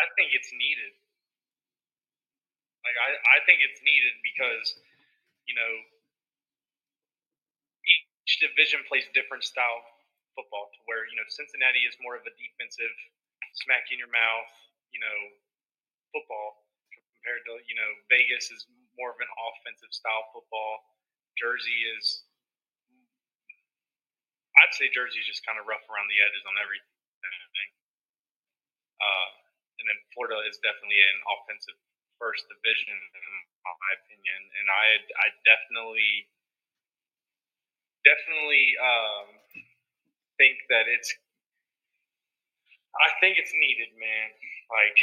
I 0.00 0.08
think 0.16 0.32
it's 0.32 0.48
needed. 0.56 0.96
Like 2.80 2.96
I, 2.96 3.08
I 3.36 3.38
think 3.44 3.60
it's 3.60 3.84
needed 3.84 4.16
because, 4.24 4.72
you 5.44 5.52
know, 5.52 5.72
each 7.84 8.40
division 8.40 8.80
plays 8.88 9.04
different 9.12 9.44
style 9.44 9.84
football 10.32 10.72
to 10.72 10.80
where, 10.88 11.04
you 11.12 11.20
know, 11.20 11.28
Cincinnati 11.28 11.84
is 11.84 11.92
more 12.00 12.16
of 12.16 12.24
a 12.24 12.32
defensive 12.32 12.96
smack 13.52 13.92
in 13.92 14.00
your 14.00 14.08
mouth, 14.08 14.48
you 14.96 15.00
know, 15.04 15.18
football 16.16 16.64
compared 16.88 17.44
to, 17.52 17.60
you 17.68 17.76
know, 17.76 17.90
Vegas 18.08 18.48
is 18.48 18.64
more 18.96 19.12
of 19.12 19.20
an 19.20 19.28
offensive 19.28 19.92
style 19.92 20.24
football. 20.32 20.88
Jersey 21.36 21.84
is 22.00 22.24
I'd 24.64 24.74
say 24.74 24.90
Jersey's 24.90 25.26
just 25.26 25.46
kind 25.46 25.58
of 25.60 25.66
rough 25.68 25.84
around 25.86 26.10
the 26.10 26.18
edges 26.18 26.44
on 26.46 26.54
everything. 26.58 27.70
Uh, 28.98 29.28
and 29.78 29.86
then 29.86 29.98
Florida 30.10 30.42
is 30.50 30.58
definitely 30.58 30.98
an 30.98 31.18
offensive 31.38 31.78
first 32.18 32.42
division, 32.50 32.98
in 32.98 33.26
my 33.62 33.90
opinion. 34.02 34.40
And 34.58 34.66
I, 34.66 34.86
I 34.98 35.26
definitely, 35.46 36.26
definitely 38.02 38.74
um, 38.82 39.26
think 40.36 40.58
that 40.70 40.90
it's. 40.90 41.14
I 42.98 43.14
think 43.22 43.38
it's 43.38 43.54
needed, 43.54 43.94
man. 43.94 44.28
Like, 44.74 44.98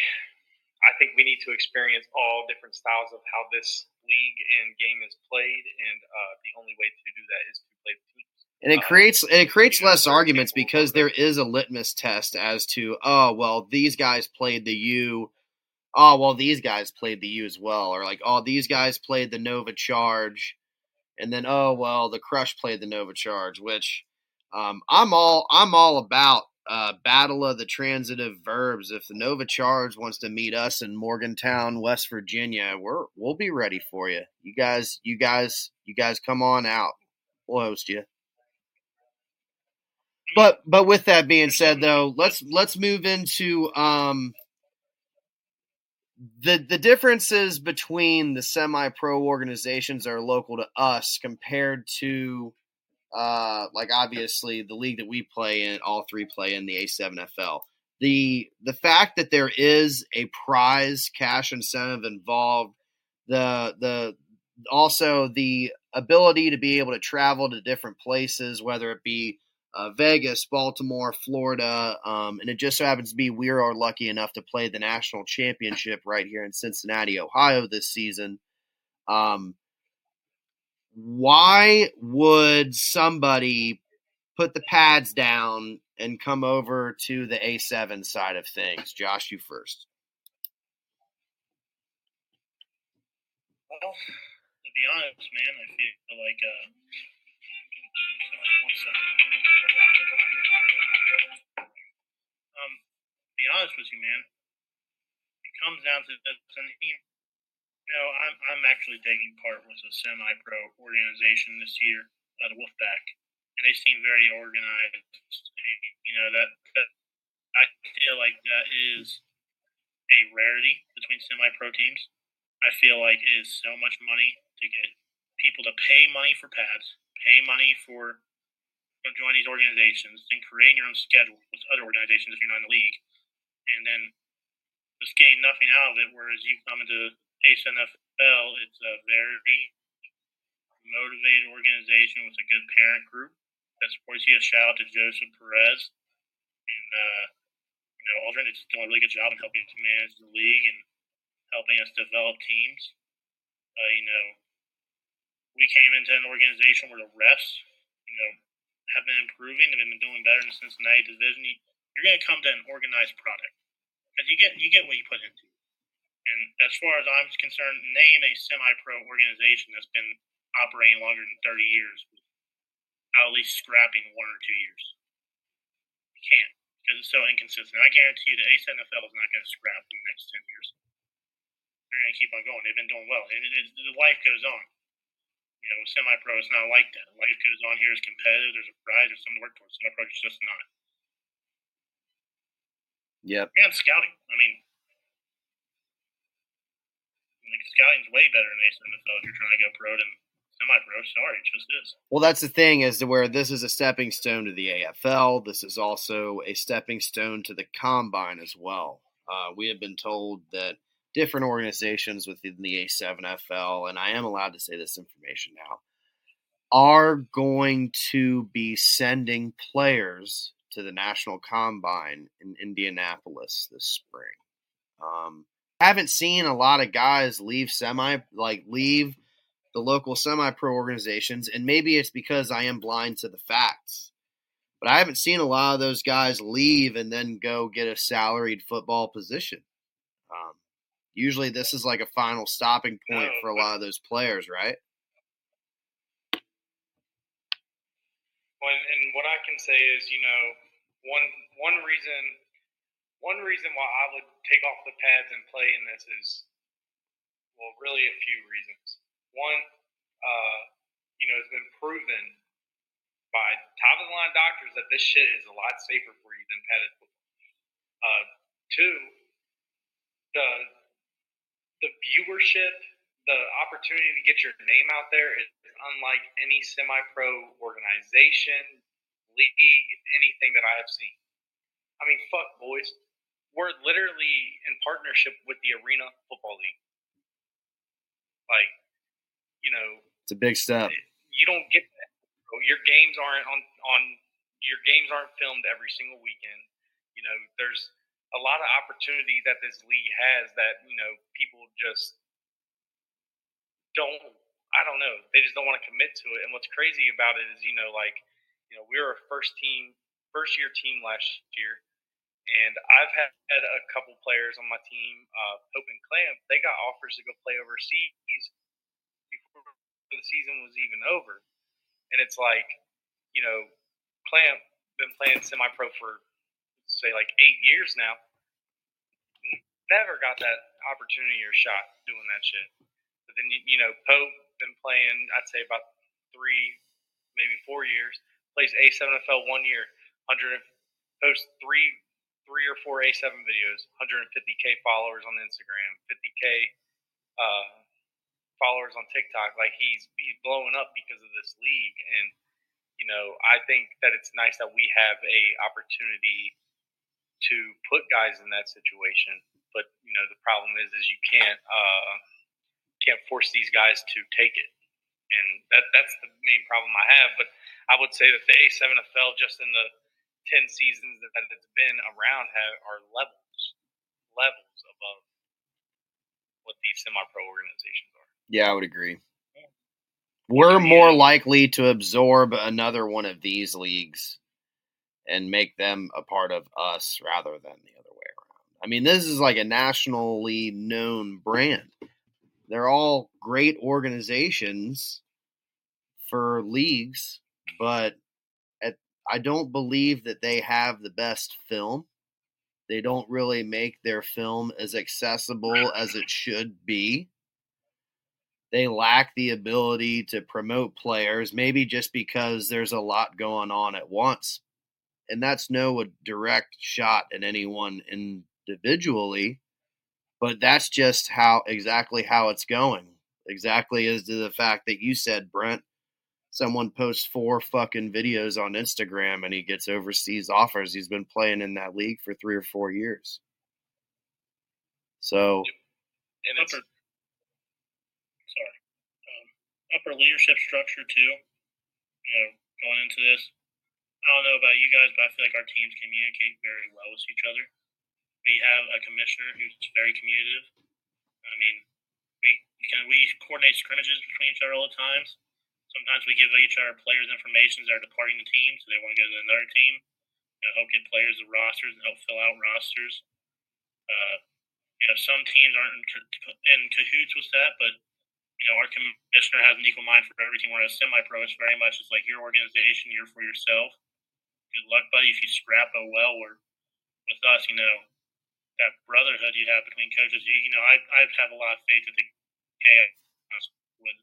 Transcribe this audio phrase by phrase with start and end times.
[0.83, 4.99] I think we need to experience all different styles of how this league and game
[5.05, 8.34] is played, and uh, the only way to do that is to play the teams
[8.61, 12.65] and it creates and it creates less arguments because there is a litmus test as
[12.65, 15.31] to oh well these guys played the U.
[15.95, 19.31] Oh well these guys played the U as well or like oh these guys played
[19.31, 20.55] the Nova Charge.
[21.19, 24.03] And then oh well the Crush played the Nova Charge which
[24.53, 28.89] um, I'm all I'm all about uh, battle of the transitive verbs.
[28.89, 33.51] If the Nova Charge wants to meet us in Morgantown West Virginia we're we'll be
[33.51, 36.93] ready for you you guys you guys you guys come on out.
[37.47, 38.05] We'll host you
[40.35, 44.33] but but with that being said, though, let's let's move into um,
[46.41, 52.53] the the differences between the semi pro organizations that are local to us compared to
[53.15, 57.61] uh, like obviously the league that we play in, all three play in the A7FL.
[58.01, 62.73] The the fact that there is a prize cash incentive involved,
[63.27, 64.15] the the
[64.71, 69.39] also the ability to be able to travel to different places, whether it be
[69.75, 74.09] uh, Vegas, Baltimore, Florida, um, and it just so happens to be we are lucky
[74.09, 78.39] enough to play the national championship right here in Cincinnati, Ohio this season.
[79.07, 79.55] Um,
[80.93, 83.81] why would somebody
[84.37, 88.93] put the pads down and come over to the A7 side of things?
[88.93, 89.87] Josh, you first.
[93.69, 96.71] Well, to be honest, man, I feel like uh,
[98.65, 99.09] one second.
[102.57, 102.73] Um,
[103.37, 104.21] be honest with you, man,
[105.45, 106.39] it comes down to this.
[106.57, 106.97] And, you
[107.93, 112.09] know, I'm, I'm actually taking part with a semi pro organization this year,
[112.41, 113.03] uh, the Wolfpack,
[113.59, 115.13] and they seem very organized.
[115.21, 116.89] And, you know, that, that
[117.53, 117.69] I
[118.01, 118.65] feel like that
[118.97, 119.21] is
[120.09, 122.01] a rarity between semi pro teams.
[122.65, 124.89] I feel like it is so much money to get
[125.37, 128.24] people to pay money for pads, pay money for
[129.13, 132.67] join these organizations, then creating your own schedule with other organizations if you're not in
[132.67, 132.97] the league,
[133.77, 134.01] and then
[135.03, 136.09] just getting nothing out of it.
[136.09, 137.13] Whereas you come into
[137.45, 139.61] Ace it's a very
[140.85, 143.33] motivated organization with a good parent group
[143.81, 144.37] that supports you.
[144.37, 145.81] A shout out to Joseph Perez
[146.65, 147.25] and uh,
[147.99, 148.49] you know Aldrin.
[148.49, 150.79] It's doing a really good job in helping to manage the league and
[151.53, 152.81] helping us develop teams.
[153.75, 154.25] Uh, you know,
[155.59, 157.49] we came into an organization where the refs,
[158.07, 158.31] you know,
[158.93, 161.41] have been improving and have been doing better in the Cincinnati division.
[161.41, 163.55] You're going to come to an organized product
[164.13, 165.47] because you get you get what you put into.
[166.25, 170.17] And as far as I'm concerned, name a semi-pro organization that's been
[170.57, 172.01] operating longer than 30 years
[173.23, 174.83] at least scrapping one or two years.
[176.19, 177.81] You can't because it's so inconsistent.
[177.81, 180.67] I guarantee you the A7FL is not going to scrap in the next 10 years.
[181.89, 182.61] They're going to keep on going.
[182.61, 183.25] They've been doing well.
[183.31, 184.63] It, it, the life goes on.
[185.65, 187.09] You know, semi-pro is not like that.
[187.17, 188.53] Life goes on here is competitive.
[188.53, 189.09] There's a prize.
[189.09, 189.73] There's something to work towards.
[189.81, 190.61] Semi-pro is just not.
[193.25, 193.49] Yep.
[193.49, 194.13] And scouting.
[194.13, 194.53] I mean,
[197.49, 200.11] like, scouting's way better in A7FL if you're trying to go pro than
[200.61, 201.01] semi-pro.
[201.17, 201.87] Sorry, it just is.
[202.13, 205.45] Well, that's the thing is to where this is a stepping stone to the AFL.
[205.45, 209.01] This is also a stepping stone to the combine as well.
[209.25, 210.77] Uh, we have been told that
[211.15, 215.79] different organizations within the A7FL, and I am allowed to say this information now,
[216.71, 224.25] are going to be sending players to the National Combine in Indianapolis this spring.
[225.01, 225.45] Um,
[225.79, 229.15] haven't seen a lot of guys leave semi like leave
[229.73, 234.11] the local semi-pro organizations, and maybe it's because I am blind to the facts.
[234.81, 237.97] But I haven't seen a lot of those guys leave and then go get a
[237.97, 239.61] salaried football position.
[240.31, 240.53] Um,
[241.15, 244.75] usually, this is like a final stopping point for a lot of those players, right?
[248.61, 250.41] Well, and what I can say is, you know,
[251.05, 251.25] one
[251.61, 252.21] one reason
[253.23, 256.27] one reason why I would take off the pads and play in this is,
[257.57, 259.01] well, really a few reasons.
[259.33, 259.61] One,
[260.21, 260.59] uh,
[261.17, 262.25] you know, it's been proven
[263.33, 263.47] by
[263.81, 266.59] top of the line doctors that this shit is a lot safer for you than
[266.69, 267.29] padded football.
[268.05, 268.23] Uh,
[268.71, 268.95] two,
[270.37, 270.47] the
[271.81, 272.75] the viewership,
[273.27, 275.47] the opportunity to get your name out there is
[275.95, 277.27] unlike any semi-pro
[277.59, 278.81] organization,
[279.35, 281.15] league, anything that I have seen.
[281.99, 282.87] I mean, fuck, boys.
[283.55, 286.81] We're literally in partnership with the Arena Football League.
[288.51, 288.71] Like,
[289.63, 290.91] you know, it's a big step.
[291.31, 292.09] You don't get that.
[292.67, 294.01] Your games aren't on on
[294.63, 296.61] your games aren't filmed every single weekend.
[297.15, 297.91] You know, there's
[298.35, 302.19] a lot of opportunity that this league has that you know people just
[303.95, 304.19] don't.
[304.75, 305.15] I don't know.
[305.31, 306.43] They just don't want to commit to it.
[306.43, 308.19] And what's crazy about it is, you know, like,
[308.67, 309.95] you know, we were a first team,
[310.35, 311.23] first year team last
[311.55, 311.79] year,
[312.45, 316.37] and I've had, a couple players on my team, uh, Pope and Clamp.
[316.51, 318.51] They got offers to go play overseas
[319.31, 319.63] before
[320.11, 321.39] the season was even over.
[322.11, 322.67] And it's like,
[323.31, 323.63] you know,
[324.27, 324.59] Clamp
[324.99, 326.19] been playing semi-pro for
[326.87, 328.19] say like eight years now.
[329.93, 330.59] Never got that
[330.89, 332.67] opportunity or shot doing that shit.
[333.29, 335.27] But then you know, Pope been playing.
[335.35, 335.83] I'd say about
[336.33, 336.63] three,
[337.37, 338.15] maybe four years.
[338.55, 339.83] Plays A7FL one year.
[340.25, 340.57] Hundred
[341.21, 341.85] posts three,
[342.49, 343.79] three or four A7 videos.
[344.01, 345.91] 150k followers on Instagram.
[346.09, 346.43] 50k
[347.37, 347.67] uh,
[348.59, 349.55] followers on TikTok.
[349.59, 352.27] Like he's he's blowing up because of this league, and
[352.99, 356.55] you know I think that it's nice that we have a opportunity
[357.51, 357.57] to
[357.91, 359.35] put guys in that situation.
[359.75, 362.13] But you know the problem is is you can't uh,
[363.03, 364.71] can't force these guys to take it,
[365.35, 367.31] and that that's the main problem I have.
[367.35, 367.51] But
[367.91, 369.87] I would say that the A7FL just in the
[370.47, 373.61] ten seasons that it's been around have are levels
[374.39, 375.21] levels above
[376.63, 378.29] what these semi-pro organizations are.
[378.49, 379.19] Yeah, I would agree.
[380.47, 384.37] We're more likely to absorb another one of these leagues
[385.27, 388.14] and make them a part of us rather than the other.
[388.85, 391.89] I mean, this is like a nationally known brand.
[392.69, 395.21] They're all great organizations
[396.29, 397.39] for leagues,
[397.79, 398.13] but
[398.83, 402.05] at, I don't believe that they have the best film.
[402.87, 407.27] They don't really make their film as accessible as it should be.
[408.71, 413.95] They lack the ability to promote players, maybe just because there's a lot going on
[413.95, 414.59] at once
[415.29, 418.01] and that's no direct shot at anyone
[418.67, 419.59] individually,
[420.39, 423.07] but that's just how exactly how it's going.
[423.47, 425.83] Exactly as to the fact that you said, Brent,
[426.51, 430.93] someone posts four fucking videos on Instagram and he gets overseas offers.
[430.93, 433.39] He's been playing in that league for three or four years.
[435.19, 435.63] So
[436.45, 436.85] and it's upper,
[438.45, 438.77] sorry,
[439.25, 439.45] um,
[439.97, 441.31] upper leadership structure too.
[442.23, 442.49] You know,
[442.81, 443.41] going into this,
[444.25, 447.09] I don't know about you guys, but I feel like our teams communicate very well
[447.09, 447.65] with each other.
[448.45, 450.69] We have a commissioner who's very communicative.
[451.45, 451.75] I mean,
[452.45, 452.51] we
[452.85, 455.37] can we coordinate scrimmages between each other all the times.
[455.89, 459.17] Sometimes we give each other players information that are departing the team, so they want
[459.17, 459.93] to go to another team.
[460.61, 463.23] You know, help get players the rosters and help fill out rosters.
[464.05, 464.37] Uh,
[465.01, 467.93] you know, some teams aren't in, in cahoots with that, but
[468.61, 470.71] you know, our commissioner has an equal mind for every team.
[470.71, 473.91] Whereas semi-pro, it's very much it's like your organization, you're for yourself.
[474.71, 475.31] Good luck, buddy.
[475.31, 476.35] If you scrap, oh well.
[476.39, 476.59] Or
[477.27, 477.95] with us, you know,
[478.81, 480.43] that brotherhood you have between coaches.
[480.43, 482.25] You, you know, I I have a lot of faith that the
[482.83, 483.71] KS
[484.03, 484.19] would,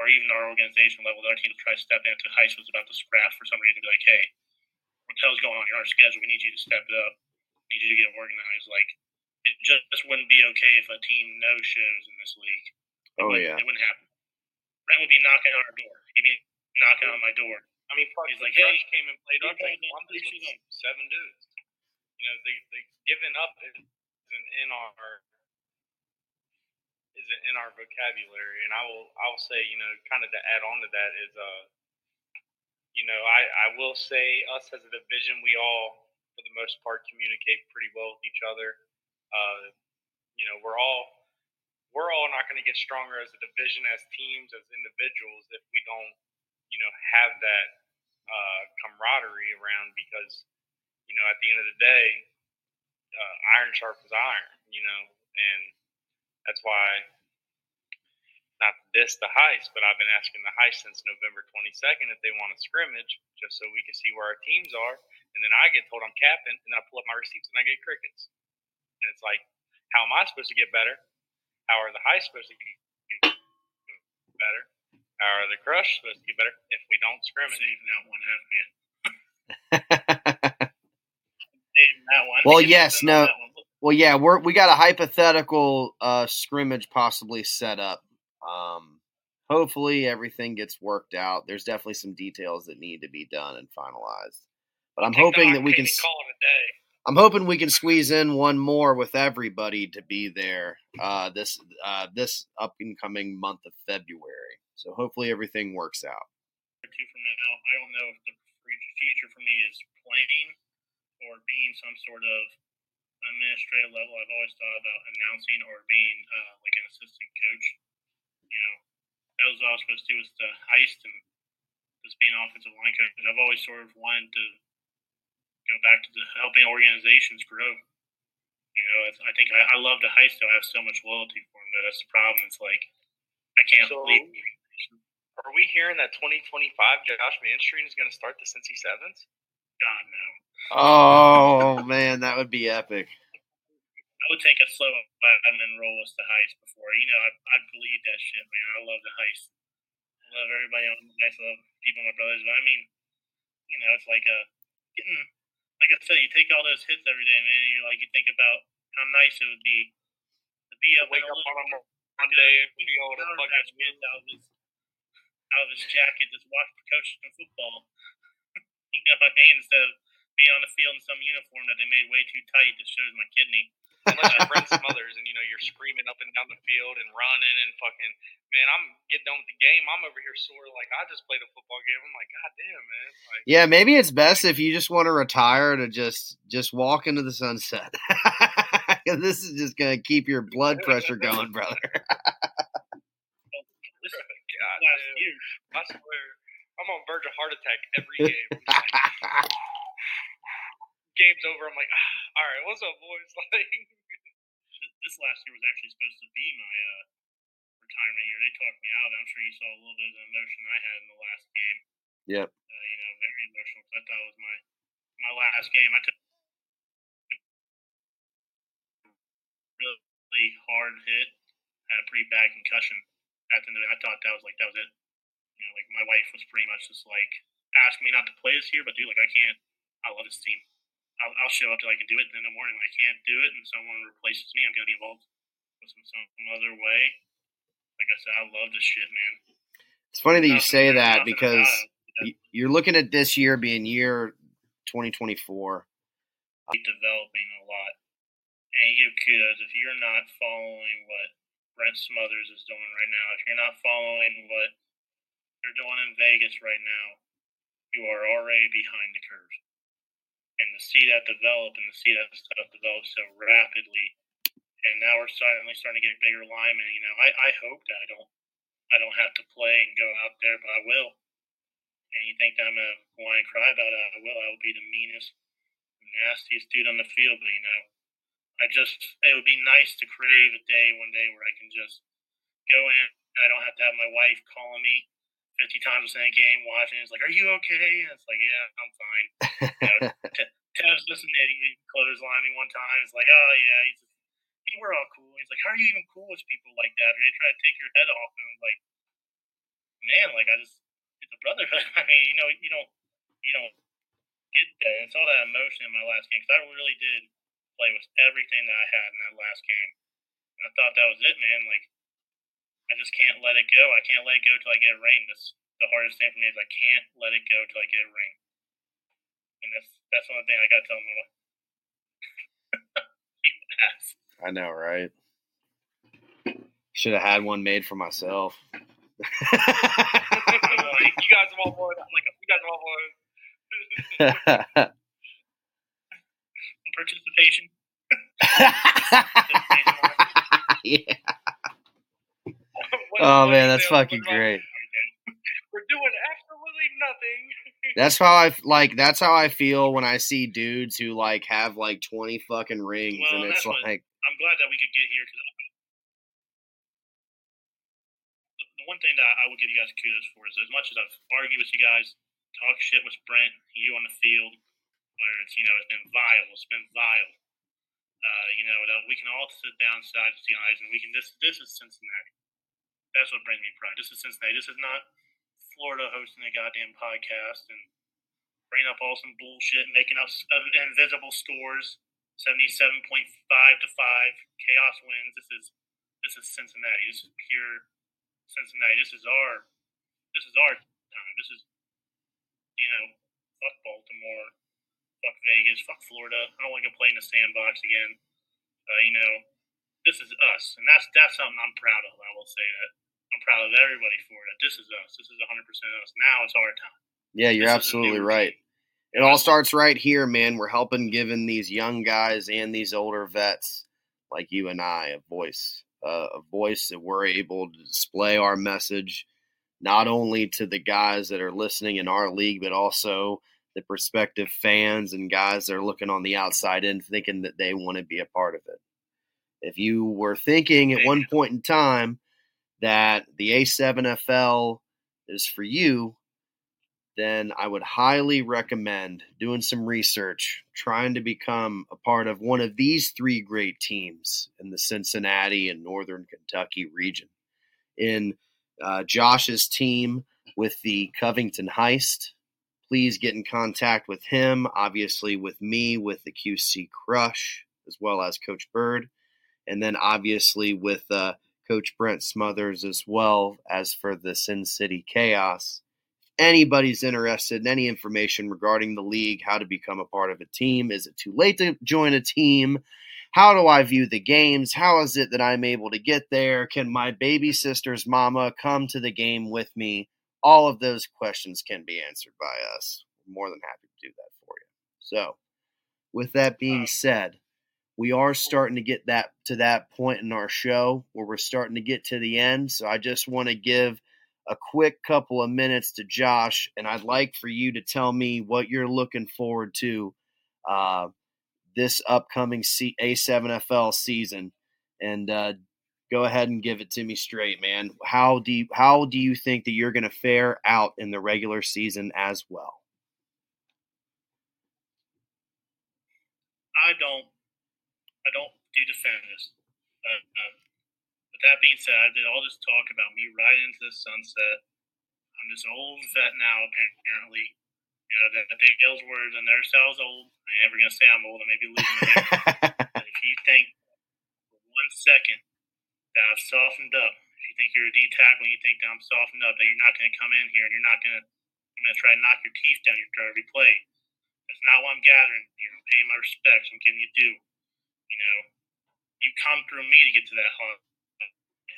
[0.00, 2.64] or even our organization level, that our team would try to step into high school
[2.64, 3.84] is about to scrap for some reason.
[3.84, 4.22] Be like, hey,
[5.06, 6.20] what the hell's going on in our schedule?
[6.24, 7.12] We need you to step it up.
[7.68, 8.66] We need you to get organized.
[8.72, 8.88] Like,
[9.44, 12.68] it just wouldn't be okay if a team no shows in this league.
[12.68, 13.56] It Oh, wouldn't- yeah.
[13.60, 14.04] it wouldn't happen.
[14.88, 15.96] Brent would be knocking on our door.
[16.16, 16.36] He'd be
[16.80, 17.60] knocking on my door.
[17.88, 19.92] I mean, fuck, He's like, Rush hey, came and played you up guys in need
[19.92, 21.44] with seven dudes.
[22.18, 25.22] You know, they they giving up isn't in our
[27.18, 30.40] isn't in our vocabulary, and I will I will say, you know, kind of to
[30.54, 31.62] add on to that is, uh,
[32.94, 36.78] you know, I I will say us as a division, we all for the most
[36.86, 38.78] part communicate pretty well with each other.
[39.34, 39.74] Uh,
[40.38, 41.18] you know, we're all
[41.92, 45.64] we're all not going to get stronger as a division, as teams, as individuals if
[45.72, 46.14] we don't,
[46.68, 47.68] you know, have that
[48.28, 50.44] uh, camaraderie around because,
[51.08, 52.06] you know, at the end of the day,
[53.16, 55.62] uh, iron sharpens iron, you know, and
[56.46, 57.08] that's why,
[58.60, 62.34] not this the heist, but I've been asking the heist since November 22nd if they
[62.36, 64.98] want a scrimmage, just so we can see where our teams are.
[65.38, 67.58] And then I get told I'm captain, and then I pull up my receipts and
[67.60, 68.26] I get crickets.
[69.02, 69.38] And it's like,
[69.94, 70.98] how am I supposed to get better?
[71.70, 73.38] How are the heists supposed to get
[74.40, 74.62] better?
[75.22, 77.58] How are the crush supposed to get better if we don't scrimmage?
[77.58, 78.62] Saving that one half man.
[82.08, 82.42] Saving that one.
[82.44, 83.20] Well, yes, on no.
[83.20, 83.28] one.
[83.80, 88.02] well, yeah, we're we got a hypothetical uh, scrimmage possibly set up.
[88.48, 89.00] Um,
[89.50, 91.44] hopefully, everything gets worked out.
[91.46, 94.42] There's definitely some details that need to be done and finalized.
[94.96, 95.86] But I'm hoping that we can.
[95.86, 96.64] call it a day.
[97.06, 101.58] I'm hoping we can squeeze in one more with everybody to be there uh, this
[101.84, 104.60] uh, this up and coming month of February.
[104.76, 106.28] So hopefully everything works out.
[106.82, 107.50] two from now.
[107.64, 108.32] I don't know if the
[109.00, 110.48] future for me is playing
[111.26, 112.42] or being some sort of
[113.34, 114.14] administrative level.
[114.14, 117.66] I've always thought about announcing or being uh, like an assistant coach.
[118.46, 118.74] You know,
[119.42, 121.16] that was all I was supposed to do was the heist and
[122.06, 123.12] just being an offensive line coach.
[123.26, 124.44] I've always sort of wanted to
[125.68, 127.68] go back to the helping organizations grow.
[128.78, 130.38] You know, it's, I think I, I love the heist.
[130.38, 131.68] Though I have so much loyalty for them.
[131.74, 132.40] Though that's the problem.
[132.46, 132.82] It's like
[133.58, 134.30] I can't So- leave.
[135.46, 136.74] Are we hearing that 2025
[137.06, 139.22] Josh Vanstrein is going to start the Cincy Sevens?
[139.78, 140.26] God no.
[140.74, 143.08] Oh man, that would be epic.
[143.08, 146.92] I would take a slow and then roll with the heist before.
[147.00, 148.66] You know, I, I believe that shit, man.
[148.76, 149.48] I love the heist.
[150.20, 151.40] I love everybody on the heist.
[151.40, 152.44] I love people, my brothers.
[152.44, 152.80] But I mean,
[153.72, 154.38] you know, it's like a
[154.98, 155.22] getting,
[155.80, 157.72] like I said, you take all those hits every day, man.
[157.72, 158.68] You're like, you think about
[159.00, 161.80] how nice it would be to be up Wake up on a
[162.20, 164.42] Monday and be able to Power fucking Patch out of his
[165.48, 167.88] out of his jacket, just watch coaching in football.
[168.92, 169.54] You know what I mean?
[169.60, 169.90] Instead of
[170.38, 173.12] being on the field in some uniform that they made way too tight that shows
[173.18, 173.74] my kidney.
[174.06, 177.08] unless you're Brent Smothers and you know you're screaming up and down the field and
[177.12, 178.12] running and fucking
[178.54, 179.82] man, I'm getting done with the game.
[179.90, 182.00] I'm over here sore like I just played a football game.
[182.00, 183.08] I'm like, God damn, man.
[183.28, 187.04] Like, Yeah, maybe it's best if you just want to retire to just just walk
[187.10, 187.92] into the sunset.
[189.04, 191.76] 'Cause this is just gonna keep your blood pressure going, brother.
[194.58, 195.34] God last year,
[195.74, 196.24] I swear,
[196.78, 198.50] I'm on verge of heart attack every game.
[201.18, 201.66] Game's over.
[201.66, 203.26] I'm like, ah, all right, what's up, boys?
[203.50, 203.66] Like,
[205.02, 207.02] this last year was actually supposed to be my uh,
[207.82, 208.38] retirement year.
[208.44, 209.10] They talked me out.
[209.14, 211.46] I'm sure you saw a little bit of the emotion I had in the last
[211.54, 211.78] game.
[212.28, 212.48] Yep.
[212.50, 213.82] Uh, you know, very emotional.
[213.88, 214.56] I thought it was my
[215.18, 215.90] my last game.
[215.90, 216.18] I took
[219.80, 221.28] really hard hit.
[221.88, 222.98] Had a pretty bad concussion.
[223.56, 224.90] At the end of it, I thought that was like that was it.
[225.58, 227.32] You know, like my wife was pretty much just like
[227.86, 229.58] asking me not to play this year, but dude, like I can't.
[230.06, 230.56] I love this team.
[231.18, 232.30] I'll, I'll show up till I can do it.
[232.30, 234.86] And in the morning, when I can't do it, and someone replaces me, I'm gonna
[234.86, 235.26] be involved
[235.82, 237.00] with some some other way.
[237.98, 239.32] Like I said, I love this shit, man.
[240.14, 241.66] It's funny that you Nothing- say that because
[242.54, 244.34] you're looking at this year being year
[244.86, 245.86] 2024.
[246.70, 247.92] developing a lot.
[248.78, 251.28] and you give kudos if you're not following what
[251.74, 254.70] Brent Smothers is doing right now, if you're not following what
[255.62, 257.06] they're doing in Vegas right now,
[257.96, 259.54] you are already behind the curve.
[260.58, 264.18] And to see that develop and to see that stuff develop so rapidly,
[264.86, 266.94] and now we're suddenly starting to get bigger linemen.
[266.94, 268.30] You know, I, I hope that I don't
[268.88, 271.12] I don't have to play and go out there, but I will.
[272.14, 274.00] And you think that I'm gonna whine and cry about it?
[274.00, 274.38] I will.
[274.38, 275.30] I will be the meanest,
[276.26, 277.38] nastiest dude on the field.
[277.38, 277.80] But you know,
[278.62, 278.98] I just
[279.28, 282.02] it would be nice to crave a day one day where I can just
[282.66, 283.06] go in.
[283.38, 285.06] I don't have to have my wife calling me
[285.58, 287.02] 50 times in a game watching.
[287.02, 288.06] It's like, are you okay?
[288.06, 289.26] And it's like, yeah, I'm fine.
[289.58, 289.98] You know,
[290.78, 291.74] Tev's just an idiot.
[291.74, 292.98] He clotheslined me one time.
[293.02, 293.98] It's like, oh, yeah, he's
[294.68, 295.32] he, we're all cool.
[295.40, 297.12] He's like, how are you even cool with people like that?
[297.16, 298.30] Or they try to take your head off.
[298.36, 298.80] And I'm like,
[300.04, 300.76] man, like, I just,
[301.24, 301.84] it's a brotherhood.
[302.00, 302.90] I mean, you know, you don't,
[303.40, 303.74] you don't
[304.52, 305.08] get that.
[305.08, 306.44] It's all that emotion in my last game.
[306.44, 307.32] Because I really did
[307.80, 309.90] play with everything that I had in that last game.
[310.58, 311.60] And I thought that was it, man.
[311.64, 311.97] Like, just
[313.18, 313.82] can't let it go.
[313.92, 315.26] I can't let it go till I get a ring.
[315.28, 315.52] That's
[315.82, 318.10] the hardest thing for me is I can't let it go till I get a
[318.14, 318.34] ring.
[319.66, 321.34] And that's that's one thing I got to tell my wife.
[324.46, 325.10] I know, right?
[326.94, 328.56] Should have had one made for myself.
[329.22, 329.28] You
[331.30, 331.94] guys have all won.
[331.98, 333.02] I'm like, you guys have all won.
[336.96, 337.68] Participation.
[340.84, 341.14] yeah.
[343.20, 344.60] Oh man, that's fucking great.
[345.74, 347.40] We're doing absolutely nothing.
[347.98, 348.94] That's how I like.
[348.96, 353.18] That's how I feel when I see dudes who like have like twenty fucking rings,
[353.18, 355.24] Well, and it's that's what- like, I'm glad that we could get here
[358.58, 360.88] the, the one thing that I would give you guys kudos for is as much
[360.94, 362.14] as I've argued with you guys,
[362.62, 366.46] talk shit with Brent, you on the field, where it's you know it's been vile,
[366.54, 367.32] it's been vile.
[368.18, 371.10] Uh, you know that we can all sit down side to eyes and we can.
[371.14, 372.34] This this is Cincinnati.
[373.16, 373.96] That's what brings me pride.
[373.96, 374.56] This is Cincinnati.
[374.56, 375.08] This is not
[375.74, 377.80] Florida hosting a goddamn podcast and
[378.68, 381.98] bringing up all some bullshit, making up uh, invisible scores.
[382.38, 385.34] 77.5 to 5 chaos wins.
[385.34, 385.64] This is
[386.22, 387.10] this is cincinnati.
[387.10, 387.74] This is pure
[388.46, 388.94] cincinnati.
[388.94, 389.66] This is our
[390.34, 391.34] this is our time.
[391.34, 391.60] This is
[392.78, 393.04] you know
[393.58, 394.48] fuck baltimore.
[395.18, 395.82] Fuck vegas.
[395.82, 396.38] Fuck florida.
[396.38, 398.22] I don't want to play in the sandbox again.
[398.86, 399.32] Uh, you know
[400.06, 402.90] this is us and that's that's something i'm proud of i will say that
[403.34, 406.46] i'm proud of everybody for it this is us this is 100% of us now
[406.46, 406.98] it's our time
[407.34, 408.54] yeah, you're This is a new absolutely right.
[409.12, 410.56] It all starts right here, man.
[410.56, 413.86] We're helping giving these young guys and these older vets
[414.30, 418.56] like you and I a voice, uh, a voice that we're able to display our
[418.56, 419.26] message
[419.80, 423.40] not only to the guys that are listening in our league, but also
[423.76, 427.72] the prospective fans and guys that are looking on the outside and thinking that they
[427.72, 428.80] want to be a part of it.
[429.60, 432.18] If you were thinking at one point in time
[432.80, 434.78] that the A7FL
[435.28, 436.16] is for you,
[437.16, 442.60] then I would highly recommend doing some research, trying to become a part of one
[442.60, 447.28] of these three great teams in the Cincinnati and Northern Kentucky region.
[447.96, 448.34] In
[448.80, 450.24] uh, Josh's team
[450.56, 452.30] with the Covington Heist,
[452.88, 458.22] please get in contact with him, obviously with me, with the QC Crush, as well
[458.22, 459.08] as Coach Bird,
[459.68, 461.34] and then obviously with uh,
[461.68, 465.82] Coach Brent Smothers as well as for the Sin City Chaos
[466.38, 470.46] anybody's interested in any information regarding the league, how to become a part of a
[470.46, 472.78] team, is it too late to join a team?
[473.32, 474.72] How do I view the games?
[474.72, 476.66] How is it that I'm able to get there?
[476.66, 480.08] Can my baby sister's mama come to the game with me?
[480.42, 483.04] All of those questions can be answered by us.
[483.26, 484.66] We're more than happy to do that for you.
[485.00, 485.36] So,
[486.12, 487.32] with that being said,
[487.98, 491.74] we are starting to get that to that point in our show where we're starting
[491.74, 492.70] to get to the end.
[492.70, 494.00] So I just want to give
[494.48, 498.40] a quick couple of minutes to Josh, and I'd like for you to tell me
[498.40, 500.14] what you're looking forward to
[500.66, 501.08] uh,
[501.76, 504.52] this upcoming C- A7FL season,
[505.02, 505.52] and uh,
[506.10, 507.90] go ahead and give it to me straight, man.
[508.04, 511.20] How do you, how do you think that you're going to fare out in the
[511.20, 512.74] regular season as well?
[516.86, 517.26] I don't,
[518.28, 519.56] I don't do defenders.
[520.04, 520.52] Uh, uh,
[521.32, 524.68] with that being said, I did all this talk about me riding into the sunset.
[525.32, 527.56] I'm this old vet now, apparently.
[528.12, 530.28] You know, that the Aylesworth and their cells old.
[530.28, 531.40] I ain't never gonna say I'm old.
[531.40, 532.08] I may be losing my
[533.00, 533.72] but if you think
[534.48, 535.40] for one second
[536.16, 538.92] that I've softened up, if you think you're a D tackle and you think that
[538.92, 541.80] I'm softened up, that you're not gonna come in here and you're not gonna, I'm
[541.84, 543.72] gonna try to knock your teeth down your every play.
[544.48, 545.44] That's not what I'm gathering.
[545.60, 545.68] here.
[545.68, 546.68] I'm paying my respects.
[546.72, 547.36] I'm giving you due.
[548.08, 548.38] You know,
[549.20, 550.50] you come through me to get to that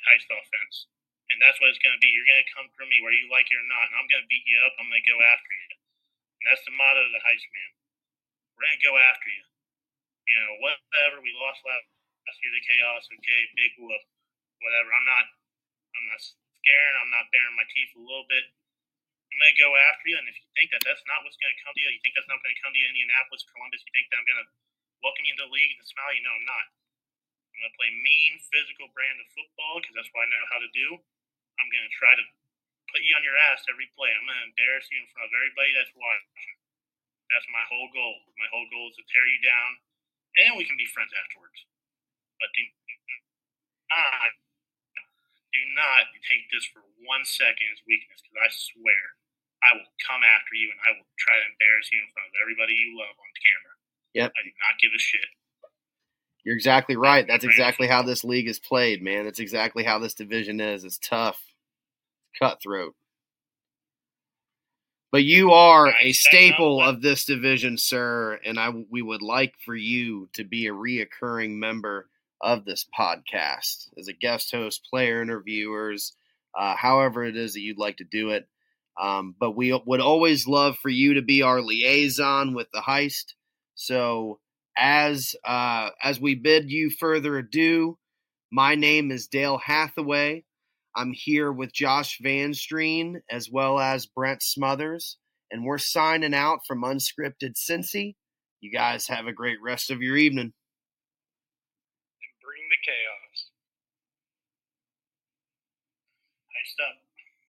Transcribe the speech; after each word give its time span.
heist 0.07 0.27
offense. 0.31 0.87
And 1.31 1.39
that's 1.39 1.55
what 1.63 1.71
it's 1.71 1.79
going 1.79 1.95
to 1.95 2.03
be. 2.03 2.11
You're 2.11 2.27
going 2.27 2.43
to 2.43 2.51
come 2.51 2.67
through 2.75 2.91
me, 2.91 2.99
whether 2.99 3.15
you 3.15 3.31
like 3.31 3.47
it 3.47 3.55
or 3.55 3.67
not, 3.71 3.87
and 3.87 3.95
I'm 3.95 4.09
going 4.11 4.19
to 4.19 4.27
beat 4.27 4.43
you 4.43 4.59
up. 4.67 4.75
I'm 4.75 4.91
going 4.91 4.99
to 4.99 5.11
go 5.11 5.19
after 5.23 5.51
you. 5.51 5.67
And 6.43 6.45
that's 6.51 6.63
the 6.67 6.75
motto 6.75 6.99
of 6.99 7.13
the 7.15 7.23
heist, 7.23 7.47
man. 7.47 7.71
We're 8.55 8.67
going 8.67 8.75
to 8.75 8.87
go 8.91 8.95
after 8.99 9.29
you. 9.31 9.43
You 10.27 10.37
know, 10.43 10.51
whatever. 10.59 11.23
We 11.23 11.31
lost 11.39 11.63
last, 11.63 11.87
last 12.27 12.37
year 12.43 12.51
the 12.51 12.63
chaos. 12.67 13.07
Okay, 13.07 13.41
big 13.55 13.79
whoop. 13.79 14.03
Whatever. 14.59 14.91
I'm 14.91 15.07
not. 15.07 15.25
I'm 15.95 16.07
not 16.11 16.19
scared. 16.19 16.95
I'm 16.99 17.11
not 17.15 17.31
baring 17.31 17.55
my 17.55 17.67
teeth 17.71 17.95
a 17.95 18.03
little 18.03 18.27
bit. 18.27 18.51
I'm 19.31 19.39
going 19.39 19.55
to 19.55 19.63
go 19.63 19.71
after 19.71 20.11
you. 20.11 20.19
And 20.19 20.27
if 20.27 20.35
you 20.35 20.47
think 20.51 20.75
that 20.75 20.83
that's 20.83 21.03
not 21.07 21.23
what's 21.23 21.39
going 21.39 21.55
to 21.55 21.61
come 21.63 21.71
to 21.71 21.79
you, 21.79 21.95
you 21.95 22.01
think 22.03 22.15
that's 22.19 22.27
not 22.27 22.43
going 22.43 22.51
to 22.51 22.59
come 22.59 22.75
to 22.75 22.79
you, 22.79 22.91
Indianapolis, 22.91 23.47
Columbus, 23.47 23.79
you 23.87 23.91
think 23.95 24.11
that 24.11 24.19
I'm 24.19 24.27
going 24.27 24.43
to 24.43 24.47
welcome 25.01 25.25
you 25.25 25.33
into 25.33 25.49
the 25.49 25.53
league 25.53 25.73
and 25.77 25.85
smile, 25.85 26.13
you 26.13 26.23
know 26.23 26.33
I'm 26.33 26.45
not. 26.45 26.65
I'm 27.51 27.59
going 27.61 27.73
to 27.73 27.77
play 27.77 27.91
mean, 28.01 28.39
physical 28.49 28.87
brand 28.95 29.19
of 29.21 29.27
football 29.33 29.81
because 29.81 29.93
that's 29.97 30.09
what 30.15 30.25
I 30.25 30.31
know 30.31 30.45
how 30.49 30.61
to 30.61 30.71
do. 30.71 30.97
I'm 31.59 31.69
going 31.69 31.85
to 31.85 31.93
try 31.93 32.13
to 32.15 32.25
put 32.89 33.03
you 33.05 33.13
on 33.17 33.25
your 33.25 33.37
ass 33.51 33.65
every 33.67 33.91
play. 33.93 34.09
I'm 34.13 34.25
going 34.25 34.39
to 34.39 34.49
embarrass 34.49 34.87
you 34.89 34.97
in 35.01 35.09
front 35.11 35.29
of 35.29 35.35
everybody 35.35 35.71
that's 35.75 35.93
watching. 35.93 36.57
That's 37.29 37.47
my 37.51 37.63
whole 37.69 37.89
goal. 37.91 38.17
My 38.39 38.49
whole 38.51 38.67
goal 38.71 38.91
is 38.91 38.97
to 38.99 39.05
tear 39.07 39.23
you 39.23 39.39
down, 39.39 39.69
and 40.43 40.59
we 40.59 40.67
can 40.67 40.75
be 40.75 40.87
friends 40.89 41.15
afterwards. 41.15 41.63
But 42.43 42.51
do 42.57 42.63
not, 43.87 44.31
do 45.55 45.61
not 45.75 46.11
take 46.27 46.49
this 46.51 46.67
for 46.67 46.83
one 47.07 47.23
second 47.23 47.67
as 47.71 47.79
weakness, 47.87 48.19
because 48.19 48.39
I 48.41 48.49
swear 48.51 49.15
I 49.63 49.77
will 49.77 49.91
come 50.03 50.25
after 50.25 50.57
you 50.57 50.73
and 50.73 50.81
I 50.83 50.97
will 50.97 51.07
try 51.21 51.37
to 51.37 51.45
embarrass 51.53 51.87
you 51.93 52.01
in 52.01 52.09
front 52.11 52.33
of 52.33 52.35
everybody 52.41 52.73
you 52.73 52.97
love 52.97 53.13
on 53.15 53.31
camera. 53.39 53.75
Yep. 54.13 54.31
I 54.31 54.43
do 54.43 54.49
not 54.49 54.79
give 54.81 54.91
a 54.95 54.99
shit. 54.99 55.21
You're 56.43 56.55
exactly 56.55 56.95
right. 56.95 57.25
That's 57.27 57.45
exactly 57.45 57.87
how 57.87 58.01
this 58.01 58.23
league 58.23 58.47
is 58.47 58.59
played, 58.59 59.03
man. 59.03 59.25
That's 59.25 59.39
exactly 59.39 59.83
how 59.83 59.99
this 59.99 60.15
division 60.15 60.59
is. 60.59 60.83
It's 60.83 60.97
tough, 60.97 61.39
cutthroat. 62.39 62.95
But 65.11 65.23
you 65.23 65.51
are 65.51 65.93
a 66.01 66.13
staple 66.13 66.81
of 66.81 67.01
this 67.01 67.25
division, 67.25 67.77
sir, 67.77 68.39
and 68.45 68.57
I 68.57 68.69
we 68.89 69.01
would 69.01 69.21
like 69.21 69.53
for 69.65 69.75
you 69.75 70.29
to 70.33 70.45
be 70.45 70.67
a 70.67 70.73
reoccurring 70.73 71.57
member 71.57 72.07
of 72.39 72.65
this 72.65 72.87
podcast 72.97 73.89
as 73.99 74.07
a 74.07 74.13
guest 74.13 74.51
host, 74.51 74.87
player 74.89 75.21
interviewers, 75.21 76.15
uh, 76.57 76.75
however 76.75 77.25
it 77.25 77.35
is 77.35 77.53
that 77.53 77.61
you'd 77.61 77.77
like 77.77 77.97
to 77.97 78.05
do 78.05 78.29
it. 78.29 78.47
Um, 78.99 79.35
but 79.39 79.51
we 79.51 79.77
would 79.85 80.01
always 80.01 80.47
love 80.47 80.77
for 80.81 80.89
you 80.89 81.15
to 81.15 81.21
be 81.21 81.41
our 81.41 81.61
liaison 81.61 82.53
with 82.53 82.67
the 82.73 82.81
heist. 82.81 83.33
So 83.81 84.39
as 84.77 85.33
uh, 85.43 85.89
as 86.03 86.21
we 86.21 86.35
bid 86.35 86.69
you 86.69 86.91
further 86.91 87.39
ado, 87.39 87.97
my 88.51 88.75
name 88.75 89.09
is 89.09 89.25
Dale 89.25 89.57
Hathaway. 89.57 90.43
I'm 90.95 91.13
here 91.13 91.51
with 91.51 91.73
Josh 91.73 92.19
Vanstrein 92.23 93.21
as 93.27 93.49
well 93.49 93.79
as 93.79 94.05
Brent 94.05 94.43
Smothers, 94.43 95.17
and 95.49 95.65
we're 95.65 95.79
signing 95.79 96.35
out 96.35 96.59
from 96.67 96.83
Unscripted 96.83 97.55
Cincy. 97.55 98.13
You 98.59 98.71
guys 98.71 99.07
have 99.07 99.25
a 99.25 99.33
great 99.33 99.57
rest 99.63 99.89
of 99.89 100.03
your 100.03 100.15
evening. 100.15 100.53
And 100.53 100.53
bring 102.43 102.61
the 102.69 102.77
chaos. 102.85 103.49
Heist 106.53 106.87
up. 106.87 107.00